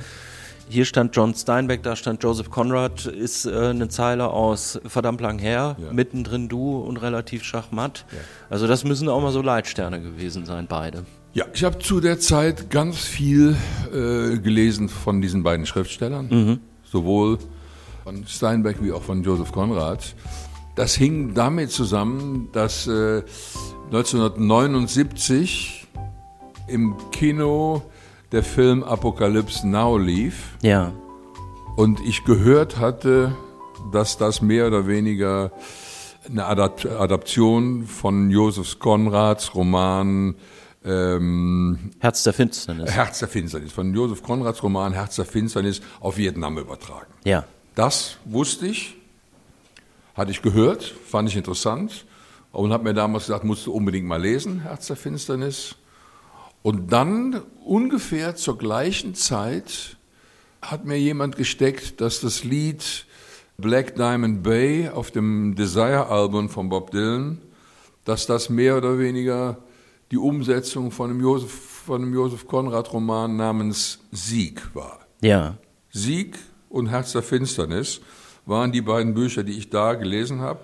hier 0.70 0.86
stand 0.86 1.16
John 1.16 1.34
Steinbeck, 1.34 1.84
da 1.84 1.96
stand 1.96 2.24
Joseph 2.24 2.50
Conrad, 2.50 3.06
ist 3.06 3.46
äh, 3.46 3.70
eine 3.70 3.90
Zeile 3.90 4.30
aus 4.30 4.80
verdammt 4.86 5.20
lang 5.20 5.38
her, 5.38 5.76
ja. 5.78 5.92
mittendrin 5.92 6.48
du 6.48 6.78
und 6.78 6.98
relativ 6.98 7.44
schachmatt. 7.44 8.06
Ja. 8.12 8.18
Also 8.50 8.68
das 8.68 8.84
müssen 8.84 9.10
auch 9.10 9.22
mal 9.22 9.32
so 9.32 9.42
Leitsterne 9.42 10.02
gewesen 10.02 10.46
sein, 10.46 10.68
beide. 10.70 11.04
Ja, 11.34 11.46
ich 11.54 11.64
habe 11.64 11.80
zu 11.80 12.02
der 12.02 12.20
Zeit 12.20 12.70
ganz 12.70 12.98
viel 12.98 13.56
äh, 13.94 14.38
gelesen 14.38 14.90
von 14.90 15.22
diesen 15.22 15.44
beiden 15.44 15.66
Schriftstellern, 15.66 16.28
mhm. 16.30 16.60
sowohl 16.84 17.38
von 18.04 18.28
Steinbeck 18.28 18.84
wie 18.84 18.92
auch 18.92 19.02
von 19.02 19.24
Joseph 19.24 19.54
Conrad. 19.54 20.14
Das 20.76 20.94
hing 20.96 21.34
damit 21.34 21.72
zusammen, 21.72 22.50
dass 22.52 22.86
äh, 22.88 23.24
1979 23.92 25.88
im 26.68 26.96
Kino 27.12 27.82
der 28.34 28.44
Film 28.44 28.84
Apocalypse 28.84 29.66
Now 29.66 29.98
lief. 29.98 30.58
Ja. 30.62 30.92
Und 31.78 32.02
ich 32.02 32.26
gehört 32.26 32.78
hatte, 32.78 33.34
dass 33.94 34.18
das 34.18 34.42
mehr 34.42 34.68
oder 34.68 34.86
weniger 34.86 35.54
eine 36.30 36.46
Adaption 36.46 37.86
von 37.86 38.30
Josef 38.30 38.80
Konrads 38.80 39.56
Roman 39.56 40.36
ähm, 40.84 41.92
Herz 42.00 42.24
der 42.24 42.34
Finsternis. 42.34 42.92
Herz 42.92 43.20
der 43.20 43.28
Finsternis, 43.28 43.72
von 43.72 43.94
Josef 43.94 44.24
Konrads 44.24 44.64
Roman 44.64 44.94
Herz 44.94 45.16
der 45.16 45.26
Finsternis 45.26 45.82
auf 46.00 46.18
Vietnam 46.18 46.58
übertragen. 46.58 47.12
Ja. 47.24 47.46
Das 47.76 48.18
wusste 48.26 48.68
ich, 48.68 48.96
hatte 50.16 50.32
ich 50.32 50.42
gehört, 50.42 50.84
fand 50.84 51.30
ich 51.30 51.36
interessant 51.36 52.06
und 52.52 52.74
habe 52.74 52.84
mir 52.84 52.94
damals 52.94 53.28
gesagt, 53.28 53.44
musst 53.44 53.66
du 53.66 53.72
unbedingt 53.72 54.08
mal 54.08 54.22
lesen, 54.22 54.62
Herz 54.62 54.88
der 54.88 54.96
Finsternis. 54.96 55.76
Und 56.64 56.92
dann 56.92 57.42
ungefähr 57.64 58.36
zur 58.36 58.58
gleichen 58.58 59.16
Zeit 59.16 59.98
hat 60.62 60.86
mir 60.86 61.00
jemand 61.00 61.38
gesteckt, 61.38 62.02
dass 62.02 62.20
das 62.20 62.44
Lied 62.44 63.06
Black 63.58 63.96
Diamond 63.96 64.44
Bay 64.44 64.90
auf 64.90 65.12
dem 65.12 65.56
Desire-Album 65.56 66.50
von 66.50 66.70
Bob 66.70 66.92
Dylan, 66.92 67.42
dass 68.06 68.26
das 68.26 68.50
mehr 68.50 68.78
oder 68.78 69.00
weniger 69.00 69.58
die 70.12 70.18
Umsetzung 70.18 70.92
von 70.92 71.10
einem 71.10 71.22
Josef, 71.22 71.52
von 71.86 72.02
einem 72.02 72.14
Josef 72.14 72.48
Konrad-Roman 72.48 73.36
namens 73.36 74.00
Sieg 74.12 74.76
war. 74.76 75.00
Ja. 75.22 75.58
Sieg 75.90 76.38
und 76.70 76.88
Herz 76.88 77.14
der 77.14 77.24
Finsternis 77.24 78.02
waren 78.46 78.72
die 78.72 78.82
beiden 78.82 79.14
Bücher, 79.14 79.44
die 79.44 79.58
ich 79.58 79.70
da 79.70 79.94
gelesen 79.94 80.42
habe. 80.42 80.60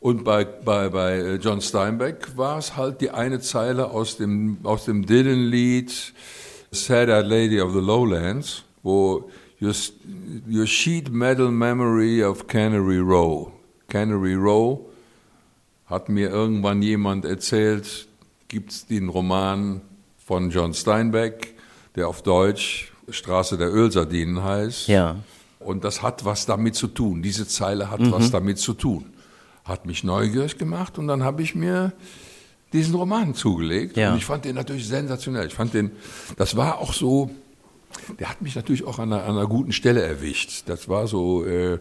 Und 0.00 0.24
bei, 0.24 0.44
bei, 0.44 0.88
bei 0.88 1.18
äh, 1.18 1.34
John 1.36 1.60
Steinbeck 1.60 2.36
war 2.36 2.58
es 2.58 2.76
halt 2.76 3.00
die 3.00 3.10
eine 3.10 3.40
Zeile 3.40 3.90
aus 3.90 4.16
dem, 4.16 4.58
aus 4.62 4.84
dem 4.84 5.04
Dylan-Lied 5.04 6.14
Sad-Eyed 6.70 7.26
Lady 7.26 7.60
of 7.60 7.72
the 7.72 7.80
Lowlands, 7.80 8.62
wo 8.82 9.28
your, 9.60 9.74
your 10.48 10.66
sheet 10.66 11.10
metal 11.10 11.50
memory 11.50 12.22
of 12.22 12.46
Canary 12.46 13.00
Row. 13.00 13.52
Canary 13.88 14.34
Row 14.34 14.86
hat 15.86 16.08
mir 16.08 16.30
irgendwann 16.30 16.82
jemand 16.82 17.24
erzählt, 17.24 18.07
gibt 18.48 18.72
es 18.72 18.86
den 18.86 19.08
Roman 19.08 19.80
von 20.16 20.50
John 20.50 20.74
Steinbeck, 20.74 21.54
der 21.94 22.08
auf 22.08 22.22
Deutsch 22.22 22.92
Straße 23.08 23.56
der 23.56 23.72
Ölsardinen 23.72 24.42
heißt. 24.42 24.88
Ja. 24.88 25.16
Und 25.60 25.84
das 25.84 26.02
hat 26.02 26.24
was 26.24 26.46
damit 26.46 26.74
zu 26.74 26.88
tun. 26.88 27.22
Diese 27.22 27.46
Zeile 27.46 27.90
hat 27.90 28.00
mhm. 28.00 28.12
was 28.12 28.30
damit 28.30 28.58
zu 28.58 28.74
tun 28.74 29.06
hat 29.68 29.86
mich 29.86 30.02
neugierig 30.02 30.58
gemacht 30.58 30.98
und 30.98 31.06
dann 31.06 31.22
habe 31.22 31.42
ich 31.42 31.54
mir 31.54 31.92
diesen 32.72 32.94
Roman 32.94 33.34
zugelegt. 33.34 33.96
Ja. 33.96 34.12
Und 34.12 34.18
ich 34.18 34.24
fand 34.24 34.44
den 34.44 34.56
natürlich 34.56 34.88
sensationell. 34.88 35.46
Ich 35.46 35.54
fand 35.54 35.74
den, 35.74 35.92
das 36.36 36.56
war 36.56 36.78
auch 36.78 36.92
so, 36.92 37.30
der 38.18 38.30
hat 38.30 38.42
mich 38.42 38.56
natürlich 38.56 38.84
auch 38.84 38.98
an 38.98 39.12
einer, 39.12 39.24
an 39.24 39.36
einer 39.36 39.46
guten 39.46 39.72
Stelle 39.72 40.02
erwischt. 40.02 40.64
Das 40.66 40.88
war 40.88 41.06
so 41.06 41.44
äh, 41.44 41.78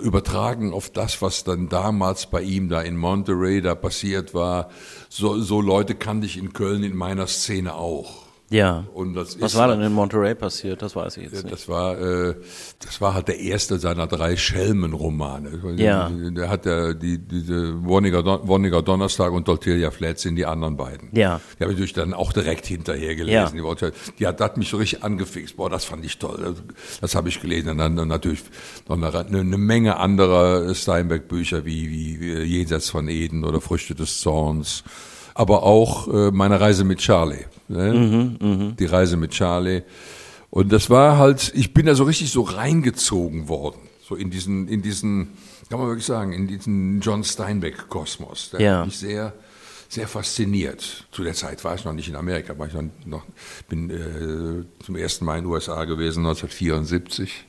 übertragen 0.00 0.72
auf 0.72 0.90
das, 0.90 1.22
was 1.22 1.44
dann 1.44 1.68
damals 1.68 2.26
bei 2.26 2.42
ihm 2.42 2.68
da 2.68 2.82
in 2.82 2.96
Monterey 2.96 3.60
da 3.62 3.74
passiert 3.74 4.34
war. 4.34 4.70
So, 5.08 5.40
so 5.40 5.60
Leute 5.60 5.94
kannte 5.94 6.26
ich 6.26 6.36
in 6.36 6.52
Köln 6.52 6.82
in 6.82 6.96
meiner 6.96 7.26
Szene 7.26 7.74
auch. 7.74 8.25
Ja. 8.48 8.84
Und 8.94 9.14
das 9.14 9.40
Was 9.40 9.56
war 9.56 9.68
denn 9.68 9.80
in 9.80 9.92
Monterey 9.92 10.34
passiert? 10.34 10.80
Das 10.80 10.94
weiß 10.94 11.16
ich 11.16 11.24
jetzt 11.24 11.42
nicht. 11.42 11.52
Das 11.52 11.68
war, 11.68 12.00
äh, 12.00 12.34
das 12.78 13.00
war 13.00 13.14
halt 13.14 13.28
der 13.28 13.40
erste 13.40 13.78
seiner 13.78 14.06
drei 14.06 14.36
Schelmenromane. 14.36 15.74
Ja. 15.76 16.08
Der 16.08 16.48
hat 16.48 16.64
ja 16.64 16.94
die, 16.94 17.18
diese 17.18 17.84
Wonniger, 17.84 18.24
Wonniger 18.46 18.82
Donnerstag 18.82 19.32
und 19.32 19.46
Tortilla 19.46 19.90
Flats 19.90 20.22
sind 20.22 20.36
die 20.36 20.46
anderen 20.46 20.76
beiden. 20.76 21.08
Ja. 21.12 21.40
Die 21.58 21.64
habe 21.64 21.72
ich 21.72 21.78
natürlich 21.78 21.94
dann 21.94 22.14
auch 22.14 22.32
direkt 22.32 22.66
hinterher 22.66 23.16
gelesen. 23.16 23.58
Ja. 23.58 23.74
Die, 23.74 23.90
die 24.18 24.26
hat, 24.26 24.40
hat 24.40 24.56
mich 24.58 24.68
so 24.68 24.76
richtig 24.76 25.02
angefixt. 25.02 25.56
Boah, 25.56 25.68
das 25.68 25.84
fand 25.84 26.04
ich 26.04 26.18
toll. 26.18 26.38
Das, 26.40 27.00
das 27.00 27.14
habe 27.16 27.28
ich 27.28 27.40
gelesen. 27.40 27.70
Und 27.70 27.78
dann 27.78 27.94
natürlich 27.94 28.44
noch 28.88 28.96
eine, 28.96 29.26
eine 29.26 29.58
Menge 29.58 29.96
anderer 29.96 30.72
Steinbeck-Bücher 30.72 31.64
wie, 31.64 31.90
wie, 31.90 32.20
wie 32.20 32.42
Jenseits 32.42 32.90
von 32.90 33.08
Eden 33.08 33.44
oder 33.44 33.60
Früchte 33.60 33.96
des 33.96 34.20
Zorns 34.20 34.84
aber 35.36 35.64
auch 35.64 36.08
äh, 36.08 36.30
meine 36.30 36.60
Reise 36.60 36.84
mit 36.84 36.98
Charlie. 36.98 37.44
Ne? 37.68 37.92
Mhm, 37.92 38.36
mh. 38.40 38.72
Die 38.78 38.86
Reise 38.86 39.18
mit 39.18 39.32
Charlie. 39.32 39.82
Und 40.48 40.72
das 40.72 40.88
war 40.88 41.18
halt, 41.18 41.52
ich 41.54 41.74
bin 41.74 41.84
da 41.84 41.94
so 41.94 42.04
richtig 42.04 42.32
so 42.32 42.40
reingezogen 42.40 43.46
worden. 43.48 43.80
So 44.02 44.14
in 44.14 44.30
diesen, 44.30 44.66
in 44.66 44.80
diesen, 44.80 45.34
kann 45.68 45.78
man 45.78 45.88
wirklich 45.88 46.06
sagen, 46.06 46.32
in 46.32 46.46
diesen 46.46 47.00
John 47.00 47.22
Steinbeck-Kosmos. 47.22 48.50
Der 48.52 48.60
ja. 48.60 48.78
hat 48.78 48.86
mich 48.86 48.98
sehr, 48.98 49.34
sehr 49.90 50.08
fasziniert. 50.08 51.06
Zu 51.12 51.22
der 51.22 51.34
Zeit 51.34 51.62
war 51.64 51.74
ich 51.74 51.84
noch 51.84 51.92
nicht 51.92 52.08
in 52.08 52.16
Amerika, 52.16 52.58
war 52.58 52.68
ich 52.68 52.72
noch, 52.72 52.84
noch 53.04 53.26
bin 53.68 53.90
äh, 53.90 54.84
zum 54.84 54.96
ersten 54.96 55.26
Mal 55.26 55.36
in 55.36 55.44
den 55.44 55.52
USA 55.52 55.84
gewesen, 55.84 56.20
1974. 56.20 57.44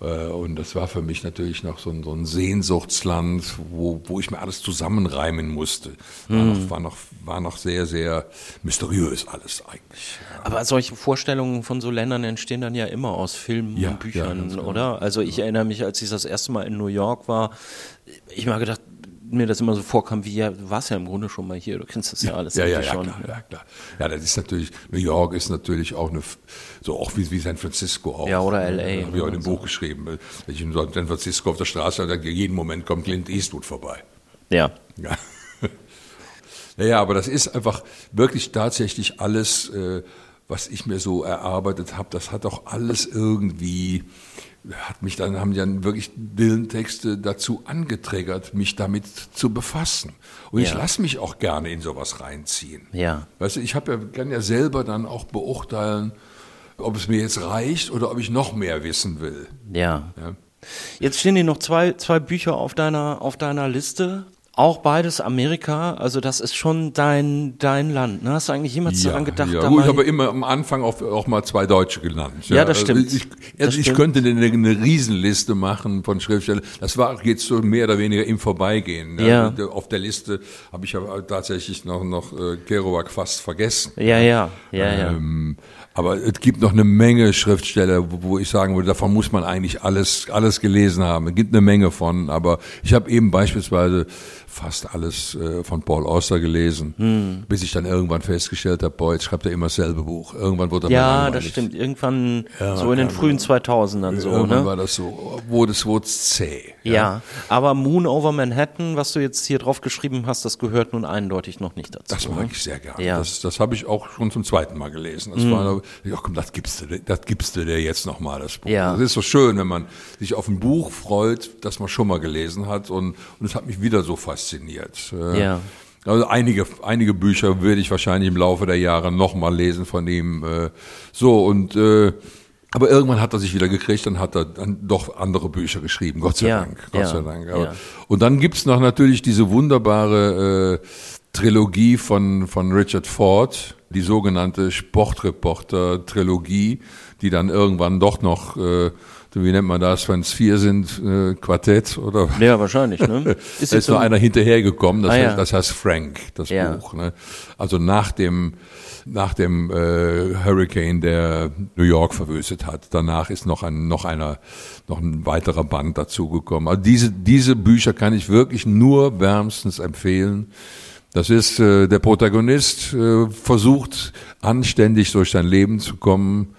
Äh, 0.00 0.26
und 0.26 0.56
das 0.56 0.74
war 0.74 0.88
für 0.88 1.02
mich 1.02 1.22
natürlich 1.22 1.62
noch 1.62 1.78
so 1.78 1.90
ein, 1.90 2.02
so 2.02 2.12
ein 2.12 2.26
Sehnsuchtsland, 2.26 3.54
wo, 3.70 4.00
wo 4.04 4.20
ich 4.20 4.30
mir 4.30 4.38
alles 4.38 4.62
zusammenreimen 4.62 5.48
musste. 5.48 5.92
War, 6.28 6.38
mhm. 6.38 6.52
noch, 6.52 6.70
war, 6.70 6.80
noch, 6.80 6.96
war 7.24 7.40
noch 7.40 7.56
sehr, 7.56 7.86
sehr 7.86 8.26
mysteriös 8.62 9.28
alles 9.28 9.62
eigentlich. 9.66 10.18
Ja. 10.34 10.44
Aber 10.44 10.64
solche 10.64 10.96
Vorstellungen 10.96 11.62
von 11.62 11.80
so 11.80 11.90
Ländern 11.90 12.24
entstehen 12.24 12.60
dann 12.60 12.74
ja 12.74 12.86
immer 12.86 13.10
aus 13.10 13.34
Filmen 13.34 13.76
ja, 13.76 13.90
und 13.90 14.00
Büchern, 14.00 14.50
ja, 14.50 14.62
oder? 14.62 15.02
Also 15.02 15.20
ich 15.20 15.38
erinnere 15.38 15.64
mich, 15.64 15.84
als 15.84 16.00
ich 16.02 16.10
das 16.10 16.24
erste 16.24 16.52
Mal 16.52 16.62
in 16.62 16.76
New 16.76 16.86
York 16.86 17.28
war, 17.28 17.50
ich 18.34 18.46
mal 18.46 18.58
gedacht, 18.58 18.80
mir 19.30 19.46
das 19.46 19.60
immer 19.60 19.74
so 19.74 19.82
vorkam, 19.82 20.24
wie 20.24 20.34
ja, 20.34 20.50
du 20.50 20.70
warst 20.70 20.90
ja 20.90 20.96
im 20.96 21.06
Grunde 21.06 21.28
schon 21.28 21.46
mal 21.46 21.58
hier, 21.58 21.78
du 21.78 21.84
kennst 21.84 22.12
das 22.12 22.22
ja 22.22 22.34
alles 22.34 22.54
ja, 22.54 22.66
ja, 22.66 22.80
ja, 22.80 22.92
schon. 22.92 23.04
Klar, 23.04 23.20
ja, 23.26 23.40
klar. 23.42 23.64
Ja, 23.98 24.08
das 24.08 24.22
ist 24.22 24.36
natürlich, 24.36 24.70
New 24.90 24.98
York 24.98 25.34
ist 25.34 25.50
natürlich 25.50 25.94
auch 25.94 26.10
eine, 26.10 26.22
so 26.82 26.98
auch 26.98 27.16
wie, 27.16 27.30
wie 27.30 27.38
San 27.38 27.56
Francisco 27.56 28.14
auch. 28.14 28.28
Ja, 28.28 28.40
oder 28.40 28.62
L.A. 28.62 29.06
Habe 29.06 29.16
ich 29.16 29.22
auch 29.22 29.28
in 29.28 29.34
dem 29.34 29.42
Buch 29.42 29.62
geschrieben. 29.62 30.06
Wenn 30.06 30.54
ich 30.54 30.60
in 30.60 30.72
San 30.72 31.06
Francisco 31.06 31.50
auf 31.50 31.56
der 31.56 31.64
Straße, 31.64 32.06
da 32.06 32.14
jeden 32.14 32.54
Moment 32.54 32.86
kommt 32.86 33.04
Clint 33.04 33.28
Eastwood 33.28 33.64
vorbei. 33.64 34.02
Ja. 34.50 34.72
Ja. 34.96 35.16
Naja, 36.76 36.98
aber 36.98 37.12
das 37.12 37.28
ist 37.28 37.48
einfach 37.48 37.82
wirklich 38.10 38.52
tatsächlich 38.52 39.20
alles, 39.20 39.68
äh, 39.68 40.02
was 40.48 40.66
ich 40.66 40.86
mir 40.86 40.98
so 40.98 41.24
erarbeitet 41.24 41.98
habe, 41.98 42.08
das 42.10 42.32
hat 42.32 42.46
auch 42.46 42.64
alles 42.64 43.04
irgendwie 43.04 44.04
hat 44.72 45.02
mich 45.02 45.16
dann, 45.16 45.38
haben 45.38 45.54
dann 45.54 45.84
wirklich 45.84 46.10
Bildentexte 46.14 47.16
dazu 47.16 47.62
angetriggert, 47.64 48.52
mich 48.54 48.76
damit 48.76 49.06
zu 49.06 49.52
befassen. 49.52 50.12
Und 50.50 50.60
ja. 50.60 50.68
ich 50.68 50.74
lasse 50.74 51.00
mich 51.00 51.18
auch 51.18 51.38
gerne 51.38 51.70
in 51.70 51.80
sowas 51.80 52.20
reinziehen. 52.20 52.86
Ja. 52.92 53.26
Weißt 53.38 53.56
du, 53.56 53.60
ich 53.60 53.74
habe 53.74 53.92
ja, 53.92 53.98
kann 54.12 54.30
ja 54.30 54.40
selber 54.40 54.84
dann 54.84 55.06
auch 55.06 55.24
beurteilen, 55.24 56.12
ob 56.76 56.96
es 56.96 57.08
mir 57.08 57.20
jetzt 57.20 57.40
reicht 57.40 57.90
oder 57.90 58.10
ob 58.10 58.18
ich 58.18 58.30
noch 58.30 58.54
mehr 58.54 58.84
wissen 58.84 59.20
will. 59.20 59.48
Ja. 59.72 60.12
ja. 60.18 60.34
Jetzt 60.98 61.20
stehen 61.20 61.36
hier 61.36 61.44
noch 61.44 61.58
zwei, 61.58 61.92
zwei 61.92 62.20
Bücher 62.20 62.54
auf 62.54 62.74
deiner, 62.74 63.22
auf 63.22 63.36
deiner 63.36 63.68
Liste. 63.68 64.26
Auch 64.60 64.76
beides 64.82 65.22
Amerika, 65.22 65.94
also 65.94 66.20
das 66.20 66.38
ist 66.38 66.54
schon 66.54 66.92
dein, 66.92 67.56
dein 67.56 67.94
Land. 67.94 68.22
Ne? 68.22 68.32
Hast 68.32 68.50
du 68.50 68.52
eigentlich 68.52 68.74
jemals 68.74 69.02
ja, 69.02 69.08
daran 69.08 69.24
gedacht? 69.24 69.50
Ja, 69.50 69.66
gut, 69.66 69.84
ich 69.84 69.88
habe 69.88 70.02
immer 70.02 70.28
am 70.28 70.44
Anfang 70.44 70.82
auch, 70.82 71.00
auch 71.00 71.26
mal 71.26 71.42
zwei 71.44 71.64
Deutsche 71.64 72.00
genannt. 72.00 72.46
Ja, 72.46 72.56
ja 72.56 72.64
das 72.66 72.78
stimmt. 72.78 73.06
Also 73.06 73.16
ich, 73.16 73.22
also 73.22 73.40
das 73.56 73.74
ich 73.76 73.80
stimmt. 73.86 73.96
könnte 73.96 74.18
eine, 74.18 74.44
eine 74.44 74.82
Riesenliste 74.82 75.54
machen 75.54 76.04
von 76.04 76.20
Schriftstellern. 76.20 76.62
Das 76.78 76.98
war 76.98 77.24
jetzt 77.24 77.46
so 77.46 77.62
mehr 77.62 77.84
oder 77.84 77.96
weniger 77.96 78.22
im 78.26 78.38
Vorbeigehen. 78.38 79.14
Ne? 79.14 79.28
Ja. 79.28 79.54
Auf 79.70 79.88
der 79.88 79.98
Liste 79.98 80.40
habe 80.70 80.84
ich 80.84 80.94
aber 80.94 81.26
tatsächlich 81.26 81.86
noch, 81.86 82.04
noch 82.04 82.30
äh, 82.38 82.58
Kerouac 82.58 83.10
fast 83.10 83.40
vergessen. 83.40 83.92
Ja, 83.96 84.18
ja, 84.18 84.50
ja, 84.72 85.08
ähm, 85.08 85.56
ja. 85.56 85.64
Aber 85.94 86.16
es 86.18 86.34
gibt 86.34 86.60
noch 86.60 86.72
eine 86.72 86.84
Menge 86.84 87.32
Schriftsteller, 87.32 88.06
wo 88.22 88.38
ich 88.38 88.48
sagen 88.48 88.76
würde, 88.76 88.86
davon 88.86 89.12
muss 89.12 89.32
man 89.32 89.42
eigentlich 89.42 89.82
alles, 89.82 90.28
alles 90.30 90.60
gelesen 90.60 91.02
haben. 91.02 91.28
Es 91.28 91.34
gibt 91.34 91.52
eine 91.52 91.60
Menge 91.60 91.90
von, 91.90 92.30
aber 92.30 92.58
ich 92.82 92.94
habe 92.94 93.10
eben 93.10 93.30
beispielsweise 93.30 94.06
fast 94.50 94.94
alles 94.94 95.36
äh, 95.36 95.62
von 95.62 95.82
Paul 95.82 96.04
Auster 96.06 96.40
gelesen, 96.40 96.94
hm. 96.96 97.44
bis 97.48 97.62
ich 97.62 97.70
dann 97.70 97.86
irgendwann 97.86 98.20
festgestellt 98.20 98.82
habe, 98.82 98.94
boah, 98.94 99.12
jetzt 99.12 99.24
schreibt 99.24 99.46
er 99.46 99.52
immer 99.52 99.66
dasselbe 99.66 100.02
Buch. 100.02 100.34
Irgendwann 100.34 100.72
wurde 100.72 100.88
er 100.88 100.90
Ja, 100.90 101.30
das 101.30 101.44
stimmt. 101.44 101.72
Irgendwann 101.72 102.46
ja, 102.58 102.76
so 102.76 102.90
in 102.90 102.98
den 102.98 103.10
frühen 103.10 103.38
2000ern 103.38 104.18
so, 104.18 104.30
irgendwann 104.30 104.60
ne? 104.60 104.64
war 104.66 104.76
das 104.76 104.96
so, 104.96 105.40
wurde 105.48 105.70
es 105.70 105.86
wurde 105.86 106.06
zäh. 106.06 106.74
Ja. 106.82 106.92
ja, 106.92 107.22
aber 107.48 107.74
Moon 107.74 108.06
over 108.06 108.32
Manhattan, 108.32 108.96
was 108.96 109.12
du 109.12 109.20
jetzt 109.20 109.46
hier 109.46 109.58
drauf 109.58 109.82
geschrieben 109.82 110.24
hast, 110.26 110.44
das 110.44 110.58
gehört 110.58 110.94
nun 110.94 111.04
eindeutig 111.04 111.60
noch 111.60 111.76
nicht 111.76 111.94
dazu. 111.94 112.06
Das 112.08 112.28
mag 112.28 112.40
ne? 112.40 112.48
ich 112.50 112.62
sehr 112.62 112.80
gerne. 112.80 113.04
Ja. 113.04 113.18
Das, 113.18 113.40
das 113.40 113.60
habe 113.60 113.76
ich 113.76 113.86
auch 113.86 114.10
schon 114.10 114.32
zum 114.32 114.42
zweiten 114.42 114.76
Mal 114.76 114.90
gelesen. 114.90 115.32
Das 115.32 115.44
hm. 115.44 115.52
war, 115.52 115.80
ja 116.02 116.16
komm, 116.16 116.34
das 116.34 116.52
gibst 116.52 116.80
du, 116.80 116.98
das 116.98 117.20
gibst 117.22 117.54
du 117.54 117.64
dir 117.64 117.80
jetzt 117.80 118.04
nochmal, 118.04 118.40
das 118.40 118.58
Buch. 118.58 118.68
Ja. 118.68 118.92
Das 118.92 119.00
ist 119.00 119.12
so 119.12 119.22
schön, 119.22 119.58
wenn 119.58 119.68
man 119.68 119.86
sich 120.18 120.34
auf 120.34 120.48
ein 120.48 120.58
Buch 120.58 120.90
freut, 120.90 121.50
das 121.64 121.78
man 121.78 121.88
schon 121.88 122.08
mal 122.08 122.18
gelesen 122.18 122.66
hat 122.66 122.90
und, 122.90 123.14
und 123.38 123.46
es 123.46 123.54
hat 123.54 123.66
mich 123.66 123.80
wieder 123.80 124.02
so 124.02 124.16
fasziniert. 124.16 124.39
Äh, 125.12 125.40
ja. 125.40 125.60
Also 126.06 126.26
einige, 126.26 126.66
einige 126.82 127.12
Bücher 127.12 127.62
werde 127.62 127.80
ich 127.80 127.90
wahrscheinlich 127.90 128.28
im 128.28 128.36
Laufe 128.36 128.66
der 128.66 128.78
Jahre 128.78 129.12
nochmal 129.12 129.54
lesen 129.54 129.84
von 129.84 130.08
ihm. 130.08 130.44
Äh, 130.44 130.70
so 131.12 131.44
und 131.44 131.76
äh, 131.76 132.12
aber 132.72 132.88
irgendwann 132.88 133.20
hat 133.20 133.32
er 133.32 133.40
sich 133.40 133.52
wieder 133.52 133.68
gekriegt, 133.68 134.06
dann 134.06 134.20
hat 134.20 134.36
er 134.36 134.44
dann 134.44 134.86
doch 134.86 135.16
andere 135.16 135.48
Bücher 135.48 135.80
geschrieben, 135.80 136.20
Gott 136.20 136.36
sei 136.36 136.46
ja, 136.48 136.60
Dank. 136.60 136.78
Gott 136.92 137.00
ja, 137.00 137.08
sei 137.08 137.22
Dank. 137.22 137.50
Aber, 137.50 137.64
ja. 137.64 137.74
Und 138.06 138.22
dann 138.22 138.38
gibt's 138.38 138.64
noch 138.64 138.78
natürlich 138.78 139.22
diese 139.22 139.50
wunderbare 139.50 140.78
äh, 140.80 140.86
Trilogie 141.32 141.96
von, 141.96 142.46
von 142.46 142.70
Richard 142.72 143.08
Ford, 143.08 143.76
die 143.90 144.02
sogenannte 144.02 144.70
Sportreporter-Trilogie, 144.70 146.78
die 147.22 147.30
dann 147.30 147.48
irgendwann 147.48 147.98
doch 147.98 148.22
noch 148.22 148.56
äh, 148.56 148.92
wie 149.32 149.52
nennt 149.52 149.68
man 149.68 149.80
das, 149.80 150.08
wenn 150.08 150.20
es 150.20 150.32
vier 150.32 150.58
sind, 150.58 151.00
äh, 151.04 151.34
Quartett 151.34 151.98
oder? 151.98 152.28
Ja, 152.40 152.58
wahrscheinlich. 152.58 153.00
Ne? 153.00 153.36
Ist 153.60 153.72
da 153.72 153.78
ist 153.78 153.86
so 153.86 153.92
nur 153.92 154.00
einer 154.00 154.16
hinterhergekommen, 154.16 155.02
das, 155.02 155.12
ah, 155.12 155.14
heißt, 155.14 155.24
ja. 155.24 155.36
das 155.36 155.52
heißt 155.52 155.70
Frank, 155.70 156.20
das 156.34 156.48
ja. 156.48 156.72
Buch. 156.72 156.94
Ne? 156.94 157.12
Also 157.58 157.78
nach 157.78 158.12
dem 158.12 158.54
nach 159.06 159.32
dem 159.32 159.70
äh, 159.70 160.34
Hurricane, 160.44 161.00
der 161.00 161.50
New 161.74 161.84
York 161.84 162.12
verwüstet 162.14 162.66
hat. 162.66 162.88
Danach 162.90 163.30
ist 163.30 163.46
noch 163.46 163.62
ein 163.62 163.88
noch 163.88 164.04
einer 164.04 164.38
noch 164.88 164.98
ein 164.98 165.24
weiterer 165.24 165.64
Band 165.64 165.96
dazugekommen. 165.96 166.68
Also 166.68 166.82
diese 166.82 167.10
diese 167.10 167.56
Bücher 167.56 167.92
kann 167.92 168.12
ich 168.12 168.28
wirklich 168.28 168.66
nur 168.66 169.20
wärmstens 169.20 169.78
empfehlen. 169.78 170.52
Das 171.12 171.30
ist 171.30 171.58
äh, 171.58 171.88
der 171.88 171.98
Protagonist 171.98 172.92
äh, 172.92 173.28
versucht 173.30 174.12
anständig 174.40 175.10
durch 175.12 175.30
sein 175.30 175.46
Leben 175.46 175.80
zu 175.80 175.96
kommen 175.96 176.54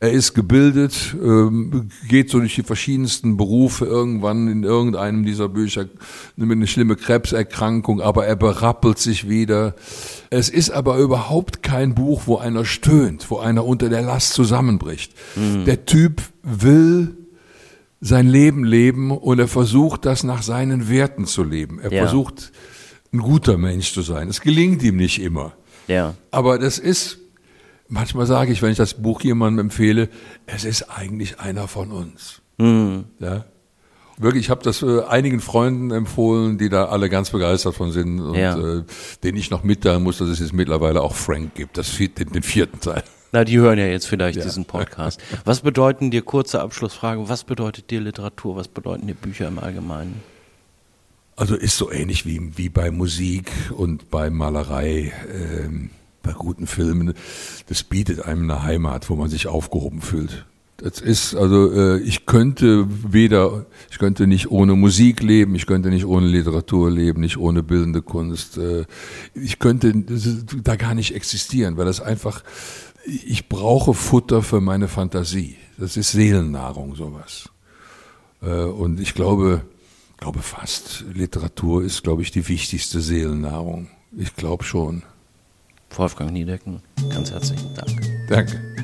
er 0.00 0.12
ist 0.12 0.34
gebildet, 0.34 1.16
ähm, 1.22 1.88
geht 2.08 2.30
so 2.30 2.38
durch 2.38 2.54
die 2.54 2.62
verschiedensten 2.62 3.36
Berufe 3.36 3.86
irgendwann 3.86 4.48
in 4.48 4.62
irgendeinem 4.62 5.24
dieser 5.24 5.48
Bücher 5.48 5.86
mit 6.36 6.50
eine 6.50 6.66
schlimme 6.66 6.96
Krebserkrankung, 6.96 8.00
aber 8.00 8.26
er 8.26 8.36
berappelt 8.36 8.98
sich 8.98 9.28
wieder. 9.28 9.74
Es 10.30 10.48
ist 10.48 10.70
aber 10.70 10.98
überhaupt 10.98 11.62
kein 11.62 11.94
Buch, 11.94 12.22
wo 12.26 12.36
einer 12.36 12.64
stöhnt, 12.64 13.30
wo 13.30 13.38
einer 13.38 13.64
unter 13.64 13.88
der 13.88 14.02
Last 14.02 14.34
zusammenbricht. 14.34 15.12
Mhm. 15.34 15.64
Der 15.64 15.86
Typ 15.86 16.22
will 16.42 17.16
sein 18.00 18.28
Leben 18.28 18.64
leben 18.64 19.10
und 19.10 19.38
er 19.38 19.48
versucht, 19.48 20.04
das 20.04 20.22
nach 20.22 20.42
seinen 20.42 20.90
Werten 20.90 21.24
zu 21.24 21.42
leben. 21.42 21.80
Er 21.80 21.90
ja. 21.90 22.02
versucht, 22.02 22.52
ein 23.12 23.18
guter 23.18 23.56
Mensch 23.56 23.92
zu 23.92 24.02
sein. 24.02 24.28
Es 24.28 24.40
gelingt 24.40 24.82
ihm 24.82 24.96
nicht 24.96 25.20
immer. 25.20 25.52
Ja. 25.88 26.14
Aber 26.30 26.58
das 26.58 26.78
ist 26.78 27.18
manchmal 27.88 28.26
sage 28.26 28.52
ich, 28.52 28.62
wenn 28.62 28.70
ich 28.70 28.76
das 28.76 28.94
Buch 28.94 29.20
jemandem 29.20 29.66
empfehle, 29.66 30.08
es 30.46 30.64
ist 30.64 30.84
eigentlich 30.84 31.40
einer 31.40 31.68
von 31.68 31.92
uns. 31.92 32.42
Mhm. 32.58 33.04
Ja? 33.18 33.44
Wirklich, 34.18 34.44
ich 34.44 34.50
habe 34.50 34.62
das 34.62 34.82
äh, 34.82 35.02
einigen 35.02 35.40
Freunden 35.40 35.90
empfohlen, 35.90 36.56
die 36.56 36.70
da 36.70 36.86
alle 36.86 37.10
ganz 37.10 37.30
begeistert 37.30 37.74
von 37.74 37.92
sind 37.92 38.20
und 38.20 38.34
ja. 38.34 38.56
äh, 38.56 38.84
denen 39.22 39.36
ich 39.36 39.50
noch 39.50 39.62
mitteilen 39.62 40.02
muss, 40.02 40.18
dass 40.18 40.28
es 40.28 40.40
jetzt 40.40 40.54
mittlerweile 40.54 41.02
auch 41.02 41.14
Frank 41.14 41.54
gibt, 41.54 41.76
das 41.76 41.94
den, 41.96 42.14
den 42.14 42.42
vierten 42.42 42.80
Teil. 42.80 43.02
Na, 43.32 43.44
die 43.44 43.58
hören 43.58 43.78
ja 43.78 43.86
jetzt 43.86 44.06
vielleicht 44.06 44.38
ja. 44.38 44.44
diesen 44.44 44.64
Podcast. 44.64 45.20
Was 45.44 45.60
bedeuten 45.60 46.10
dir, 46.10 46.22
kurze 46.22 46.62
Abschlussfrage, 46.62 47.28
was 47.28 47.44
bedeutet 47.44 47.90
dir 47.90 48.00
Literatur, 48.00 48.56
was 48.56 48.68
bedeuten 48.68 49.06
dir 49.06 49.14
Bücher 49.14 49.48
im 49.48 49.58
Allgemeinen? 49.58 50.22
Also 51.36 51.54
ist 51.54 51.76
so 51.76 51.92
ähnlich 51.92 52.24
wie, 52.24 52.56
wie 52.56 52.70
bei 52.70 52.90
Musik 52.90 53.52
und 53.76 54.10
bei 54.10 54.30
Malerei. 54.30 55.12
Ähm, 55.30 55.90
bei 56.26 56.32
guten 56.32 56.66
Filmen, 56.66 57.14
das 57.68 57.82
bietet 57.82 58.22
einem 58.22 58.50
eine 58.50 58.62
Heimat, 58.62 59.08
wo 59.08 59.16
man 59.16 59.30
sich 59.30 59.46
aufgehoben 59.46 60.02
fühlt. 60.02 60.44
Das 60.78 61.00
ist, 61.00 61.34
also 61.34 61.72
äh, 61.72 61.98
ich 62.00 62.26
könnte 62.26 62.86
weder, 63.10 63.64
ich 63.90 63.98
könnte 63.98 64.26
nicht 64.26 64.50
ohne 64.50 64.74
Musik 64.74 65.22
leben, 65.22 65.54
ich 65.54 65.66
könnte 65.66 65.88
nicht 65.88 66.04
ohne 66.04 66.26
Literatur 66.26 66.90
leben, 66.90 67.22
nicht 67.22 67.38
ohne 67.38 67.62
bildende 67.62 68.02
Kunst. 68.02 68.58
Äh, 68.58 68.84
ich 69.34 69.58
könnte 69.58 69.94
da 70.62 70.76
gar 70.76 70.94
nicht 70.94 71.14
existieren, 71.14 71.78
weil 71.78 71.86
das 71.86 72.02
einfach, 72.02 72.42
ich 73.06 73.48
brauche 73.48 73.94
Futter 73.94 74.42
für 74.42 74.60
meine 74.60 74.88
Fantasie. 74.88 75.56
Das 75.78 75.96
ist 75.96 76.12
Seelennahrung, 76.12 76.94
sowas. 76.94 77.48
Äh, 78.42 78.64
und 78.64 79.00
ich 79.00 79.14
glaube, 79.14 79.62
glaube 80.18 80.40
fast, 80.40 81.04
Literatur 81.14 81.84
ist, 81.84 82.02
glaube 82.02 82.20
ich, 82.20 82.32
die 82.32 82.48
wichtigste 82.48 83.00
Seelennahrung. 83.00 83.88
Ich 84.14 84.34
glaube 84.36 84.64
schon. 84.64 85.02
Wolfgang 85.90 86.30
Niedecken, 86.32 86.82
ganz 87.10 87.30
herzlichen 87.30 87.74
Dank. 87.74 88.00
Danke. 88.28 88.75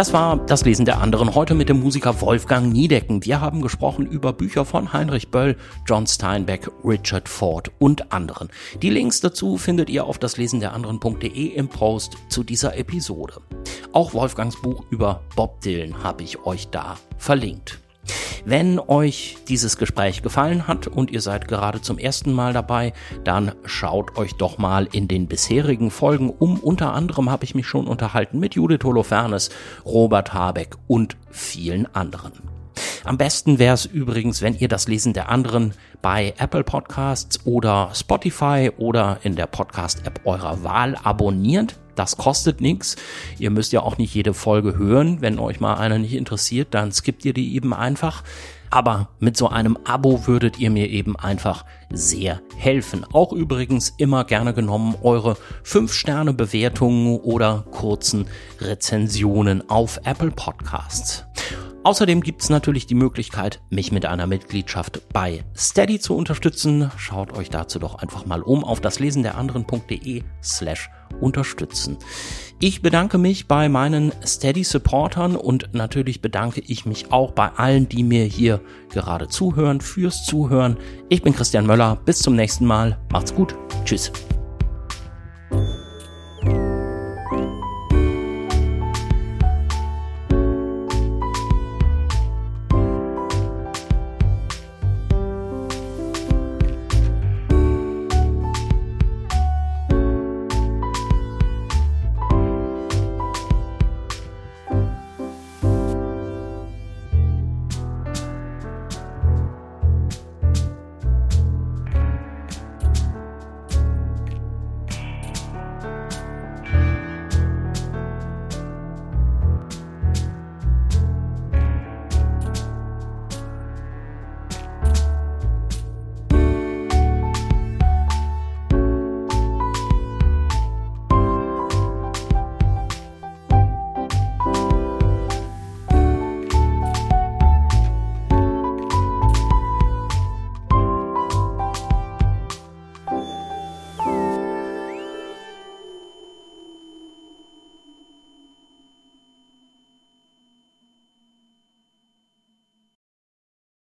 Das 0.00 0.14
war 0.14 0.38
das 0.38 0.64
Lesen 0.64 0.86
der 0.86 1.02
anderen 1.02 1.34
heute 1.34 1.52
mit 1.52 1.68
dem 1.68 1.80
Musiker 1.80 2.22
Wolfgang 2.22 2.72
Niedecken. 2.72 3.22
Wir 3.22 3.42
haben 3.42 3.60
gesprochen 3.60 4.06
über 4.06 4.32
Bücher 4.32 4.64
von 4.64 4.94
Heinrich 4.94 5.30
Böll, 5.30 5.58
John 5.86 6.06
Steinbeck, 6.06 6.70
Richard 6.82 7.28
Ford 7.28 7.70
und 7.78 8.10
anderen. 8.10 8.48
Die 8.80 8.88
Links 8.88 9.20
dazu 9.20 9.58
findet 9.58 9.90
ihr 9.90 10.06
auf 10.06 10.18
daslesenderanderen.de 10.18 11.48
im 11.48 11.68
Post 11.68 12.16
zu 12.30 12.42
dieser 12.42 12.78
Episode. 12.78 13.42
Auch 13.92 14.14
Wolfgangs 14.14 14.62
Buch 14.62 14.86
über 14.88 15.20
Bob 15.36 15.60
Dylan 15.60 16.02
habe 16.02 16.22
ich 16.22 16.46
euch 16.46 16.68
da 16.68 16.96
verlinkt. 17.18 17.78
Wenn 18.44 18.78
euch 18.78 19.36
dieses 19.48 19.76
Gespräch 19.76 20.22
gefallen 20.22 20.66
hat 20.66 20.86
und 20.86 21.10
ihr 21.10 21.20
seid 21.20 21.48
gerade 21.48 21.80
zum 21.80 21.98
ersten 21.98 22.32
Mal 22.32 22.52
dabei, 22.52 22.92
dann 23.24 23.52
schaut 23.64 24.16
euch 24.16 24.34
doch 24.34 24.58
mal 24.58 24.88
in 24.92 25.08
den 25.08 25.26
bisherigen 25.26 25.90
Folgen 25.90 26.30
um. 26.30 26.58
Unter 26.58 26.94
anderem 26.94 27.30
habe 27.30 27.44
ich 27.44 27.54
mich 27.54 27.66
schon 27.66 27.86
unterhalten 27.86 28.38
mit 28.38 28.54
Judith 28.54 28.84
Holofernes, 28.84 29.50
Robert 29.84 30.32
Habeck 30.32 30.76
und 30.86 31.16
vielen 31.30 31.92
anderen. 31.94 32.32
Am 33.04 33.18
besten 33.18 33.58
wäre 33.58 33.74
es 33.74 33.86
übrigens, 33.86 34.42
wenn 34.42 34.56
ihr 34.58 34.68
das 34.68 34.88
Lesen 34.88 35.12
der 35.12 35.28
anderen 35.28 35.74
bei 36.02 36.34
Apple 36.38 36.64
Podcasts 36.64 37.44
oder 37.46 37.90
Spotify 37.94 38.70
oder 38.76 39.18
in 39.22 39.36
der 39.36 39.46
Podcast-App 39.46 40.20
eurer 40.24 40.62
Wahl 40.64 40.96
abonniert. 41.02 41.78
Das 42.00 42.16
kostet 42.16 42.62
nichts. 42.62 42.96
Ihr 43.38 43.50
müsst 43.50 43.72
ja 43.72 43.82
auch 43.82 43.98
nicht 43.98 44.14
jede 44.14 44.32
Folge 44.32 44.78
hören. 44.78 45.20
Wenn 45.20 45.38
euch 45.38 45.60
mal 45.60 45.74
eine 45.74 45.98
nicht 45.98 46.14
interessiert, 46.14 46.68
dann 46.70 46.92
skippt 46.92 47.26
ihr 47.26 47.34
die 47.34 47.54
eben 47.54 47.74
einfach. 47.74 48.22
Aber 48.70 49.10
mit 49.18 49.36
so 49.36 49.50
einem 49.50 49.76
Abo 49.84 50.26
würdet 50.26 50.58
ihr 50.58 50.70
mir 50.70 50.88
eben 50.88 51.14
einfach 51.14 51.66
sehr 51.90 52.40
helfen. 52.56 53.04
Auch 53.12 53.34
übrigens 53.34 53.92
immer 53.98 54.24
gerne 54.24 54.54
genommen 54.54 54.94
eure 55.02 55.36
5-Sterne-Bewertungen 55.62 57.18
oder 57.18 57.66
kurzen 57.70 58.28
Rezensionen 58.62 59.68
auf 59.68 60.00
Apple 60.04 60.30
Podcasts. 60.30 61.26
Außerdem 61.82 62.20
gibt 62.20 62.42
es 62.42 62.50
natürlich 62.50 62.86
die 62.86 62.94
Möglichkeit, 62.94 63.62
mich 63.70 63.90
mit 63.90 64.04
einer 64.04 64.26
Mitgliedschaft 64.26 65.00
bei 65.14 65.44
Steady 65.56 65.98
zu 65.98 66.14
unterstützen. 66.14 66.90
Schaut 66.98 67.32
euch 67.32 67.48
dazu 67.48 67.78
doch 67.78 67.94
einfach 67.94 68.26
mal 68.26 68.42
um 68.42 68.64
auf 68.64 68.82
das 68.82 69.00
Lesen 69.00 69.22
der 69.22 69.38
anderen.de 69.38 70.22
slash 70.42 70.90
unterstützen. 71.20 71.96
Ich 72.58 72.82
bedanke 72.82 73.16
mich 73.16 73.48
bei 73.48 73.70
meinen 73.70 74.12
Steady 74.26 74.62
Supportern 74.62 75.36
und 75.36 75.70
natürlich 75.72 76.20
bedanke 76.20 76.60
ich 76.60 76.84
mich 76.84 77.12
auch 77.12 77.32
bei 77.32 77.48
allen, 77.48 77.88
die 77.88 78.02
mir 78.02 78.24
hier 78.24 78.60
gerade 78.90 79.28
zuhören, 79.28 79.80
fürs 79.80 80.26
Zuhören. 80.26 80.76
Ich 81.08 81.22
bin 81.22 81.34
Christian 81.34 81.66
Möller. 81.66 81.96
Bis 82.04 82.18
zum 82.18 82.36
nächsten 82.36 82.66
Mal. 82.66 82.98
Macht's 83.10 83.34
gut. 83.34 83.56
Tschüss. 83.86 84.12